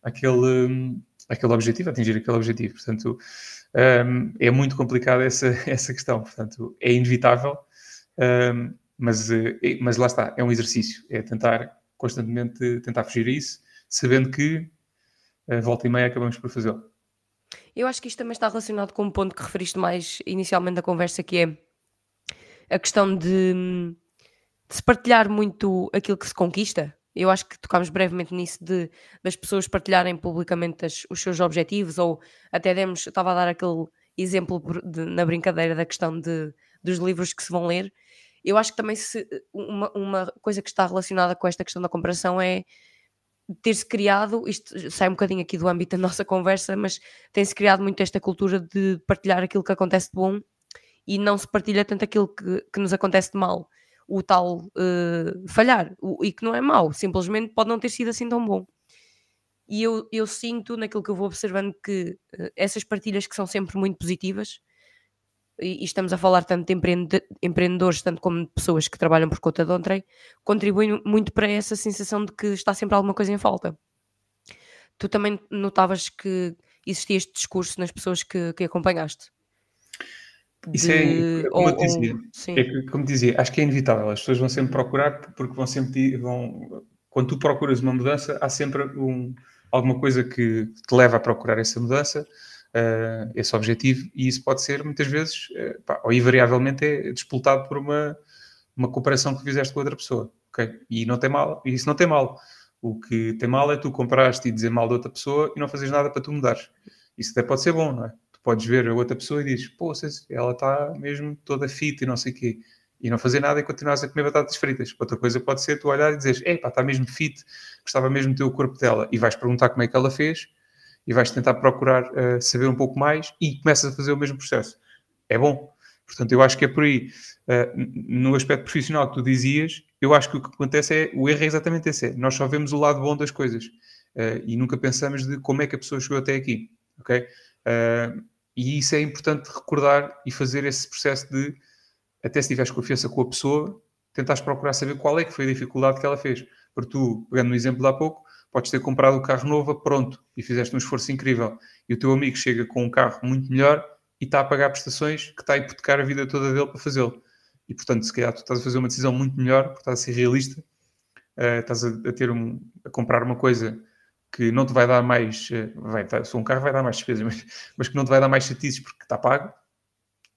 àquele, 0.02 0.96
àquele 1.28 1.52
objetivo, 1.52 1.90
atingir 1.90 2.16
aquele 2.16 2.36
objetivo. 2.36 2.74
Portanto, 2.74 3.18
um, 3.74 4.32
é 4.38 4.50
muito 4.50 4.76
complicada 4.76 5.24
essa, 5.24 5.48
essa 5.68 5.92
questão. 5.92 6.22
Portanto, 6.22 6.76
é 6.80 6.92
inevitável, 6.92 7.56
um, 8.18 8.74
mas, 8.98 9.30
eh, 9.30 9.58
mas 9.80 9.96
lá 9.96 10.06
está, 10.06 10.34
é 10.36 10.44
um 10.44 10.52
exercício, 10.52 11.04
é 11.08 11.22
tentar 11.22 11.74
constantemente 11.96 12.80
tentar 12.80 13.04
fugir 13.04 13.26
a 13.26 13.30
isso, 13.30 13.60
sabendo 13.88 14.30
que 14.30 14.70
a 15.48 15.60
volta 15.60 15.86
e 15.86 15.90
meia 15.90 16.06
acabamos 16.06 16.38
por 16.38 16.50
fazê-lo. 16.50 16.82
Eu 17.74 17.86
acho 17.86 18.00
que 18.00 18.08
isto 18.08 18.18
também 18.18 18.32
está 18.32 18.48
relacionado 18.48 18.92
com 18.92 19.04
um 19.04 19.10
ponto 19.10 19.34
que 19.34 19.42
referiste 19.42 19.78
mais 19.78 20.18
inicialmente 20.26 20.76
da 20.76 20.82
conversa, 20.82 21.22
que 21.22 21.38
é 21.38 21.56
a 22.74 22.78
questão 22.78 23.14
de, 23.14 23.94
de 24.68 24.74
se 24.74 24.82
partilhar 24.82 25.28
muito 25.28 25.90
aquilo 25.92 26.16
que 26.16 26.26
se 26.26 26.34
conquista. 26.34 26.96
Eu 27.20 27.28
acho 27.28 27.46
que 27.46 27.58
tocámos 27.58 27.90
brevemente 27.90 28.32
nisso 28.32 28.64
de 28.64 28.90
das 29.22 29.36
pessoas 29.36 29.68
partilharem 29.68 30.16
publicamente 30.16 30.86
as, 30.86 31.02
os 31.10 31.20
seus 31.20 31.38
objetivos, 31.38 31.98
ou 31.98 32.18
até 32.50 32.72
demos, 32.72 33.06
estava 33.06 33.32
a 33.32 33.34
dar 33.34 33.48
aquele 33.48 33.84
exemplo 34.16 34.62
de, 34.82 35.04
na 35.04 35.26
brincadeira 35.26 35.74
da 35.74 35.84
questão 35.84 36.18
de, 36.18 36.50
dos 36.82 36.96
livros 36.98 37.34
que 37.34 37.42
se 37.42 37.52
vão 37.52 37.66
ler. 37.66 37.92
Eu 38.42 38.56
acho 38.56 38.70
que 38.70 38.76
também 38.78 38.96
se, 38.96 39.28
uma, 39.52 39.92
uma 39.94 40.32
coisa 40.40 40.62
que 40.62 40.70
está 40.70 40.86
relacionada 40.86 41.36
com 41.36 41.46
esta 41.46 41.62
questão 41.62 41.82
da 41.82 41.90
comparação 41.90 42.40
é 42.40 42.64
ter-se 43.62 43.84
criado, 43.84 44.48
isto 44.48 44.90
sai 44.90 45.08
um 45.08 45.12
bocadinho 45.12 45.42
aqui 45.42 45.58
do 45.58 45.68
âmbito 45.68 45.96
da 45.96 46.00
nossa 46.00 46.24
conversa, 46.24 46.74
mas 46.74 47.00
tem-se 47.34 47.54
criado 47.54 47.82
muito 47.82 48.02
esta 48.02 48.18
cultura 48.18 48.60
de 48.60 48.98
partilhar 49.06 49.42
aquilo 49.42 49.62
que 49.62 49.72
acontece 49.72 50.06
de 50.06 50.14
bom 50.14 50.40
e 51.06 51.18
não 51.18 51.36
se 51.36 51.46
partilha 51.46 51.84
tanto 51.84 52.02
aquilo 52.04 52.28
que, 52.28 52.64
que 52.72 52.80
nos 52.80 52.94
acontece 52.94 53.32
de 53.32 53.38
mal 53.38 53.68
o 54.10 54.22
tal 54.22 54.58
uh, 54.58 55.48
falhar, 55.48 55.94
o, 56.02 56.24
e 56.24 56.32
que 56.32 56.44
não 56.44 56.54
é 56.54 56.60
mau, 56.60 56.92
simplesmente 56.92 57.54
pode 57.54 57.68
não 57.68 57.78
ter 57.78 57.88
sido 57.88 58.08
assim 58.08 58.28
tão 58.28 58.44
bom. 58.44 58.66
E 59.68 59.84
eu, 59.84 60.08
eu 60.10 60.26
sinto 60.26 60.76
naquilo 60.76 61.02
que 61.02 61.10
eu 61.10 61.14
vou 61.14 61.26
observando 61.26 61.72
que 61.82 62.18
uh, 62.36 62.50
essas 62.56 62.82
partilhas 62.82 63.26
que 63.28 63.36
são 63.36 63.46
sempre 63.46 63.78
muito 63.78 63.98
positivas, 63.98 64.60
e, 65.60 65.82
e 65.82 65.84
estamos 65.84 66.12
a 66.12 66.18
falar 66.18 66.44
tanto 66.44 66.66
de 66.66 66.72
empreende, 66.72 67.22
empreendedores, 67.40 68.02
tanto 68.02 68.20
como 68.20 68.44
de 68.44 68.50
pessoas 68.52 68.88
que 68.88 68.98
trabalham 68.98 69.28
por 69.28 69.38
conta 69.38 69.64
de 69.64 69.70
ontem, 69.70 70.04
contribuem 70.42 71.00
muito 71.06 71.32
para 71.32 71.48
essa 71.48 71.76
sensação 71.76 72.24
de 72.24 72.32
que 72.32 72.48
está 72.48 72.74
sempre 72.74 72.96
alguma 72.96 73.14
coisa 73.14 73.32
em 73.32 73.38
falta. 73.38 73.78
Tu 74.98 75.08
também 75.08 75.38
notavas 75.50 76.08
que 76.08 76.56
existia 76.84 77.16
este 77.16 77.32
discurso 77.32 77.78
nas 77.78 77.92
pessoas 77.92 78.22
que, 78.22 78.52
que 78.54 78.64
acompanhaste? 78.64 79.30
Isso 80.74 80.90
é, 80.92 81.48
como 81.48 81.68
ou, 81.68 81.70
eu 81.70 81.76
dizia, 81.76 82.14
é, 82.48 82.82
como 82.90 83.04
dizia, 83.04 83.34
acho 83.40 83.50
que 83.50 83.60
é 83.60 83.64
inevitável. 83.64 84.10
As 84.10 84.20
pessoas 84.20 84.38
vão 84.38 84.48
sempre 84.48 84.72
procurar 84.72 85.32
porque 85.34 85.54
vão 85.54 85.66
sempre 85.66 86.16
vão, 86.18 86.84
quando 87.08 87.28
tu 87.28 87.38
procuras 87.38 87.80
uma 87.80 87.94
mudança, 87.94 88.38
há 88.42 88.48
sempre 88.48 88.82
um, 88.98 89.34
alguma 89.72 89.98
coisa 89.98 90.22
que 90.22 90.66
te 90.66 90.94
leva 90.94 91.16
a 91.16 91.20
procurar 91.20 91.58
essa 91.58 91.80
mudança, 91.80 92.26
uh, 92.74 93.32
esse 93.34 93.56
objetivo, 93.56 94.10
e 94.14 94.28
isso 94.28 94.44
pode 94.44 94.62
ser 94.62 94.84
muitas 94.84 95.06
vezes, 95.06 95.48
uh, 95.50 95.80
pá, 95.82 96.00
ou 96.04 96.12
invariavelmente 96.12 96.84
é 96.84 97.12
disputado 97.12 97.66
por 97.66 97.78
uma, 97.78 98.16
uma 98.76 98.90
comparação 98.90 99.34
que 99.34 99.42
fizeste 99.42 99.72
com 99.72 99.80
outra 99.80 99.96
pessoa, 99.96 100.30
ok? 100.52 100.78
E 100.90 101.06
não 101.06 101.16
tem 101.18 101.30
mal, 101.30 101.62
isso 101.64 101.86
não 101.86 101.94
tem 101.94 102.06
mal. 102.06 102.38
O 102.82 102.98
que 102.98 103.34
tem 103.34 103.48
mal 103.48 103.70
é 103.70 103.76
tu 103.76 103.90
compraste 103.90 104.48
e 104.48 104.52
dizer 104.52 104.70
mal 104.70 104.88
de 104.88 104.94
outra 104.94 105.10
pessoa 105.10 105.52
e 105.54 105.60
não 105.60 105.68
fazes 105.68 105.90
nada 105.90 106.10
para 106.10 106.22
tu 106.22 106.32
mudares. 106.32 106.70
Isso 107.16 107.32
até 107.32 107.42
pode 107.42 107.62
ser 107.62 107.72
bom, 107.72 107.92
não 107.92 108.06
é? 108.06 108.12
Podes 108.42 108.66
ver 108.66 108.88
a 108.88 108.94
outra 108.94 109.16
pessoa 109.16 109.42
e 109.42 109.44
dizes, 109.44 109.68
pô, 109.68 109.92
ela 110.30 110.52
está 110.52 110.94
mesmo 110.98 111.36
toda 111.44 111.68
fit 111.68 112.02
e 112.02 112.06
não 112.06 112.16
sei 112.16 112.32
o 112.32 112.34
quê, 112.34 112.58
e 113.00 113.08
não 113.08 113.18
fazer 113.18 113.40
nada 113.40 113.60
e 113.60 113.62
continuas 113.62 114.04
a 114.04 114.08
comer 114.08 114.24
batatas 114.24 114.56
fritas. 114.56 114.94
Outra 114.98 115.16
coisa 115.16 115.40
pode 115.40 115.62
ser 115.62 115.78
tu 115.78 115.88
olhar 115.88 116.12
e 116.12 116.16
dizeres, 116.16 116.42
pá, 116.60 116.68
está 116.68 116.82
mesmo 116.82 117.06
fit, 117.06 117.42
gostava 117.82 118.10
mesmo 118.10 118.32
de 118.32 118.38
ter 118.38 118.44
o 118.44 118.50
corpo 118.50 118.78
dela, 118.78 119.08
e 119.10 119.18
vais 119.18 119.34
perguntar 119.34 119.70
como 119.70 119.82
é 119.82 119.88
que 119.88 119.96
ela 119.96 120.10
fez, 120.10 120.48
e 121.06 121.14
vais 121.14 121.30
tentar 121.30 121.54
procurar 121.54 122.04
uh, 122.12 122.40
saber 122.40 122.66
um 122.66 122.74
pouco 122.74 122.98
mais, 122.98 123.32
e 123.40 123.56
começas 123.60 123.92
a 123.92 123.96
fazer 123.96 124.12
o 124.12 124.16
mesmo 124.16 124.36
processo. 124.36 124.78
É 125.28 125.38
bom. 125.38 125.74
Portanto, 126.06 126.32
eu 126.32 126.42
acho 126.42 126.58
que 126.58 126.64
é 126.64 126.68
por 126.68 126.84
aí. 126.84 127.08
Uh, 127.46 127.90
no 128.06 128.34
aspecto 128.34 128.64
profissional 128.64 129.08
que 129.08 129.14
tu 129.14 129.22
dizias, 129.22 129.82
eu 130.00 130.12
acho 130.12 130.30
que 130.30 130.36
o 130.36 130.42
que 130.42 130.48
acontece 130.48 130.94
é, 130.94 131.10
o 131.14 131.28
erro 131.28 131.42
é 131.42 131.46
exatamente 131.46 131.88
esse, 131.88 132.06
é, 132.06 132.12
nós 132.14 132.34
só 132.34 132.46
vemos 132.46 132.72
o 132.72 132.78
lado 132.78 133.00
bom 133.00 133.16
das 133.16 133.30
coisas, 133.30 133.64
uh, 133.64 134.42
e 134.44 134.56
nunca 134.56 134.76
pensamos 134.76 135.26
de 135.26 135.38
como 135.38 135.62
é 135.62 135.66
que 135.66 135.74
a 135.74 135.78
pessoa 135.78 136.00
chegou 136.00 136.18
até 136.18 136.34
aqui, 136.34 136.70
ok? 136.98 137.26
Uh, 137.66 138.22
e 138.56 138.78
isso 138.78 138.94
é 138.94 139.00
importante 139.00 139.48
recordar 139.48 140.20
e 140.26 140.30
fazer 140.30 140.64
esse 140.64 140.88
processo 140.88 141.30
de, 141.30 141.54
até 142.24 142.40
se 142.42 142.48
tiveres 142.48 142.70
confiança 142.70 143.08
com 143.08 143.22
a 143.22 143.28
pessoa, 143.28 143.82
tentares 144.12 144.42
procurar 144.42 144.72
saber 144.72 144.96
qual 144.96 145.18
é 145.18 145.24
que 145.24 145.32
foi 145.32 145.44
a 145.44 145.48
dificuldade 145.48 146.00
que 146.00 146.06
ela 146.06 146.16
fez. 146.16 146.44
Porque 146.74 146.90
tu, 146.90 147.26
pegando 147.30 147.48
no 147.48 147.54
exemplo 147.54 147.80
de 147.80 147.88
há 147.88 147.92
pouco, 147.92 148.22
podes 148.50 148.70
ter 148.70 148.80
comprado 148.80 149.16
o 149.16 149.22
carro 149.22 149.48
novo 149.48 149.74
pronto 149.76 150.22
e 150.36 150.42
fizeste 150.42 150.74
um 150.74 150.78
esforço 150.78 151.12
incrível. 151.12 151.58
E 151.88 151.94
o 151.94 151.98
teu 151.98 152.12
amigo 152.12 152.36
chega 152.36 152.66
com 152.66 152.84
um 152.84 152.90
carro 152.90 153.20
muito 153.22 153.50
melhor 153.50 153.84
e 154.20 154.24
está 154.24 154.40
a 154.40 154.44
pagar 154.44 154.70
prestações 154.70 155.30
que 155.30 155.40
está 155.40 155.54
a 155.54 155.56
hipotecar 155.58 156.00
a 156.00 156.04
vida 156.04 156.26
toda 156.26 156.52
dele 156.52 156.66
para 156.66 156.78
fazê-lo. 156.78 157.22
E 157.68 157.74
portanto, 157.74 158.04
se 158.04 158.12
calhar 158.12 158.32
tu 158.32 158.38
estás 158.38 158.60
a 158.60 158.62
fazer 158.62 158.78
uma 158.78 158.88
decisão 158.88 159.12
muito 159.12 159.36
melhor, 159.36 159.68
porque 159.68 159.80
estás 159.80 160.00
a 160.00 160.02
ser 160.02 160.12
realista, 160.12 160.60
uh, 161.38 161.60
estás 161.60 161.84
a, 161.84 161.88
a, 161.88 162.12
ter 162.12 162.30
um, 162.30 162.60
a 162.84 162.90
comprar 162.90 163.22
uma 163.22 163.36
coisa 163.36 163.80
que 164.32 164.52
não 164.52 164.64
te 164.66 164.72
vai 164.72 164.86
dar 164.86 165.02
mais, 165.02 165.48
eh, 165.52 165.70
vai, 165.76 166.24
se 166.24 166.36
um 166.36 166.44
carro 166.44 166.62
vai 166.62 166.72
dar 166.72 166.82
mais 166.82 166.96
despesas, 166.96 167.22
mas, 167.24 167.72
mas 167.76 167.88
que 167.88 167.96
não 167.96 168.04
te 168.04 168.08
vai 168.08 168.20
dar 168.20 168.28
mais 168.28 168.44
chatices 168.44 168.80
porque 168.80 169.02
está 169.02 169.18
pago 169.18 169.52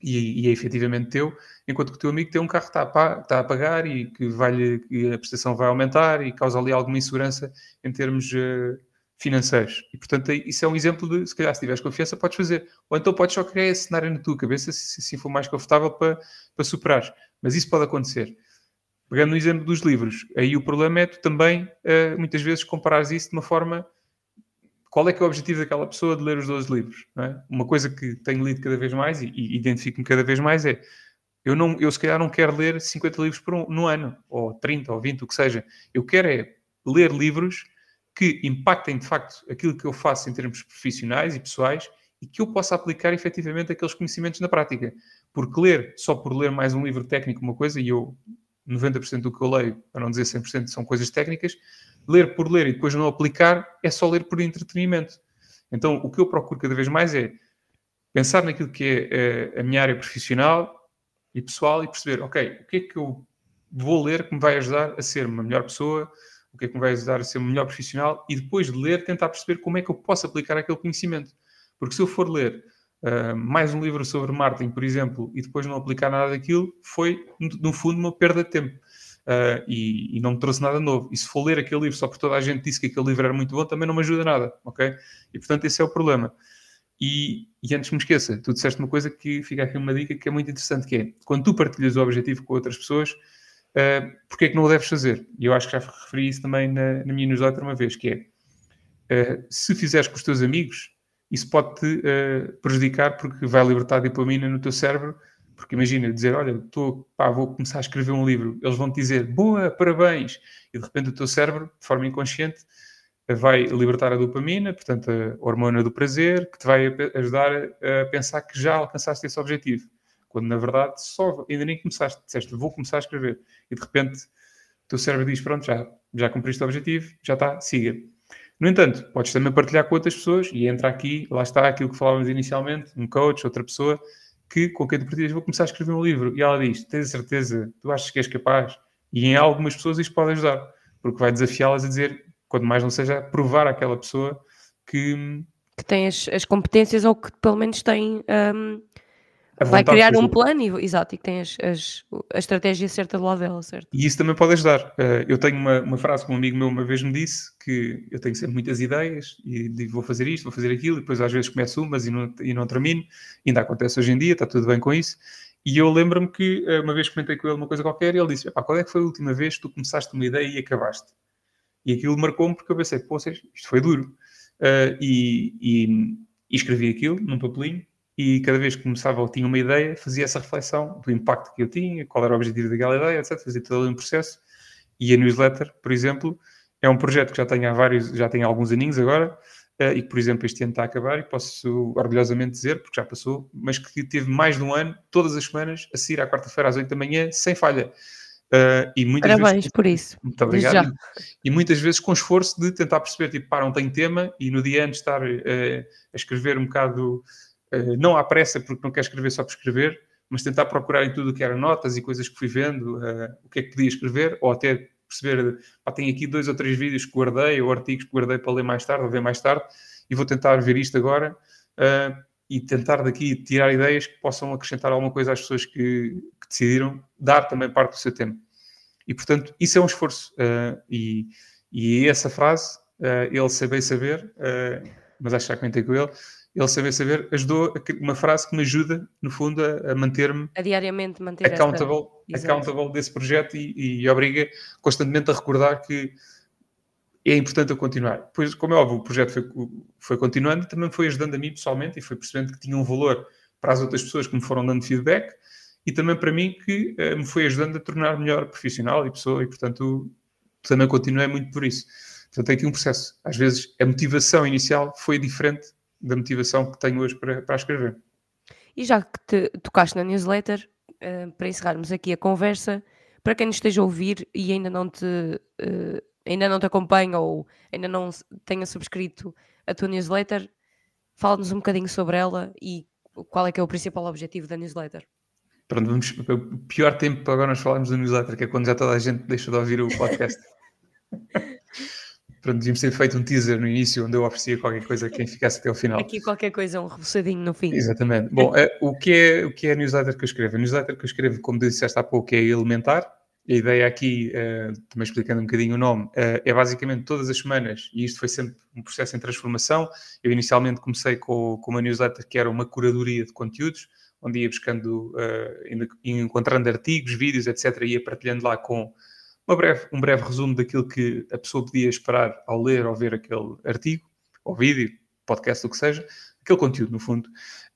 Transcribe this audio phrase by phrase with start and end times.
[0.04, 1.36] e, e, é efetivamente teu,
[1.68, 4.12] enquanto que o teu amigo tem um carro que está a, está a pagar e
[4.12, 8.78] que, vai que a prestação vai aumentar e causa ali alguma insegurança em termos uh,
[9.18, 9.82] financeiros.
[9.94, 12.68] E portanto, isso é um exemplo de, se calhar, se tiveres confiança, podes fazer.
[12.90, 15.90] Ou então podes só criar esse cenário na tua cabeça se assim for mais confortável
[15.92, 16.20] para,
[16.54, 17.16] para superar.
[17.42, 18.36] Mas isso pode acontecer.
[19.14, 23.12] Pegando no exemplo dos livros, aí o problema é tu também, uh, muitas vezes, comparares
[23.12, 23.86] isso de uma forma.
[24.90, 27.06] Qual é que é o objetivo daquela pessoa de ler os 12 livros?
[27.20, 27.36] É?
[27.48, 30.82] Uma coisa que tenho lido cada vez mais e, e identifico-me cada vez mais é
[31.46, 34.56] eu, não, eu se calhar não quero ler 50 livros por um, no ano, ou
[34.56, 35.64] 30, ou 20, o que seja.
[35.94, 36.52] Eu quero é
[36.84, 37.66] ler livros
[38.16, 41.88] que impactem de facto aquilo que eu faço em termos profissionais e pessoais
[42.20, 44.92] e que eu possa aplicar efetivamente aqueles conhecimentos na prática.
[45.32, 48.18] Porque ler, só por ler mais um livro técnico, uma coisa, e eu
[48.68, 51.56] 90% do que eu leio, para não dizer 100%, são coisas técnicas.
[52.08, 55.20] Ler por ler e depois não aplicar é só ler por entretenimento.
[55.72, 57.34] Então, o que eu procuro cada vez mais é
[58.14, 60.80] pensar naquilo que é, é a minha área profissional
[61.34, 63.26] e pessoal e perceber, ok, o que é que eu
[63.72, 66.12] vou ler que me vai ajudar a ser uma melhor pessoa,
[66.54, 68.78] o que é que me vai ajudar a ser um melhor profissional e depois de
[68.78, 71.32] ler tentar perceber como é que eu posso aplicar aquele conhecimento.
[71.80, 72.64] Porque se eu for ler
[73.04, 77.26] uh, mais um livro sobre marketing, por exemplo, e depois não aplicar nada daquilo, foi,
[77.40, 78.80] no fundo, uma perda de tempo.
[79.26, 81.10] Uh, e, e, não me trouxe nada novo.
[81.12, 83.26] E se for ler aquele livro só porque toda a gente disse que aquele livro
[83.26, 84.94] era muito bom, também não me ajuda nada, ok?
[85.34, 86.34] E portanto, esse é o problema.
[87.00, 90.28] E, e antes me esqueça, tu disseste uma coisa que fica aqui uma dica que
[90.28, 94.46] é muito interessante, que é, quando tu partilhas o objetivo com outras pessoas, uh, porque
[94.46, 95.28] é que não o deves fazer?
[95.40, 98.10] E eu acho que já referi isso também na, na minha newsletter uma vez, que
[99.10, 100.93] é, uh, se fizeres com os teus amigos,
[101.34, 105.18] isso pode-te uh, prejudicar porque vai libertar dopamina no teu cérebro.
[105.56, 108.60] Porque imagina dizer, olha, tô, pá, vou começar a escrever um livro.
[108.62, 110.40] Eles vão te dizer, boa, parabéns.
[110.72, 112.64] E de repente o teu cérebro, de forma inconsciente,
[113.28, 118.42] vai libertar a dopamina, portanto a hormona do prazer, que te vai ajudar a pensar
[118.42, 119.88] que já alcançaste esse objetivo.
[120.28, 123.40] Quando na verdade só ainda nem começaste, disseste, vou começar a escrever.
[123.72, 124.26] E de repente
[124.86, 128.13] o teu cérebro diz, pronto, já, já cumpriste o objetivo, já está, siga.
[128.64, 131.98] No entanto, podes também partilhar com outras pessoas e entra aqui, lá está aquilo que
[131.98, 134.00] falávamos inicialmente, um coach, outra pessoa,
[134.50, 136.34] que com quem tu partilhas, vou começar a escrever um livro.
[136.38, 138.80] E ela diz, tens a certeza, tu achas que és capaz?
[139.12, 140.66] E em algumas pessoas isto pode ajudar,
[141.02, 144.40] porque vai desafiá-las a dizer, quando mais não seja, provar àquela pessoa
[144.88, 145.44] que...
[145.76, 148.24] Que tem as, as competências ou que pelo menos tem...
[148.30, 148.82] Um
[149.62, 153.24] vai criar um plano e, exato, e que tem as, as, a estratégia certa do
[153.24, 153.88] lado dela, certo?
[153.94, 154.82] E isso também pode ajudar.
[154.98, 158.08] Uh, eu tenho uma, uma, frase que um amigo meu uma vez me disse que
[158.12, 161.22] eu tenho sempre muitas ideias e digo vou fazer isto, vou fazer aquilo, e depois
[161.22, 163.04] às vezes começo umas e não, e não termino.
[163.46, 165.18] Ainda acontece hoje em dia, está tudo bem com isso.
[165.66, 168.30] E eu lembro-me que uh, uma vez comentei com ele uma coisa qualquer e ele
[168.30, 171.14] disse: qual é que foi a última vez que tu começaste uma ideia e acabaste?
[171.86, 174.16] E aquilo marcou-me porque eu pensei: pô, isto foi duro.
[174.60, 176.18] Uh, e, e,
[176.50, 177.86] e escrevi aquilo num papelinho
[178.18, 181.64] e cada vez que começava ou tinha uma ideia, fazia essa reflexão do impacto que
[181.64, 183.40] eu tinha, qual era o objetivo daquela ideia, etc.
[183.40, 184.40] Fazia todo um processo.
[185.00, 186.40] E a newsletter, por exemplo,
[186.82, 189.38] é um projeto que já tem há vários, já tem alguns aninhos agora,
[189.82, 193.02] uh, e que, por exemplo, este ano está a acabar, e posso orgulhosamente dizer, porque
[193.02, 196.28] já passou, mas que teve mais de um ano, todas as semanas, a sair à
[196.30, 197.92] quarta-feira às 8 da manhã, sem falha.
[198.54, 200.18] Uh, e muitas Parabéns vezes, por isso.
[200.22, 200.94] Muito obrigado.
[201.44, 204.52] E, e, muitas vezes com esforço de tentar perceber, tipo, pá, não tenho tema, e
[204.52, 207.53] no dia antes estar uh, a escrever um bocado eh,
[207.98, 210.00] não há pressa porque não quer escrever só por escrever,
[210.34, 213.28] mas tentar procurar em tudo o que era notas e coisas que fui vendo, uh,
[213.44, 216.76] o que é que podia escrever, ou até perceber, pá, tenho aqui dois ou três
[216.76, 219.64] vídeos que guardei, ou artigos que guardei para ler mais tarde, ou ver mais tarde,
[220.10, 221.36] e vou tentar ver isto agora,
[221.78, 226.48] uh, e tentar daqui tirar ideias que possam acrescentar alguma coisa às pessoas que, que
[226.50, 228.40] decidiram dar também parte do seu tempo.
[229.08, 230.34] E, portanto, isso é um esforço.
[230.34, 231.28] Uh, e,
[231.72, 232.80] e essa frase,
[233.32, 234.34] ele saber saber,
[235.20, 236.10] mas acho que já comentei com ele,
[236.56, 240.62] ele saber saber ajudou uma frase que me ajuda, no fundo, a, a manter-me a
[240.62, 242.52] diariamente manter accountable, esta...
[242.52, 244.48] accountable desse projeto e, e, obriga
[244.80, 246.14] constantemente a recordar que
[247.26, 248.30] é importante eu continuar.
[248.34, 249.50] Pois, como é óbvio, o projeto foi,
[250.00, 253.26] foi continuando também foi ajudando a mim pessoalmente e foi percebendo que tinha um valor
[253.60, 255.34] para as outras pessoas que me foram dando feedback
[255.86, 259.42] e também para mim que uh, me foi ajudando a tornar melhor profissional e pessoa
[259.42, 260.12] e, portanto,
[260.62, 261.86] também continuei muito por isso.
[262.26, 263.16] Portanto, tem aqui um processo.
[263.24, 265.74] Às vezes, a motivação inicial foi diferente
[266.04, 267.98] da motivação que tenho hoje para, para escrever.
[268.76, 272.84] E já que te tocaste na newsletter, uh, para encerrarmos aqui a conversa,
[273.24, 277.18] para quem nos esteja a ouvir e ainda não te, uh, ainda não te acompanha
[277.20, 278.10] ou ainda não
[278.46, 279.34] tenha subscrito
[279.66, 280.50] a tua newsletter,
[281.16, 282.86] fala-nos um bocadinho sobre ela e
[283.30, 285.08] qual é que é o principal objetivo da newsletter.
[285.68, 288.76] Pronto, vamos, o pior tempo para agora nós falarmos da newsletter, que é quando já
[288.76, 290.40] toda a gente deixa de ouvir o podcast.
[292.44, 295.26] Pronto, devíamos ter feito um teaser no início onde eu oferecia qualquer coisa a quem
[295.26, 295.98] ficasse até ao final.
[295.98, 297.74] Aqui qualquer coisa, um roçadinho no fim.
[297.74, 298.28] Exatamente.
[298.34, 300.58] Bom, é, o, que é, o que é a newsletter que eu escrevo?
[300.58, 303.10] A newsletter que eu escrevo, como disseste há pouco, é elementar.
[303.50, 307.38] A ideia aqui, uh, também explicando um bocadinho o nome, uh, é basicamente todas as
[307.38, 309.88] semanas, e isto foi sempre um processo em transformação.
[310.22, 313.88] Eu inicialmente comecei com, com uma newsletter que era uma curadoria de conteúdos,
[314.22, 318.94] onde ia buscando, uh, encontrando artigos, vídeos, etc., e ia partilhando lá com
[319.48, 323.56] breve, um breve resumo daquilo que a pessoa podia esperar ao ler ou ver aquele
[323.66, 324.10] artigo,
[324.44, 324.90] ou vídeo,
[325.26, 326.06] podcast, o que seja,
[326.42, 327.30] aquele conteúdo, no fundo.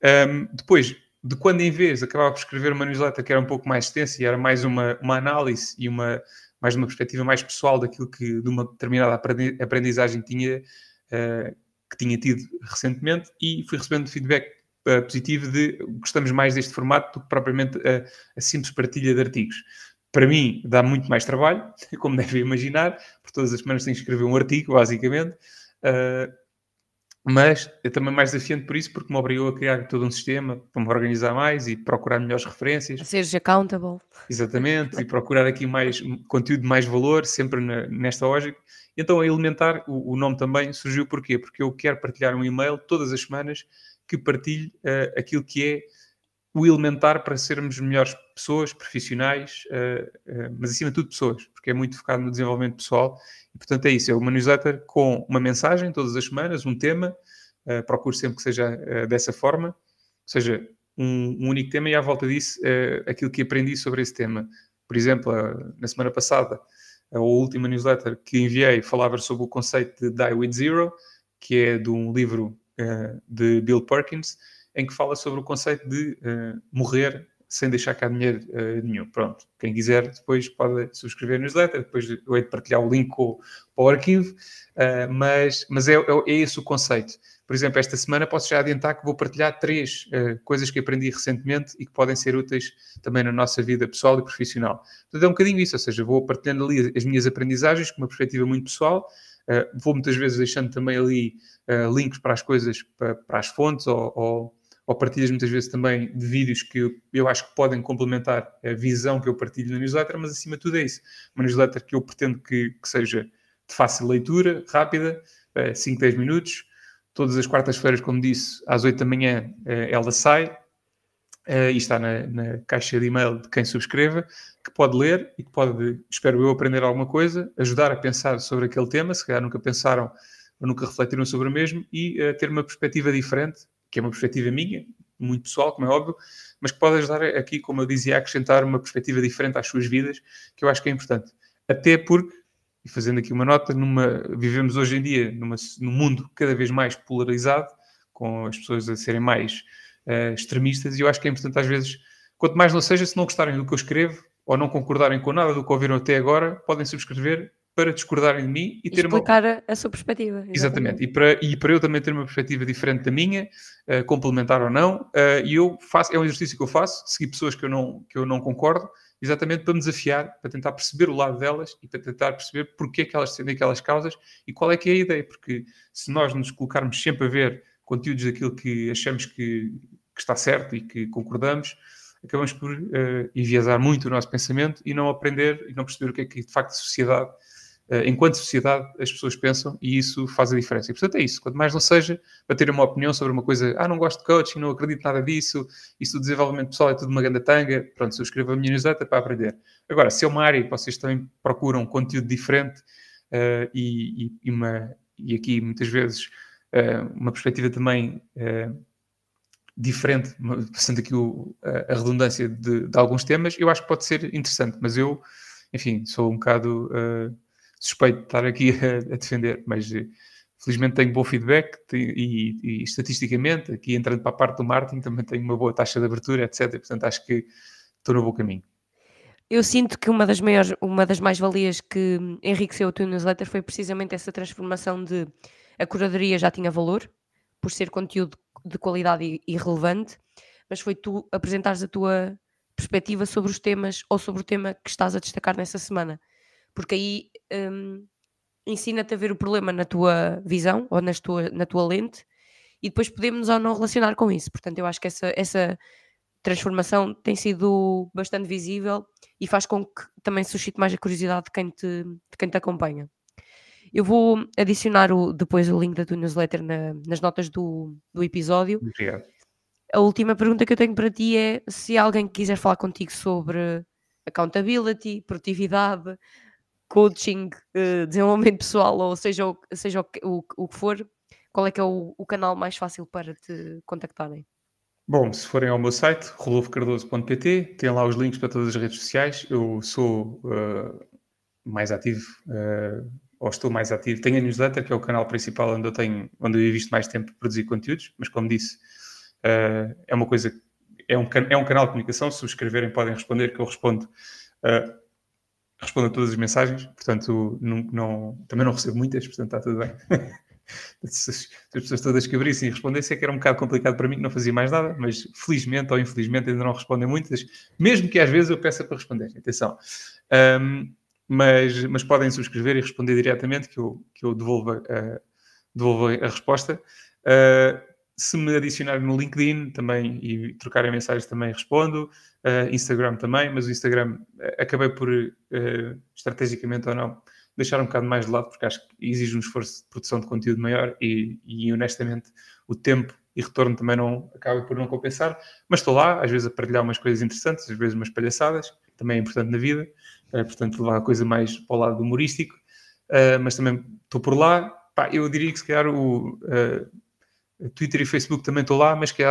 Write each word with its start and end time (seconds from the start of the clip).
Um, 0.04 0.48
depois, 0.54 0.96
de 1.24 1.36
quando 1.36 1.62
em 1.62 1.72
vez 1.72 2.04
acabava 2.04 2.32
por 2.32 2.40
escrever 2.40 2.72
uma 2.72 2.86
newsletter 2.86 3.24
que 3.24 3.32
era 3.32 3.42
um 3.42 3.46
pouco 3.46 3.68
mais 3.68 3.86
extensa 3.86 4.22
e 4.22 4.26
era 4.26 4.38
mais 4.38 4.64
uma, 4.64 4.98
uma 5.02 5.18
análise 5.18 5.76
e 5.78 5.90
uma, 5.90 6.22
mais 6.62 6.76
uma 6.76 6.86
perspectiva 6.86 7.24
mais 7.24 7.44
pessoal 7.44 7.80
daquilo 7.80 8.10
que 8.10 8.42
de 8.42 8.50
uma 8.50 8.66
determinada 8.66 9.14
aprendizagem 9.62 10.22
tinha, 10.22 10.60
uh, 10.60 11.56
que 11.90 11.98
tinha 11.98 12.18
tido 12.18 12.44
recentemente 12.64 13.30
e 13.42 13.66
fui 13.68 13.78
recebendo 13.78 14.10
feedback 14.10 14.48
uh, 14.88 15.02
positivo 15.04 15.52
de 15.52 15.78
gostamos 16.00 16.32
mais 16.32 16.56
deste 16.56 16.74
formato 16.74 17.20
do 17.20 17.24
que 17.24 17.30
propriamente 17.30 17.78
a, 17.80 18.06
a 18.38 18.42
simples 18.42 18.72
partilha 18.72 19.14
de 19.14 19.20
artigos. 19.20 19.56
Para 20.18 20.26
mim, 20.26 20.64
dá 20.66 20.82
muito 20.82 21.08
mais 21.08 21.24
trabalho, 21.26 21.64
como 22.00 22.18
devem 22.18 22.42
imaginar, 22.42 22.98
por 23.22 23.30
todas 23.32 23.54
as 23.54 23.60
semanas 23.60 23.84
tenho 23.84 23.94
que 23.94 24.02
escrever 24.02 24.24
um 24.24 24.36
artigo, 24.36 24.74
basicamente. 24.74 25.38
Uh, 25.84 26.34
mas 27.24 27.70
é 27.84 27.90
também 27.92 28.12
mais 28.12 28.32
desafiante 28.32 28.66
por 28.66 28.76
isso, 28.76 28.92
porque 28.92 29.14
me 29.14 29.20
obrigou 29.20 29.50
a 29.50 29.56
criar 29.56 29.88
todo 29.88 30.04
um 30.04 30.10
sistema 30.10 30.60
para 30.74 30.82
me 30.82 30.90
organizar 30.90 31.36
mais 31.36 31.68
e 31.68 31.76
procurar 31.76 32.20
melhores 32.20 32.46
referências. 32.46 33.08
Seres 33.08 33.36
accountable. 33.36 34.00
Exatamente, 34.28 35.00
e 35.00 35.06
procurar 35.06 35.46
aqui 35.46 35.68
mais 35.68 36.02
conteúdo 36.28 36.62
de 36.62 36.68
mais 36.68 36.84
valor, 36.86 37.24
sempre 37.24 37.62
na, 37.62 37.86
nesta 37.86 38.26
lógica. 38.26 38.60
Então, 38.98 39.20
a 39.20 39.28
Elementar, 39.28 39.84
o, 39.88 40.14
o, 40.14 40.18
nome 40.18 40.36
também 40.36 40.74
surgiu 40.74 41.06
porquê? 41.06 41.38
Porque 41.38 41.62
eu 41.62 41.72
quero 41.72 42.02
partilhar 42.02 42.36
um 42.36 42.44
e-mail 42.44 42.80
todas 42.80 43.14
as 43.14 43.22
semanas 43.22 43.68
que 44.08 44.18
partilhe 44.18 44.74
uh, 44.78 45.14
aquilo 45.16 45.44
que 45.44 45.64
é 45.64 45.82
o 46.58 46.66
elementar 46.66 47.24
para 47.24 47.38
sermos 47.38 47.80
melhores 47.80 48.16
pessoas, 48.34 48.74
profissionais, 48.74 49.64
uh, 49.70 50.32
uh, 50.32 50.56
mas 50.58 50.72
acima 50.72 50.90
de 50.90 50.96
tudo 50.96 51.10
pessoas, 51.10 51.46
porque 51.54 51.70
é 51.70 51.74
muito 51.74 51.96
focado 51.96 52.24
no 52.24 52.32
desenvolvimento 52.32 52.78
pessoal. 52.78 53.16
E, 53.54 53.58
portanto, 53.60 53.86
é 53.86 53.92
isso. 53.92 54.10
É 54.10 54.16
uma 54.16 54.32
newsletter 54.32 54.84
com 54.88 55.24
uma 55.30 55.40
mensagem 55.40 55.92
todas 55.92 56.16
as 56.16 56.26
semanas, 56.26 56.66
um 56.66 56.76
tema. 56.76 57.16
Uh, 57.64 57.86
procuro 57.86 58.16
sempre 58.16 58.38
que 58.38 58.42
seja 58.42 58.76
dessa 59.08 59.32
forma. 59.32 59.68
Ou 59.68 59.76
seja, 60.26 60.68
um, 60.98 61.38
um, 61.40 61.50
único 61.50 61.70
tema 61.70 61.92
e 61.92 61.96
à 61.96 62.02
volta 62.02 62.28
disso 62.28 62.60
aquilo 63.06 63.30
que 63.30 63.44
aprendi 63.44 63.78
sobre 63.78 64.02
esse 64.02 64.14
tema. 64.14 64.50
Por 64.88 64.98
exemplo, 64.98 65.32
na 65.78 65.88
semana 65.88 66.10
passada, 66.10 66.60
a 67.14 67.20
última 67.20 67.68
newsletter 67.68 68.18
que 68.26 68.40
enviei 68.40 68.82
falava 68.82 69.18
sobre 69.20 69.44
o 69.44 69.48
conceito 69.48 70.10
de 70.10 70.10
Die 70.10 70.34
With 70.34 70.54
Zero, 70.54 70.92
que 71.40 71.56
é 71.56 71.78
de 71.78 71.90
um 71.90 72.12
livro 72.12 72.58
de 73.28 73.62
Bill 73.62 73.82
Perkins, 73.82 74.38
em 74.78 74.86
que 74.86 74.94
fala 74.94 75.16
sobre 75.16 75.42
o 75.42 75.44
conceito 75.44 75.90
de 75.90 76.12
uh, 76.22 76.62
morrer 76.72 77.28
sem 77.50 77.70
deixar 77.70 77.96
cá 77.96 78.10
dinheiro 78.10 78.42
uh, 78.50 78.86
nenhum. 78.86 79.10
Pronto, 79.10 79.46
quem 79.60 79.74
quiser 79.74 80.10
depois 80.10 80.50
pode 80.50 80.90
subscrever 80.94 81.38
a 81.38 81.40
newsletter, 81.40 81.82
depois 81.82 82.10
eu 82.10 82.36
hei 82.36 82.44
de 82.44 82.50
partilhar 82.50 82.82
o 82.82 82.90
link 82.90 83.08
com, 83.08 83.40
para 83.76 83.86
o 83.86 83.90
arquivo, 83.90 84.34
uh, 84.34 85.12
mas, 85.12 85.66
mas 85.70 85.88
é, 85.88 85.96
é, 85.96 86.00
é, 86.28 86.34
esse 86.34 86.60
o 86.60 86.64
conceito. 86.64 87.14
Por 87.46 87.56
exemplo, 87.56 87.80
esta 87.80 87.96
semana 87.96 88.28
posso 88.28 88.50
já 88.50 88.60
adiantar 88.60 89.00
que 89.00 89.06
vou 89.06 89.16
partilhar 89.16 89.58
três 89.60 90.08
uh, 90.08 90.38
coisas 90.44 90.70
que 90.70 90.80
aprendi 90.80 91.10
recentemente 91.10 91.74
e 91.80 91.86
que 91.86 91.92
podem 91.94 92.16
ser 92.16 92.36
úteis 92.36 92.74
também 93.02 93.24
na 93.24 93.32
nossa 93.32 93.62
vida 93.64 93.88
pessoal 93.88 94.20
e 94.20 94.24
profissional. 94.24 94.84
Portanto, 95.10 95.24
é 95.24 95.28
um 95.28 95.32
bocadinho 95.32 95.60
isso, 95.60 95.76
ou 95.76 95.80
seja, 95.80 96.04
vou 96.04 96.26
partilhando 96.26 96.66
ali 96.66 96.92
as 96.96 97.06
minhas 97.06 97.26
aprendizagens 97.26 97.92
com 97.92 98.02
uma 98.02 98.08
perspectiva 98.08 98.46
muito 98.46 98.66
pessoal, 98.66 99.08
vou 99.82 99.94
muitas 99.94 100.18
vezes 100.18 100.38
deixando 100.38 100.70
também 100.70 100.98
ali 100.98 101.36
links 101.96 102.20
para 102.20 102.34
as 102.34 102.42
coisas, 102.42 102.84
para, 102.98 103.16
para 103.16 103.40
as 103.40 103.48
fontes 103.48 103.88
ou, 103.88 104.12
ou 104.14 104.57
ou 104.88 104.96
partilhas 104.96 105.30
muitas 105.30 105.50
vezes 105.50 105.70
também 105.70 106.18
de 106.18 106.26
vídeos 106.26 106.64
que 106.64 106.98
eu, 107.12 107.28
acho 107.28 107.50
que 107.50 107.56
podem 107.56 107.82
complementar 107.82 108.50
a 108.64 108.74
visão 108.74 109.20
que 109.20 109.28
eu 109.28 109.36
partilho 109.36 109.74
na 109.74 109.80
newsletter, 109.80 110.18
mas 110.18 110.32
acima 110.32 110.56
de 110.56 110.62
tudo 110.62 110.78
é 110.78 110.84
isso. 110.84 111.02
Uma 111.36 111.44
newsletter 111.44 111.86
que 111.86 111.94
eu 111.94 112.02
pretendo 112.02 112.40
que, 112.40 112.70
que 112.70 112.88
seja 112.88 113.24
de 113.24 113.76
fácil 113.76 114.08
leitura, 114.08 114.64
rápida, 114.72 115.22
5, 115.76 116.00
10 116.00 116.16
minutos. 116.16 116.64
Todas 117.14 117.36
as 117.36 117.46
quartas-feiras, 117.46 118.00
como 118.00 118.22
disse, 118.22 118.64
às 118.66 118.86
8 118.86 118.98
da 118.98 119.06
manhã 119.06 119.54
eh, 119.66 119.90
ela 119.92 120.10
sai 120.10 120.58
eh, 121.48 121.72
e 121.74 121.78
está 121.78 122.00
na, 122.00 122.26
na, 122.26 122.58
caixa 122.60 122.98
de 122.98 123.08
e-mail 123.08 123.42
de 123.42 123.50
quem 123.50 123.66
subscreva, 123.66 124.26
que 124.64 124.72
pode 124.72 124.96
ler 124.96 125.34
e 125.38 125.44
que 125.44 125.52
pode, 125.52 126.00
espero 126.10 126.42
eu, 126.42 126.50
aprender 126.50 126.82
alguma 126.84 127.08
coisa, 127.08 127.52
ajudar 127.58 127.92
a 127.92 127.98
pensar 127.98 128.40
sobre 128.40 128.68
aquele 128.68 128.88
tema, 128.88 129.14
se 129.14 129.26
calhar 129.26 129.42
nunca 129.42 129.60
pensaram 129.60 130.10
ou 130.62 130.68
nunca 130.68 130.86
refletiram 130.86 131.26
sobre 131.26 131.50
o 131.50 131.52
mesmo, 131.52 131.86
e 131.92 132.34
ter 132.40 132.50
uma 132.50 132.64
perspectiva 132.64 133.12
diferente 133.12 133.68
que 133.92 134.00
é 134.00 134.02
uma 134.02 134.10
perspectiva 134.10 134.52
minha, 134.52 134.86
muito 135.20 135.44
pessoal, 135.44 135.74
como 135.74 135.88
é 135.88 135.90
óbvio, 135.90 136.16
mas 136.62 136.72
que 136.72 136.80
pode 136.80 136.98
ajudar 136.98 137.24
aqui, 137.24 137.60
como 137.60 137.82
eu 137.82 137.86
dizia, 137.86 138.16
a 138.16 138.18
acrescentar 138.20 138.64
uma 138.64 138.80
perspectiva 138.80 139.22
diferente 139.22 139.58
às 139.58 139.68
suas 139.68 139.88
vidas, 139.88 140.22
que 140.56 140.64
eu 140.64 140.70
acho 140.70 140.82
que 140.82 140.90
é 140.90 140.92
importante. 140.92 141.32
Até 141.68 141.98
porque, 141.98 142.36
e 142.86 142.90
fazendo 142.90 143.20
aqui 143.20 143.34
uma 143.34 143.46
nota, 143.46 143.74
numa, 143.74 144.24
vivemos 144.38 144.78
hoje 144.78 144.98
em 144.98 145.02
dia 145.02 145.32
numa, 145.32 145.56
num 145.80 145.92
mundo 145.92 146.30
cada 146.36 146.56
vez 146.56 146.72
mais 146.72 146.96
polarizado, 146.96 147.68
com 148.14 148.46
as 148.46 148.58
pessoas 148.58 148.90
a 148.90 148.96
serem 148.96 149.22
mais 149.22 149.64
uh, 150.08 150.34
extremistas, 150.34 150.98
e 150.98 151.02
eu 151.02 151.08
acho 151.08 151.20
que 151.20 151.28
é 151.28 151.32
importante 151.32 151.60
às 151.60 151.68
vezes, 151.68 151.98
quanto 152.38 152.56
mais 152.56 152.74
não 152.74 152.82
seja, 152.82 153.06
se 153.06 153.18
não 153.18 153.26
gostarem 153.26 153.56
do 153.58 153.66
que 153.66 153.74
eu 153.74 153.76
escrevo, 153.76 154.24
ou 154.46 154.56
não 154.58 154.70
concordarem 154.70 155.20
com 155.20 155.34
nada 155.34 155.54
do 155.54 155.64
que 155.64 155.74
ouviram 155.74 155.96
até 155.96 156.16
agora, 156.16 156.56
podem 156.56 156.86
subscrever 156.86 157.52
para 157.78 157.94
discordarem 157.94 158.42
de 158.42 158.52
mim 158.52 158.82
e 158.84 158.90
ter 158.90 159.06
explicar 159.06 159.44
uma... 159.44 159.64
a 159.68 159.76
sua 159.76 159.92
perspectiva. 159.92 160.40
Exatamente. 160.52 160.58
exatamente. 160.58 161.04
E, 161.04 161.08
para, 161.08 161.34
e 161.46 161.56
para 161.56 161.74
eu 161.74 161.80
também 161.80 162.02
ter 162.02 162.12
uma 162.12 162.24
perspectiva 162.24 162.66
diferente 162.66 163.04
da 163.04 163.12
minha, 163.12 163.48
uh, 163.88 164.04
complementar 164.06 164.64
ou 164.64 164.70
não, 164.72 165.02
uh, 165.02 165.46
e 165.46 165.54
eu 165.54 165.78
faço, 165.80 166.12
é 166.12 166.18
um 166.18 166.26
exercício 166.26 166.58
que 166.58 166.64
eu 166.64 166.68
faço, 166.68 167.04
seguir 167.06 167.30
pessoas 167.30 167.54
que 167.54 167.64
eu 167.64 167.70
não, 167.70 168.04
que 168.10 168.18
eu 168.18 168.26
não 168.26 168.42
concordo, 168.42 168.90
exatamente 169.22 169.64
para 169.64 169.76
me 169.76 169.80
desafiar, 169.80 170.40
para 170.42 170.50
tentar 170.50 170.72
perceber 170.72 171.08
o 171.08 171.16
lado 171.16 171.38
delas 171.38 171.78
e 171.84 171.88
para 171.88 172.00
tentar 172.00 172.32
perceber 172.32 172.76
porque 172.76 173.04
é 173.04 173.06
que 173.06 173.16
elas 173.16 173.30
defendem 173.30 173.54
aquelas 173.54 173.80
causas 173.80 174.18
e 174.48 174.52
qual 174.52 174.72
é 174.72 174.78
que 174.78 174.90
é 174.90 174.94
a 174.94 174.96
ideia, 174.96 175.24
porque 175.24 175.64
se 175.94 176.12
nós 176.12 176.34
nos 176.34 176.50
colocarmos 176.50 177.00
sempre 177.00 177.28
a 177.28 177.30
ver 177.30 177.64
conteúdos 177.86 178.24
daquilo 178.24 178.56
que 178.56 178.90
achamos 178.90 179.28
que, 179.28 179.72
que 180.16 180.20
está 180.20 180.36
certo 180.36 180.76
e 180.76 180.82
que 180.82 181.06
concordamos, 181.06 181.78
acabamos 182.24 182.54
por 182.54 182.72
uh, 182.72 183.30
enviesar 183.36 183.80
muito 183.80 184.06
o 184.06 184.10
nosso 184.10 184.32
pensamento 184.32 184.82
e 184.84 184.96
não 184.96 185.10
aprender 185.10 185.64
e 185.70 185.76
não 185.76 185.86
perceber 185.86 186.10
o 186.10 186.14
que 186.14 186.22
é 186.22 186.26
que 186.26 186.42
de 186.42 186.52
facto 186.52 186.72
a 186.72 186.74
sociedade, 186.74 187.30
uh, 187.30 187.57
enquanto 188.06 188.36
sociedade, 188.36 188.86
as 189.00 189.12
pessoas 189.12 189.36
pensam 189.36 189.78
e 189.82 189.98
isso 189.98 190.28
faz 190.28 190.52
a 190.52 190.56
diferença. 190.56 190.92
E 190.92 190.94
portanto 190.94 191.16
é 191.16 191.24
isso. 191.24 191.42
Quanto 191.42 191.58
mais 191.58 191.74
não 191.74 191.80
seja 191.80 192.20
para 192.46 192.56
ter 192.56 192.70
uma 192.70 192.84
opinião 192.84 193.14
sobre 193.14 193.32
uma 193.32 193.42
coisa, 193.42 193.76
ah, 193.78 193.88
não 193.88 193.98
gosto 193.98 194.20
de 194.20 194.26
coaching, 194.26 194.60
não 194.60 194.72
acredito 194.72 195.02
nada 195.04 195.22
disso, 195.22 195.66
isso 196.00 196.18
do 196.18 196.22
desenvolvimento 196.22 196.70
pessoal 196.70 196.90
é 196.90 196.96
tudo 196.96 197.10
uma 197.10 197.22
grande 197.22 197.40
tanga, 197.40 197.88
pronto, 197.96 198.14
se 198.14 198.22
eu 198.22 198.24
escrevo 198.24 198.52
a 198.52 198.56
minha 198.56 198.72
newsletter 198.72 199.08
para 199.08 199.20
aprender. 199.20 199.56
Agora, 199.90 200.10
se 200.10 200.26
é 200.26 200.28
uma 200.28 200.44
área 200.44 200.62
que 200.62 200.70
vocês 200.70 200.98
também 200.98 201.30
procuram 201.42 201.86
conteúdo 201.86 202.28
diferente 202.28 202.82
uh, 203.32 203.70
e, 203.74 204.34
e, 204.44 204.52
uma, 204.52 204.94
e 205.18 205.36
aqui 205.36 205.62
muitas 205.62 205.88
vezes 205.88 206.30
uma 207.16 207.32
perspectiva 207.32 207.70
também 207.70 208.22
diferente, 209.78 210.36
passando 210.74 211.00
aqui 211.00 211.14
o, 211.14 211.56
a, 211.64 211.94
redundância 211.94 212.50
de, 212.50 212.88
de, 212.88 212.98
alguns 212.98 213.24
temas, 213.24 213.56
eu 213.60 213.70
acho 213.70 213.84
que 213.84 213.88
pode 213.88 214.04
ser 214.04 214.26
interessante, 214.34 214.78
mas 214.82 214.98
eu, 214.98 215.22
enfim, 215.72 216.04
sou 216.06 216.32
um 216.32 216.34
bocado 216.34 216.88
uh, 216.88 217.38
suspeito 217.80 218.20
de 218.20 218.24
estar 218.26 218.46
aqui 218.46 218.72
a, 218.84 219.14
a 219.14 219.18
defender, 219.18 219.64
mas 219.68 219.92
uh, 219.92 220.08
felizmente 220.64 220.96
tenho 220.96 221.14
bom 221.14 221.24
feedback 221.24 221.78
e, 221.94 222.58
e, 222.64 222.84
estatisticamente, 222.84 223.72
aqui 223.72 223.96
entrando 223.96 224.22
para 224.22 224.32
a 224.32 224.36
parte 224.36 224.58
do 224.58 224.64
marketing, 224.64 225.02
também 225.02 225.26
tenho 225.26 225.44
uma 225.44 225.56
boa 225.58 225.74
taxa 225.74 226.00
de 226.00 226.06
abertura, 226.06 226.44
etc. 226.44 226.72
Portanto, 226.72 227.04
acho 227.04 227.26
que 227.26 227.46
estou 227.98 228.16
no 228.16 228.24
bom 228.24 228.34
caminho. 228.34 228.64
Eu 229.50 229.64
sinto 229.64 229.98
que 229.98 230.10
uma 230.10 230.26
das 230.26 230.42
maiores, 230.42 230.74
uma 230.82 231.06
das 231.06 231.22
mais-valias 231.22 231.80
que 231.80 232.20
enriqueceu 232.44 232.90
o 232.90 232.92
teu 232.92 233.08
newsletter 233.08 233.48
foi 233.48 233.62
precisamente 233.62 234.14
essa 234.14 234.32
transformação 234.32 235.02
de 235.02 235.26
a 235.80 235.86
curadoria 235.86 236.38
já 236.38 236.52
tinha 236.52 236.70
valor, 236.70 237.10
por 237.62 237.72
ser 237.72 237.90
conteúdo 237.90 238.38
de 238.66 238.78
qualidade 238.78 239.42
e, 239.48 239.58
relevante, 239.58 240.20
mas 240.70 240.80
foi 240.80 240.96
tu 240.96 241.28
apresentares 241.32 241.82
a 241.82 241.88
tua 241.88 242.38
perspectiva 242.76 243.26
sobre 243.26 243.50
os 243.50 243.60
temas 243.60 244.04
ou 244.10 244.20
sobre 244.20 244.42
o 244.42 244.44
tema 244.44 244.74
que 244.74 244.90
estás 244.90 245.16
a 245.16 245.20
destacar 245.20 245.56
nessa 245.56 245.78
semana. 245.78 246.20
Porque 246.74 246.96
aí 246.96 247.30
um, 247.54 248.06
ensina-te 248.66 249.14
a 249.14 249.18
ver 249.18 249.32
o 249.32 249.36
problema 249.36 249.72
na 249.72 249.86
tua 249.86 250.42
visão 250.46 250.88
ou 250.90 251.02
nas 251.02 251.20
tua, 251.20 251.50
na 251.50 251.66
tua 251.66 251.88
lente 251.88 252.26
e 252.82 252.90
depois 252.90 253.10
podemos 253.10 253.50
ou 253.50 253.60
não 253.60 253.74
relacionar 253.74 254.16
com 254.16 254.32
isso. 254.32 254.52
Portanto, 254.52 254.78
eu 254.78 254.86
acho 254.86 255.00
que 255.00 255.08
essa, 255.08 255.34
essa 255.36 255.80
transformação 256.44 257.14
tem 257.14 257.36
sido 257.36 258.10
bastante 258.14 258.48
visível 258.48 259.06
e 259.40 259.48
faz 259.48 259.66
com 259.66 259.86
que 259.86 260.04
também 260.24 260.44
suscite 260.44 260.80
mais 260.80 260.94
a 260.94 260.98
curiosidade 260.98 261.46
de 261.46 261.52
quem 261.52 261.70
te, 261.70 262.04
de 262.04 262.38
quem 262.38 262.50
te 262.50 262.58
acompanha. 262.58 263.10
Eu 263.94 264.04
vou 264.04 264.46
adicionar 264.58 265.12
o, 265.12 265.32
depois 265.34 265.70
o 265.70 265.80
link 265.80 265.96
da 265.96 266.06
tua 266.06 266.18
newsletter 266.18 266.62
na, 266.62 266.94
nas 267.06 267.22
notas 267.22 267.50
do, 267.50 267.96
do 268.14 268.24
episódio. 268.24 268.80
Obrigado. 268.80 269.24
A 269.94 270.00
última 270.00 270.36
pergunta 270.36 270.66
que 270.66 270.74
eu 270.74 270.78
tenho 270.78 270.94
para 270.94 271.10
ti 271.10 271.38
é 271.38 271.62
se 271.68 271.98
alguém 271.98 272.28
quiser 272.28 272.58
falar 272.58 272.76
contigo 272.76 273.12
sobre 273.12 273.86
accountability, 274.26 275.22
produtividade, 275.22 276.18
coaching, 276.88 277.50
uh, 277.76 278.08
desenvolvimento 278.08 278.60
pessoal, 278.60 278.98
ou 278.98 279.16
seja, 279.16 279.48
o, 279.48 279.58
seja 279.74 280.02
o, 280.02 280.06
o, 280.24 280.44
o 280.58 280.68
que 280.68 280.76
for, 280.76 281.08
qual 281.52 281.68
é 281.68 281.72
que 281.72 281.80
é 281.80 281.84
o, 281.84 282.14
o, 282.18 282.26
canal 282.26 282.56
mais 282.56 282.78
fácil 282.78 283.06
para 283.06 283.34
te 283.34 283.82
contactarem? 283.86 284.46
Bom, 285.08 285.32
se 285.32 285.48
forem 285.48 285.70
ao 285.70 285.80
meu 285.80 285.92
site, 285.92 286.26
rodolfocardoso.pt, 286.36 287.76
tem 287.78 287.90
lá 287.90 288.06
os 288.06 288.16
links 288.16 288.40
para 288.40 288.50
todas 288.50 288.70
as 288.70 288.76
redes 288.76 289.00
sociais. 289.00 289.48
Eu 289.50 289.82
sou 289.82 290.42
uh, 290.44 291.00
mais 291.66 291.92
ativo 291.92 292.22
uh, 292.48 293.10
ou 293.40 293.50
estou 293.50 293.72
mais 293.72 293.92
ativo. 293.92 294.22
Tenho 294.22 294.38
a 294.38 294.42
newsletter, 294.42 294.86
que 294.86 294.92
é 294.92 294.96
o 294.96 295.00
canal 295.00 295.26
principal 295.26 295.74
onde 295.74 295.88
eu 295.88 295.94
tenho, 295.94 296.30
onde 296.40 296.58
eu 296.58 296.74
visto 296.74 296.90
mais 296.90 297.08
tempo 297.08 297.34
produzir 297.40 297.64
conteúdos, 297.64 298.14
mas 298.18 298.28
como 298.28 298.50
disse, 298.50 298.78
é 299.44 300.14
uma 300.14 300.26
coisa, 300.26 300.52
é 301.08 301.18
um, 301.18 301.30
é 301.50 301.56
um 301.56 301.64
canal 301.64 301.86
de 301.86 301.92
comunicação. 301.92 302.30
Se 302.30 302.40
subscreverem, 302.40 302.92
podem 302.92 303.14
responder, 303.14 303.54
que 303.54 303.60
eu 303.62 303.66
respondo, 303.66 304.10
respondo 305.80 306.08
a 306.08 306.10
todas 306.10 306.32
as 306.32 306.36
mensagens. 306.36 306.86
Portanto, 306.86 307.58
não, 307.62 307.84
não, 307.92 308.46
também 308.48 308.66
não 308.66 308.74
recebo 308.74 308.98
muitas, 308.98 309.26
portanto 309.28 309.48
está 309.48 309.60
tudo 309.60 309.80
bem. 309.80 309.92
se, 311.06 311.30
as, 311.30 311.48
pessoas 311.72 312.02
todas 312.02 312.28
que 312.28 312.36
abrissem 312.36 312.68
e 312.68 312.72
respondessem, 312.72 313.16
é 313.16 313.18
que 313.18 313.26
era 313.26 313.32
um 313.32 313.38
bocado 313.38 313.58
complicado 313.58 313.96
para 313.96 314.08
mim, 314.08 314.18
que 314.18 314.22
não 314.22 314.30
fazia 314.30 314.52
mais 314.52 314.72
nada, 314.72 314.96
mas 314.98 315.28
felizmente 315.36 315.92
ou 315.92 316.00
infelizmente 316.00 316.50
ainda 316.50 316.64
não 316.64 316.74
respondem 316.74 317.08
muitas, 317.08 317.46
mesmo 317.80 318.10
que 318.10 318.20
às 318.20 318.30
vezes 318.30 318.50
eu 318.50 318.58
peça 318.58 318.84
para 318.84 318.98
responder. 318.98 319.32
Atenção. 319.38 319.78
Um, 320.62 320.94
mas, 321.28 321.84
mas 321.86 322.04
podem 322.04 322.32
subscrever 322.32 322.78
e 322.78 322.82
responder 322.82 323.16
diretamente 323.16 323.68
que 323.68 323.78
eu, 323.78 324.04
que 324.14 324.26
eu 324.26 324.34
devolva, 324.34 324.78
uh, 324.78 325.20
devolva 325.76 326.14
a 326.14 326.30
resposta. 326.30 326.82
Uh, 327.26 327.97
se 328.18 328.36
me 328.36 328.56
adicionarem 328.56 329.06
no 329.06 329.16
LinkedIn 329.16 329.72
também 329.72 330.20
e 330.24 330.54
trocarem 330.56 330.92
mensagens 330.92 331.26
também 331.28 331.52
respondo, 331.52 332.10
uh, 332.44 332.74
Instagram 332.74 333.16
também, 333.16 333.54
mas 333.54 333.68
o 333.68 333.72
Instagram 333.72 334.18
acabei 334.58 334.90
por, 334.90 335.10
estrategicamente 336.16 336.90
ou 336.90 336.96
não, 336.96 337.22
deixar 337.56 337.80
um 337.80 337.86
bocado 337.86 338.06
mais 338.06 338.26
de 338.26 338.32
lado 338.32 338.50
porque 338.50 338.66
acho 338.66 338.88
que 338.88 338.96
exige 339.00 339.36
um 339.36 339.40
esforço 339.40 339.84
de 339.84 339.90
produção 339.90 340.20
de 340.20 340.28
conteúdo 340.28 340.62
maior 340.62 340.96
e, 341.02 341.40
e 341.46 341.74
honestamente 341.74 342.32
o 342.68 342.76
tempo 342.76 343.14
e 343.36 343.42
retorno 343.42 343.76
também 343.76 343.96
não 343.96 344.32
acaba 344.36 344.64
por 344.64 344.76
não 344.76 344.88
compensar, 344.88 345.38
mas 345.70 345.82
estou 345.82 345.94
lá, 345.94 346.24
às 346.24 346.32
vezes 346.32 346.48
a 346.48 346.50
partilhar 346.50 346.82
umas 346.82 346.98
coisas 346.98 347.22
interessantes, 347.22 347.70
às 347.70 347.78
vezes 347.78 347.94
umas 347.94 348.10
palhaçadas, 348.10 348.74
também 348.98 349.18
é 349.18 349.20
importante 349.20 349.52
na 349.52 349.60
vida, 349.60 349.88
uh, 350.34 350.44
portanto 350.44 350.82
levar 350.82 350.98
a 350.98 351.02
coisa 351.02 351.24
mais 351.24 351.56
para 351.56 351.76
o 351.76 351.80
lado 351.80 352.02
humorístico, 352.02 352.56
uh, 353.12 353.40
mas 353.40 353.56
também 353.56 353.86
estou 354.04 354.20
por 354.20 354.36
lá. 354.36 354.70
Pá, 354.96 355.10
eu 355.14 355.30
diria 355.30 355.52
que 355.54 355.60
se 355.60 355.68
calhar 355.68 355.88
o 355.88 356.30
uh, 356.30 356.92
Twitter 357.74 358.02
e 358.02 358.06
Facebook 358.06 358.44
também 358.44 358.62
estou 358.62 358.78
lá, 358.78 358.96
mas 358.96 359.12
que 359.12 359.24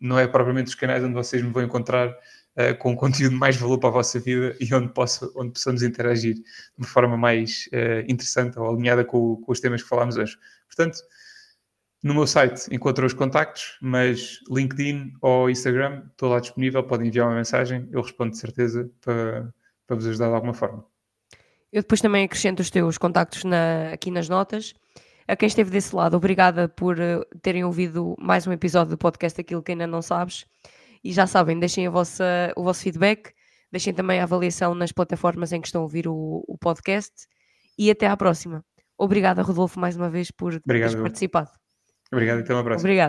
não, 0.00 0.18
é 0.18 0.26
propriamente 0.26 0.68
os 0.68 0.74
canais 0.74 1.04
onde 1.04 1.14
vocês 1.14 1.42
me 1.42 1.50
vão 1.50 1.62
encontrar 1.62 2.08
uh, 2.08 2.76
com 2.78 2.96
conteúdo 2.96 3.36
mais 3.36 3.56
valor 3.56 3.78
para 3.78 3.90
a 3.90 3.92
vossa 3.92 4.18
vida 4.18 4.56
e 4.60 4.74
onde, 4.74 4.92
posso, 4.92 5.32
onde 5.36 5.52
possamos 5.52 5.82
interagir 5.82 6.34
de 6.34 6.42
uma 6.78 6.86
forma 6.86 7.16
mais 7.16 7.68
interessante 8.08 8.58
ou 8.58 8.68
alinhada 8.70 9.04
com, 9.04 9.36
com 9.36 9.52
os 9.52 9.60
temas 9.60 9.82
que 9.82 9.88
falámos 9.88 10.16
hoje. 10.16 10.38
Portanto, 10.66 10.98
no 12.02 12.14
meu 12.14 12.26
site 12.26 12.72
encontram 12.72 13.06
os 13.06 13.12
contactos, 13.12 13.76
mas 13.80 14.38
LinkedIn 14.48 15.14
ou 15.20 15.50
Instagram, 15.50 16.04
estou 16.12 16.30
lá 16.30 16.38
disponível, 16.38 16.84
podem 16.84 17.08
enviar 17.08 17.26
uma 17.26 17.34
mensagem, 17.34 17.88
eu 17.90 18.00
respondo 18.00 18.30
de 18.30 18.38
certeza 18.38 18.88
para, 19.00 19.52
para 19.86 19.96
vos 19.96 20.06
ajudar 20.06 20.28
de 20.28 20.34
alguma 20.34 20.54
forma. 20.54 20.84
Eu 21.72 21.82
depois 21.82 22.00
também 22.00 22.24
acrescento 22.24 22.60
os 22.60 22.70
teus 22.70 22.96
contactos 22.96 23.44
na, 23.44 23.90
aqui 23.92 24.10
nas 24.10 24.28
notas. 24.28 24.72
A 25.28 25.34
quem 25.34 25.48
esteve 25.48 25.70
desse 25.70 25.94
lado, 25.94 26.16
obrigada 26.16 26.68
por 26.68 26.96
uh, 26.98 27.24
terem 27.42 27.64
ouvido 27.64 28.14
mais 28.16 28.46
um 28.46 28.52
episódio 28.52 28.90
do 28.90 28.98
podcast 28.98 29.40
Aquilo 29.40 29.60
que 29.60 29.72
ainda 29.72 29.86
não 29.86 30.00
sabes. 30.00 30.46
E 31.02 31.12
já 31.12 31.26
sabem, 31.26 31.58
deixem 31.58 31.88
vossa, 31.88 32.52
o 32.56 32.62
vosso 32.62 32.82
feedback, 32.82 33.32
deixem 33.72 33.92
também 33.92 34.20
a 34.20 34.22
avaliação 34.22 34.72
nas 34.72 34.92
plataformas 34.92 35.52
em 35.52 35.60
que 35.60 35.66
estão 35.66 35.80
a 35.80 35.84
ouvir 35.84 36.06
o, 36.06 36.44
o 36.46 36.56
podcast. 36.56 37.12
E 37.76 37.90
até 37.90 38.06
à 38.06 38.16
próxima. 38.16 38.64
Obrigada, 38.96 39.42
Rodolfo, 39.42 39.80
mais 39.80 39.96
uma 39.96 40.08
vez 40.08 40.30
por 40.30 40.60
teres 40.60 40.94
participado. 40.94 41.50
Obrigado 42.12 42.38
e 42.38 42.42
até 42.42 42.54
uma 42.54 42.62
próxima. 42.62 42.88
Obrigado. 42.88 43.04